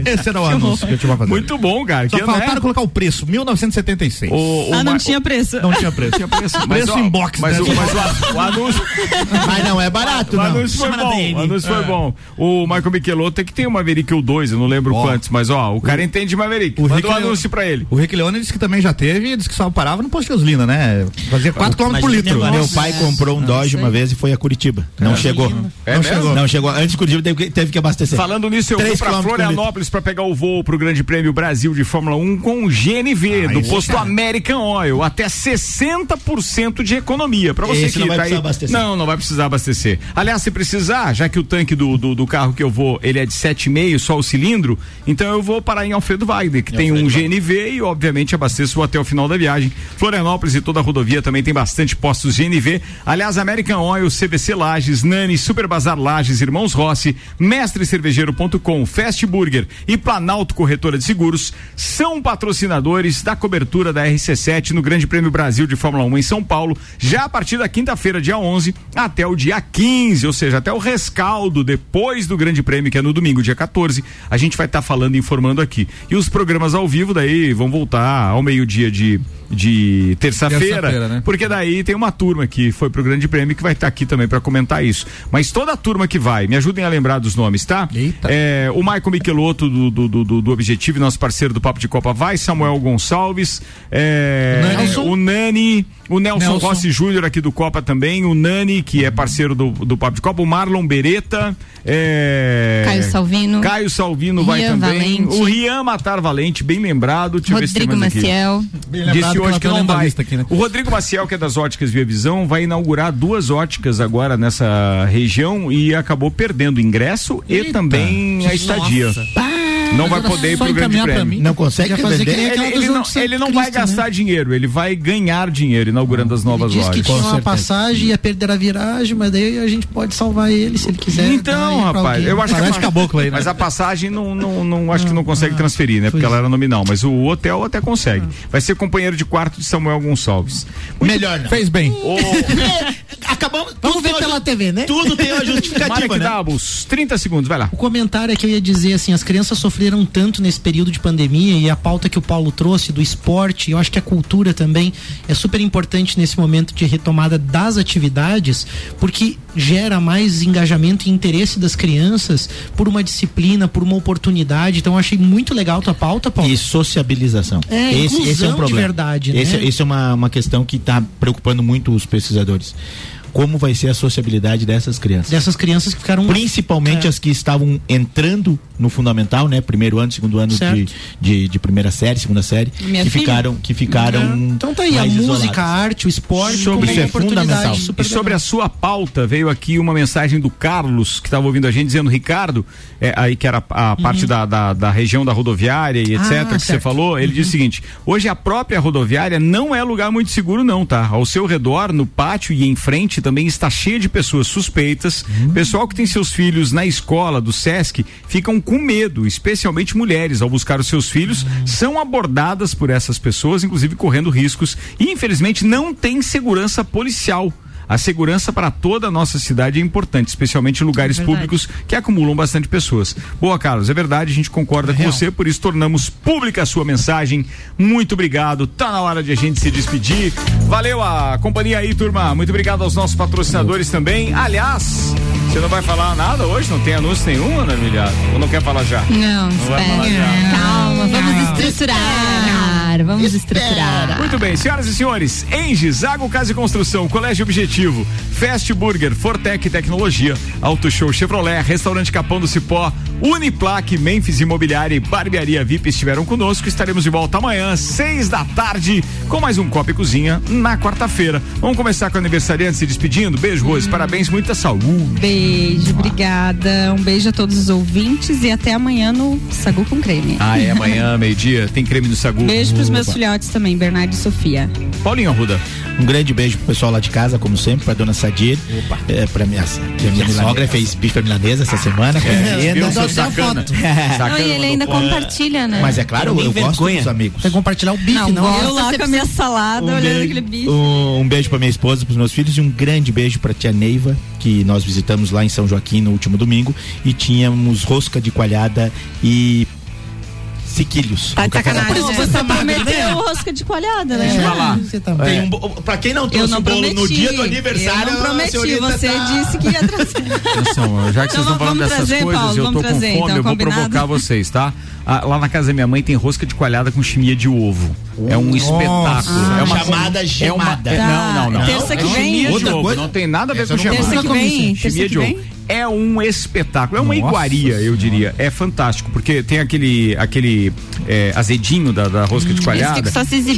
[0.06, 1.30] Esse era o anúncio que eu tinha pra fazer.
[1.30, 2.08] Muito bom, cara.
[2.08, 2.60] Só Que, faltaram né?
[2.60, 4.32] colocar o preço, 1976.
[4.32, 5.60] O, o Ah, não Ma- tinha preço.
[5.60, 6.12] Não tinha preço.
[6.16, 6.68] Tinha preço.
[6.68, 7.62] Preço ó, em box, mas, né?
[7.62, 8.80] o, mas o, o anúncio.
[9.46, 10.44] Mas não é barato, O não.
[10.46, 11.32] anúncio foi na bom.
[11.34, 12.14] O anúncio foi bom.
[12.36, 15.02] O Michael Michelotto tem que ter o Maverick o 2, eu não lembro Ó.
[15.02, 16.78] quantos, mas ó, o cara entende de Maverick.
[16.80, 17.86] o Manda Rick um Leone- anúncio pra ele.
[17.90, 20.28] O Rick Leone disse que também já teve e disse que só parava no posto
[20.28, 21.06] de gasolina, né?
[21.30, 22.38] Fazia 4 km por litro.
[22.50, 24.86] Meu pai comprou um Dodge uma vez e foi a Curitiba.
[24.98, 25.52] Não chegou.
[25.86, 26.34] É não chegou.
[26.34, 26.70] Não chegou.
[26.70, 28.16] Antes de Curitiba teve que, abastecer.
[28.16, 31.74] Falando nisso, eu vou Três pra Florianópolis pra pegar o voo pro Grande Prêmio Brasil
[31.74, 33.96] de Fórmula 1 com o GNV, do esse posto.
[33.96, 35.02] American Oil.
[35.02, 37.54] Até 60% de economia.
[37.54, 38.40] Pra você Esse que não vai tá precisar aí.
[38.40, 38.78] abastecer.
[38.78, 39.98] Não, não vai precisar abastecer.
[40.14, 43.18] Aliás, se precisar, já que o tanque do, do, do carro que eu vou, ele
[43.18, 46.92] é de 7,5, só o cilindro, então eu vou parar em Alfredo Wagner, que tem
[46.92, 49.72] um GNV e, obviamente, abasteço até o final da viagem.
[49.96, 52.80] Florianópolis e toda a rodovia também tem bastante postos GNV.
[53.04, 59.96] Aliás, American Oil, CVC Lages, Nani, Super Bazar Lages, Irmãos Rossi, Mestrecervejeiro.com, Fast Burger e
[59.96, 64.08] Planalto Corretora de Seguros são patrocinadores da cobertura da
[64.50, 67.68] RC7 no Grande Prêmio Brasil de Fórmula 1 em São Paulo, já a partir da
[67.68, 72.62] quinta-feira, dia 11, até o dia 15, ou seja, até o rescaldo depois do Grande
[72.62, 75.86] Prêmio, que é no domingo, dia 14, a gente vai estar falando e informando aqui.
[76.10, 79.20] E os programas ao vivo daí vão voltar ao meio-dia de,
[79.50, 81.22] de terça-feira, Terça-feira, né?
[81.24, 84.26] porque daí tem uma turma que foi pro Grande Prêmio que vai estar aqui também
[84.26, 85.06] para comentar isso.
[85.30, 87.88] Mas toda a turma que vai, me ajudem a lembrar dos nomes, tá?
[87.94, 88.28] Eita.
[88.30, 91.88] É, o Michael Michelotto do, do, do, do, do Objetivo, nosso parceiro do Papo de
[91.88, 92.36] Copa, vai.
[92.36, 95.02] Samuel Gonçalves, é, Nelson.
[95.02, 96.66] o Nani, o Nelson, Nelson.
[96.66, 100.20] Rossi Júnior aqui do Copa também, o Nani, que é parceiro do, do Papo de
[100.20, 103.60] Copa, o Marlon Beretta, é, Caio Salvino.
[103.60, 105.24] Caio Salvino vai também.
[105.24, 105.40] Valente.
[105.40, 107.40] O Rian Matar Valente, bem lembrado.
[107.40, 107.96] Deixa Rodrigo.
[107.96, 108.64] Maciel.
[109.12, 110.08] Disse que hoje ela que tá não vai.
[110.08, 110.46] aqui, né?
[110.48, 115.06] O Rodrigo Maciel, que é das óticas Via Visão, vai inaugurar duas óticas agora nessa
[115.10, 117.72] região e acabou perdendo o ingresso e Eita.
[117.72, 119.12] também a estadia.
[119.96, 121.42] Não vai poder ir pro grande prêmio.
[121.42, 124.94] Não consegue fazer que Ele, ele não, ele não Cristo, vai gastar dinheiro, ele vai
[124.94, 127.24] ganhar dinheiro inaugurando as novas Ele disse que lojas.
[127.24, 130.88] tinha uma passagem, ia perder a viragem, mas daí a gente pode salvar ele se
[130.88, 131.26] ele quiser.
[131.32, 132.24] Então, rapaz, alguém.
[132.24, 133.36] eu acho que Parece caboclo aí, né?
[133.36, 136.10] Mas a passagem não, não, não acho que não consegue transferir, né?
[136.10, 136.84] Porque ela era nominal.
[136.86, 138.26] Mas o hotel até consegue.
[138.50, 140.66] Vai ser companheiro de quarto de Samuel Gonçalves.
[141.00, 141.48] Melhor não.
[141.48, 141.92] Fez bem.
[143.30, 143.74] Acabamos.
[143.80, 144.84] Vamos tudo ver pela TV, né?
[144.84, 146.24] Tudo tem uma justificativa, né?
[146.24, 147.68] Dabos, 30 segundos, vai lá.
[147.72, 150.98] O comentário é que eu ia dizer assim, as crianças sofreram tanto nesse período de
[150.98, 154.52] pandemia e a pauta que o Paulo trouxe do esporte, eu acho que a cultura
[154.52, 154.92] também
[155.28, 158.66] é super importante nesse momento de retomada das atividades,
[158.98, 164.78] porque gera mais engajamento e interesse das crianças por uma disciplina, por uma oportunidade.
[164.78, 166.50] Então eu achei muito legal a tua pauta, Paulo.
[166.50, 167.60] E sociabilização.
[167.68, 168.80] É, esse, esse é um inclusão de problema.
[168.80, 169.64] verdade, esse, né?
[169.64, 172.74] esse é uma, uma questão que está preocupando muito os pesquisadores.
[173.32, 175.30] Como vai ser a sociabilidade dessas crianças?
[175.30, 176.26] Dessas crianças que ficaram.
[176.26, 177.10] Principalmente É.
[177.10, 179.60] as que estavam entrando no fundamental, né?
[179.60, 180.86] Primeiro ano, segundo ano de,
[181.20, 183.24] de, de primeira série, segunda série, Minha que filha.
[183.24, 184.36] ficaram, que ficaram.
[184.36, 185.58] Então tá aí, a mais música, isoladas.
[185.58, 189.48] a arte, o esporte, Sobre- como uma oportunidade super E sobre a sua pauta, veio
[189.50, 192.64] aqui uma mensagem do Carlos, que estava ouvindo a gente, dizendo, Ricardo,
[193.00, 196.40] é, aí que era a parte da, da, da região da rodoviária e etc., Uhum.
[196.40, 196.82] Ah, que você certo.
[196.82, 200.86] falou, ele diz o seguinte: hoje a própria rodoviária não é lugar muito seguro, não,
[200.86, 201.06] tá?
[201.06, 205.24] Ao seu redor, no pátio e em frente, também está cheia de pessoas suspeitas.
[205.28, 205.52] Uhum.
[205.52, 210.48] Pessoal que tem seus filhos na escola do SESC ficam com medo, especialmente mulheres, ao
[210.50, 211.66] buscar os seus filhos, Uhum.
[211.66, 214.76] são abordadas por essas pessoas, inclusive correndo riscos.
[214.98, 217.52] E infelizmente não tem segurança policial.
[217.90, 221.96] A segurança para toda a nossa cidade é importante, especialmente em lugares É públicos que
[221.96, 223.16] acumulam bastante pessoas.
[223.40, 226.84] Boa, Carlos, é verdade, a gente concorda com você, por isso tornamos pública a sua
[226.84, 227.44] mensagem.
[227.76, 228.64] Muito obrigado.
[228.68, 230.32] Tá na hora de a gente se despedir.
[230.68, 232.32] Valeu a companhia aí, turma.
[232.32, 234.32] Muito obrigado aos nossos patrocinadores também.
[234.34, 235.12] Aliás,
[235.48, 236.70] você não vai falar nada hoje?
[236.70, 238.12] Não tem anúncio nenhum, Ana Milhar?
[238.32, 239.02] Ou não quer falar já?
[239.10, 240.24] Não, vai falar espera.
[240.24, 240.56] já.
[240.56, 242.70] Calma, vamos estruturar.
[243.04, 244.18] Vamos estruturar.
[244.18, 247.79] Muito bem, senhoras e senhores, Engie, Zago Casa e Construção, Colégio Objetivo,
[248.32, 255.00] Fast Burger, Fortec Tecnologia, Auto Show Chevrolet, Restaurante Capão do Cipó, Uniplaque, Memphis Imobiliária e
[255.00, 256.68] Barbearia VIP estiveram conosco.
[256.68, 261.42] Estaremos de volta amanhã, seis da tarde, com mais um Copa e Cozinha na quarta-feira.
[261.56, 263.38] Vamos começar com o aniversariante se despedindo.
[263.38, 265.20] Beijo, Rose, parabéns, muita saúde.
[265.20, 266.94] Beijo, obrigada.
[266.98, 270.36] Um beijo a todos os ouvintes e até amanhã no Sagu com Creme.
[270.38, 272.44] Ah, é amanhã, meio-dia, tem creme do Sagu.
[272.44, 273.14] Beijo pros meus Opa.
[273.14, 274.68] filhotes também, Bernardo e Sofia.
[275.02, 275.58] Paulinho Arruda.
[275.98, 278.58] Um grande beijo pro pessoal lá de casa, como sempre, pra dona Sadir.
[279.08, 279.64] É, pra minha,
[280.00, 282.18] minha, minha sogra fez bife milanesa essa semana.
[282.18, 282.90] É, menina.
[282.90, 282.92] viu?
[282.92, 283.64] Sou sacana.
[284.18, 285.78] Não, e ele ainda compartilha, né?
[285.80, 287.42] Mas é claro, eu, eu gosto dos amigos.
[287.42, 288.42] Vai compartilhar o bife, Não, não?
[288.42, 290.68] gosta, Eu lá com a minha salada, Um olhando beijo- aquele bife.
[290.68, 293.72] Um, um beijo pra minha esposa, pros meus filhos e um grande beijo pra tia
[293.72, 298.30] Neiva, que nós visitamos lá em São Joaquim no último domingo e tínhamos rosca de
[298.30, 298.90] coalhada
[299.22, 299.66] e
[300.70, 301.32] sequilhos.
[301.34, 302.04] Tá de café da sacanagem.
[302.16, 302.30] tarde.
[302.32, 304.24] Você prometeu rosca de coalhada, né?
[304.26, 304.78] Deixa eu falar.
[304.78, 306.94] Você tá Tem um bo- pra quem não trouxe não o bolo prometi.
[307.00, 308.50] no dia do aniversário, Eu não prometi.
[308.80, 310.32] Você tá- disse que ia trazer.
[310.60, 312.98] Atenção, já que vocês Então estão falando dessas trazer, coisas, Paulo, eu tô com trazer,
[313.12, 313.74] fome, então, eu vou combinado?
[313.80, 314.72] provocar vocês, tá?
[315.06, 317.94] Ah, lá na casa da minha mãe tem rosca de coalhada com chimia de ovo.
[318.28, 319.58] É um espetáculo.
[319.58, 320.90] é uma Chamada é uma, gemada.
[320.90, 321.66] é- Tá, Não, não, não.
[321.66, 322.12] terça é que vem?
[322.14, 322.82] chimia de Outra ovo.
[322.82, 323.00] coisa?
[323.00, 324.10] Não tem nada a ver Essa com eu não chamada.
[324.12, 324.74] Terça que vem?
[324.76, 325.38] Chimia de ovo.
[325.70, 328.34] É um espetáculo, é uma Nossa iguaria, eu diria.
[328.38, 330.72] É fantástico, porque tem aquele, aquele
[331.06, 333.10] é, azedinho da, da rosca de coalhada.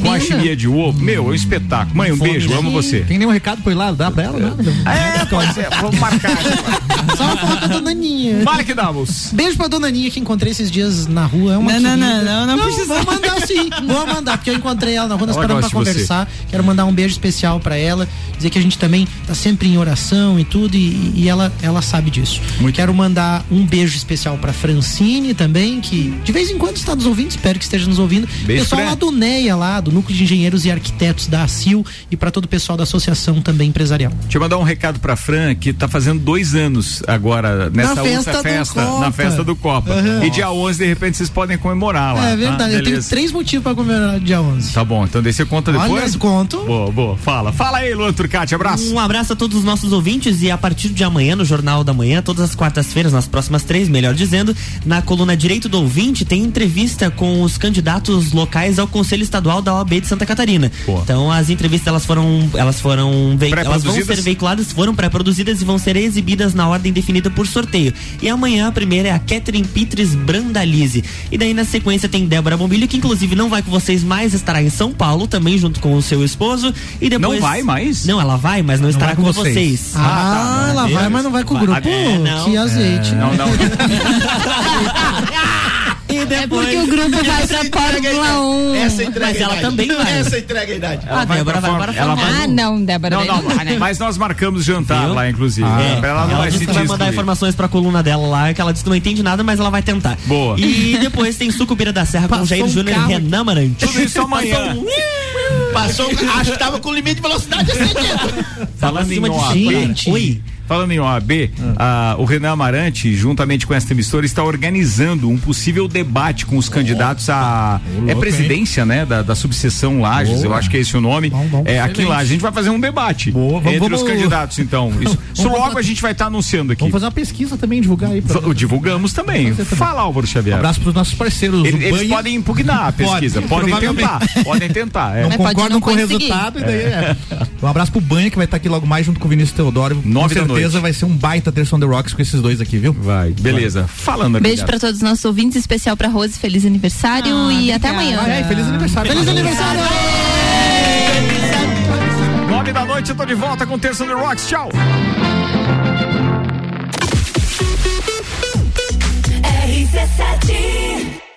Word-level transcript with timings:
Com 0.02 0.12
a 0.12 0.20
chimia 0.20 0.54
de 0.54 0.68
ovo. 0.68 1.00
Meu, 1.00 1.26
é 1.26 1.30
um 1.30 1.34
espetáculo. 1.34 1.96
Mãe, 1.96 2.12
um 2.12 2.18
beijo, 2.18 2.52
amo 2.54 2.70
você. 2.70 3.00
Tem 3.00 3.18
nenhum 3.18 3.30
recado 3.30 3.62
ir 3.70 3.74
lá? 3.74 3.92
Dá 3.92 4.10
pra 4.10 4.24
ela? 4.24 4.38
Nada. 4.38 4.62
É, 4.90 5.24
pode 5.26 5.54
ser. 5.54 5.68
Vamos 5.80 5.98
marcar. 5.98 6.36
Só 7.16 7.36
falta 7.36 7.64
a 7.64 7.68
dona 7.68 7.90
Aninha. 7.90 8.42
Marque 8.44 8.74
Davos. 8.74 9.30
Beijo 9.32 9.56
pra 9.56 9.68
dona 9.68 9.88
Aninha 9.88 10.10
que 10.10 10.20
encontrei 10.20 10.52
esses 10.52 10.70
dias 10.70 11.06
na 11.06 11.24
rua. 11.26 11.54
É 11.54 11.58
uma 11.58 11.72
Não, 11.72 11.96
não, 11.96 12.08
querida. 12.08 12.22
não, 12.22 12.46
não, 12.46 12.56
não 12.56 12.64
precisa. 12.64 12.94
Vou 12.94 13.14
mandar 13.14 13.46
sim. 13.46 13.70
Vou 13.86 14.06
mandar, 14.06 14.38
porque 14.38 14.50
eu 14.50 14.54
encontrei 14.54 14.94
ela 14.94 15.08
na 15.08 15.14
rua, 15.14 15.26
nós 15.26 15.36
paramos 15.36 15.60
pra 15.60 15.68
de 15.68 15.74
você. 15.74 15.92
conversar. 15.92 16.30
Quero 16.50 16.62
mandar 16.64 16.84
um 16.84 16.92
beijo 16.92 17.12
especial 17.12 17.58
pra 17.60 17.76
ela. 17.76 18.08
Dizer 18.36 18.50
que 18.50 18.58
a 18.58 18.62
gente 18.62 18.78
também 18.78 19.06
tá 19.26 19.34
sempre 19.34 19.68
em 19.68 19.78
oração 19.78 20.38
e 20.38 20.44
tudo. 20.44 20.76
E, 20.76 21.12
e 21.14 21.28
ela, 21.28 21.52
ela 21.62 21.82
sabe 21.82 22.01
disso. 22.10 22.40
Quero 22.72 22.92
mandar 22.94 23.44
um 23.50 23.64
beijo 23.66 23.96
especial 23.96 24.36
pra 24.38 24.52
Francine 24.52 25.34
também, 25.34 25.80
que 25.80 26.14
de 26.24 26.32
vez 26.32 26.50
em 26.50 26.58
quando 26.58 26.76
está 26.76 26.94
nos 26.94 27.06
ouvindo. 27.06 27.30
Espero 27.30 27.58
que 27.58 27.64
esteja 27.64 27.86
nos 27.88 27.98
ouvindo. 27.98 28.28
Beijo, 28.44 28.62
pessoal 28.64 28.80
Fran. 28.82 28.90
lá 28.90 28.94
do 28.96 29.10
NEA, 29.10 29.56
lá, 29.56 29.80
do 29.80 29.92
Núcleo 29.92 30.16
de 30.16 30.24
Engenheiros 30.24 30.64
e 30.64 30.70
Arquitetos 30.70 31.26
da 31.26 31.42
ACIL. 31.42 31.84
E 32.10 32.16
pra 32.16 32.30
todo 32.30 32.44
o 32.44 32.48
pessoal 32.48 32.76
da 32.76 32.84
Associação 32.84 33.40
também 33.40 33.68
empresarial. 33.68 34.12
Deixa 34.22 34.38
eu 34.38 34.40
mandar 34.42 34.58
um 34.58 34.62
recado 34.62 34.98
pra 35.00 35.16
Fran, 35.16 35.54
que 35.54 35.72
tá 35.72 35.88
fazendo 35.88 36.20
dois 36.20 36.54
anos 36.54 37.02
agora, 37.06 37.70
nessa 37.70 37.94
Na 37.94 38.02
festa 38.02 38.42
festa, 38.42 38.98
na 39.00 39.10
festa 39.12 39.44
do 39.44 39.54
Copa. 39.56 39.92
Aham. 39.92 40.24
E 40.24 40.30
dia 40.30 40.50
11, 40.50 40.78
de 40.78 40.86
repente, 40.86 41.16
vocês 41.16 41.28
podem 41.30 41.56
comemorar 41.58 42.14
lá. 42.14 42.30
é 42.30 42.36
verdade. 42.36 42.74
Ah, 42.74 42.78
eu 42.78 42.84
tenho 42.84 43.02
três 43.04 43.32
motivos 43.32 43.62
pra 43.62 43.74
comemorar 43.74 44.18
dia 44.20 44.40
11. 44.40 44.72
Tá 44.72 44.84
bom, 44.84 45.04
então 45.04 45.22
daí 45.22 45.32
você 45.32 45.44
conta 45.44 45.70
Olha, 45.70 45.82
depois? 45.82 46.16
conto. 46.16 46.58
Boa, 46.64 46.90
boa. 46.90 47.16
Fala. 47.16 47.52
Fala 47.52 47.78
aí, 47.78 47.94
Luan 47.94 48.12
Turcati, 48.12 48.54
abraço. 48.54 48.92
Um 48.92 48.98
abraço 48.98 49.32
a 49.32 49.36
todos 49.36 49.58
os 49.58 49.64
nossos 49.64 49.92
ouvintes 49.92 50.42
e 50.42 50.50
a 50.50 50.58
partir 50.58 50.88
de 50.90 51.02
amanhã, 51.04 51.34
no 51.36 51.44
Jornal 51.44 51.82
da 51.84 51.91
Manhã, 51.94 52.22
todas 52.22 52.42
as 52.42 52.54
quartas-feiras, 52.54 53.12
nas 53.12 53.26
próximas 53.26 53.62
três, 53.62 53.88
melhor 53.88 54.14
dizendo, 54.14 54.54
na 54.84 55.02
coluna 55.02 55.36
Direito 55.36 55.68
do 55.68 55.78
Ouvinte, 55.80 56.24
tem 56.24 56.42
entrevista 56.42 57.10
com 57.10 57.42
os 57.42 57.58
candidatos 57.58 58.32
locais 58.32 58.78
ao 58.78 58.86
Conselho 58.86 59.22
Estadual 59.22 59.62
da 59.62 59.74
OAB 59.74 60.00
de 60.00 60.06
Santa 60.06 60.26
Catarina. 60.26 60.70
Boa. 60.86 61.02
Então, 61.02 61.30
as 61.30 61.50
entrevistas, 61.50 61.86
elas 61.86 62.04
foram, 62.04 62.48
elas 62.54 62.80
foram, 62.80 63.36
elas 63.40 63.82
vão 63.82 63.94
ser 63.94 64.20
veiculadas, 64.20 64.72
foram 64.72 64.94
pré-produzidas 64.94 65.60
e 65.60 65.64
vão 65.64 65.78
ser 65.78 65.96
exibidas 65.96 66.54
na 66.54 66.68
ordem 66.68 66.92
definida 66.92 67.30
por 67.30 67.46
sorteio. 67.46 67.92
E 68.20 68.28
amanhã 68.28 68.68
a 68.68 68.72
primeira 68.72 69.08
é 69.08 69.12
a 69.12 69.18
Catherine 69.18 69.66
Pitres 69.66 70.14
Brandalize. 70.14 71.02
E 71.30 71.38
daí 71.38 71.54
na 71.54 71.64
sequência 71.64 72.08
tem 72.08 72.26
Débora 72.26 72.56
Bombilho, 72.56 72.86
que 72.86 72.96
inclusive 72.96 73.34
não 73.34 73.48
vai 73.48 73.62
com 73.62 73.70
vocês 73.70 74.04
mais, 74.04 74.34
estará 74.34 74.62
em 74.62 74.70
São 74.70 74.92
Paulo, 74.92 75.26
também 75.26 75.58
junto 75.58 75.80
com 75.80 75.94
o 75.94 76.02
seu 76.02 76.24
esposo. 76.24 76.72
E 77.00 77.08
depois... 77.08 77.40
Não 77.40 77.48
vai 77.48 77.62
mais? 77.62 78.04
Não, 78.04 78.20
ela 78.20 78.36
vai, 78.36 78.62
mas 78.62 78.80
não, 78.80 78.88
estará 78.88 79.06
vai 79.06 79.16
com 79.16 79.22
com 79.22 79.32
vocês. 79.32 79.54
vocês. 79.54 79.92
Ah, 79.96 80.66
ela 80.70 80.88
vai, 80.88 81.08
mas 81.08 81.24
não 81.24 81.30
vai 81.30 81.44
com 81.44 81.54
o 81.54 81.58
grupo. 81.58 81.81
É, 81.84 82.18
não. 82.18 82.44
que 82.44 82.56
azeite. 82.56 83.14
Não, 83.14 83.32
não. 83.34 83.46
E 86.08 86.16
É 86.18 86.26
depois... 86.26 86.68
porque 86.68 86.76
o 86.78 86.86
grupo 86.86 87.24
vai 87.24 87.46
pra 87.46 87.80
Fórmula 87.80 88.40
1. 88.42 88.74
Essa 88.74 89.02
entrega 89.04 89.26
Mas 89.32 89.40
ela 89.40 89.56
também 89.56 89.88
vai. 89.88 90.18
Essa 90.20 90.38
entrega 90.38 90.72
a 90.72 90.76
idade. 90.76 91.06
A 91.08 91.24
Débora 91.24 91.60
vai 91.60 91.70
para 91.78 91.92
ela 91.94 92.14
vai- 92.14 92.24
Fórmula 92.26 92.42
Ah, 92.44 92.46
não, 92.46 92.84
Débora. 92.84 93.16
Não, 93.16 93.24
não, 93.24 93.42
vai, 93.42 93.64
né? 93.64 93.76
mas 93.78 93.98
nós 93.98 94.18
marcamos 94.18 94.62
jantar 94.64 95.06
Viu? 95.06 95.14
lá, 95.14 95.30
inclusive. 95.30 95.66
É, 95.66 95.96
Pra 96.00 96.10
ela 96.10 96.26
não 96.26 96.36
vai 96.38 96.48
disse 96.50 96.58
se 96.58 96.66
que 96.66 96.72
vai 96.72 96.84
mandar 96.84 97.08
informações 97.08 97.54
pra 97.54 97.66
coluna 97.66 98.02
dela 98.02 98.26
lá, 98.26 98.52
que 98.52 98.60
ela 98.60 98.72
disse 98.72 98.84
que 98.84 98.90
não 98.90 98.96
entende 98.96 99.22
nada, 99.22 99.42
mas 99.42 99.58
ela 99.58 99.70
vai 99.70 99.82
tentar. 99.82 100.18
Boa. 100.26 100.58
E 100.60 100.98
depois 101.00 101.36
tem 101.36 101.50
Sucupira 101.50 101.92
da 101.92 102.04
Serra 102.04 102.24
com 102.28 102.34
Passou 102.34 102.46
Jair 102.46 102.64
um 102.64 102.68
Júnior 102.68 102.96
e 102.96 103.06
Renan 103.12 103.44
Marante. 103.44 103.86
Tudo 103.86 104.02
isso 104.02 104.20
amanhã. 104.20 104.76
Passou, 105.72 106.10
acho 106.38 106.52
que 106.52 106.58
tava 106.58 106.78
com 106.78 106.92
limite 106.92 107.16
de 107.16 107.22
velocidade 107.22 107.70
acendendo. 107.70 108.44
Falando 108.76 109.08
em 109.10 109.12
Acima 109.12 109.30
de 109.30 109.34
OAB, 109.36 109.54
gente. 109.54 109.72
Gente. 110.04 110.10
Oi. 110.10 110.42
Falando 110.72 110.90
em 110.92 110.98
OAB, 110.98 111.50
ah, 111.76 112.16
o 112.18 112.24
Renan 112.24 112.52
Amarante, 112.52 113.14
juntamente 113.14 113.66
com 113.66 113.74
esta 113.74 113.92
emissora, 113.92 114.24
está 114.24 114.42
organizando 114.42 115.28
um 115.28 115.36
possível 115.36 115.86
debate 115.86 116.46
com 116.46 116.56
os 116.56 116.66
candidatos 116.66 117.28
à 117.28 117.78
é 118.06 118.14
presidência, 118.14 118.86
né, 118.86 119.04
da, 119.04 119.20
da 119.20 119.34
subseção 119.34 120.00
Lages, 120.00 120.36
Boa. 120.36 120.46
eu 120.46 120.54
acho 120.54 120.70
que 120.70 120.78
é 120.78 120.80
esse 120.80 120.96
o 120.96 121.00
nome. 121.02 121.30
é 121.66 121.78
aqui 121.78 122.00
em. 122.02 122.06
Lages, 122.06 122.30
a 122.30 122.32
gente 122.32 122.40
vai 122.40 122.52
fazer 122.52 122.70
um 122.70 122.80
debate 122.80 123.30
vamos- 123.30 123.66
entre 123.66 123.78
vamos- 123.80 124.00
os 124.00 124.08
candidatos, 124.08 124.58
então. 124.60 124.90
Isso, 125.02 125.18
isso 125.34 125.48
logo 125.48 125.64
fazer- 125.64 125.78
a 125.78 125.82
gente 125.82 126.00
vai 126.00 126.12
estar 126.12 126.26
anunciando 126.26 126.72
aqui. 126.72 126.80
Vamos 126.80 126.92
fazer 126.92 127.04
uma 127.06 127.12
pesquisa 127.12 127.56
também, 127.58 127.80
divulgar 127.82 128.10
aí. 128.10 128.22
Pra... 128.22 128.40
Divulgamos 128.54 129.12
também. 129.12 129.52
Fala, 129.54 130.00
Álvaro 130.00 130.26
Xavier. 130.26 130.56
Um 130.56 130.58
abraço 130.58 130.80
pros 130.80 130.94
nossos 130.94 131.14
parceiros. 131.14 131.64
Eles 131.66 132.08
podem 132.08 132.34
impugnar 132.36 132.86
a 132.86 132.92
pesquisa, 132.92 133.42
Pode, 133.42 133.70
podem 133.70 133.88
tentar, 133.94 134.20
podem 134.44 134.68
tentar. 134.70 135.16
é. 135.18 135.22
Não 135.22 135.30
pode 135.32 135.42
concordam 135.54 135.70
não 135.74 135.80
com 135.80 135.90
o 135.90 135.94
resultado 135.94 136.60
e 136.60 136.62
daí 136.62 136.80
é. 136.80 137.16
Um 137.62 137.66
abraço 137.66 137.92
pro 137.92 138.00
Banha 138.00 138.30
que 138.30 138.36
vai 138.36 138.44
estar 138.46 138.56
aqui 138.56 138.68
logo 138.68 138.86
mais 138.86 139.04
junto 139.04 139.20
com 139.20 139.26
o 139.26 139.28
Vinícius 139.28 139.54
Teodoro. 139.56 140.00
Nove 140.04 140.34
da 140.34 140.42
com 140.42 140.54
certeza 140.62 140.80
vai 140.80 140.92
ser 140.92 141.04
um 141.06 141.16
baita 141.16 141.50
Terça 141.50 141.74
on 141.74 141.80
the 141.80 141.86
Rocks 141.86 142.14
com 142.14 142.22
esses 142.22 142.40
dois 142.40 142.60
aqui, 142.60 142.78
viu? 142.78 142.92
Vai. 142.92 143.30
Beleza. 143.30 143.80
Vai. 143.80 143.88
Falando 143.88 144.36
aqui. 144.36 144.44
Beijo 144.44 144.64
pra 144.64 144.78
todos 144.78 144.96
os 144.96 145.02
nossos 145.02 145.24
ouvintes, 145.24 145.56
especial 145.56 145.96
pra 145.96 146.08
Rose. 146.08 146.38
Feliz 146.38 146.64
aniversário 146.64 147.34
ah, 147.34 147.52
e 147.52 147.56
obrigada. 147.56 147.76
até 147.76 147.88
amanhã. 147.88 148.20
Ah, 148.22 148.28
é, 148.28 148.44
feliz 148.44 148.66
aniversário. 148.66 149.12
Feliz 149.12 149.28
aniversário! 149.28 149.80
Nove 152.48 152.72
da 152.72 152.84
noite, 152.84 153.10
eu 153.10 153.16
tô 153.16 153.24
de 153.24 153.34
volta 153.34 153.66
com 153.66 153.78
Terça 153.78 154.04
on 154.04 154.06
the 154.06 154.14
Rocks. 154.14 154.46
Tchau! 154.48 154.70
RC7 159.42 161.31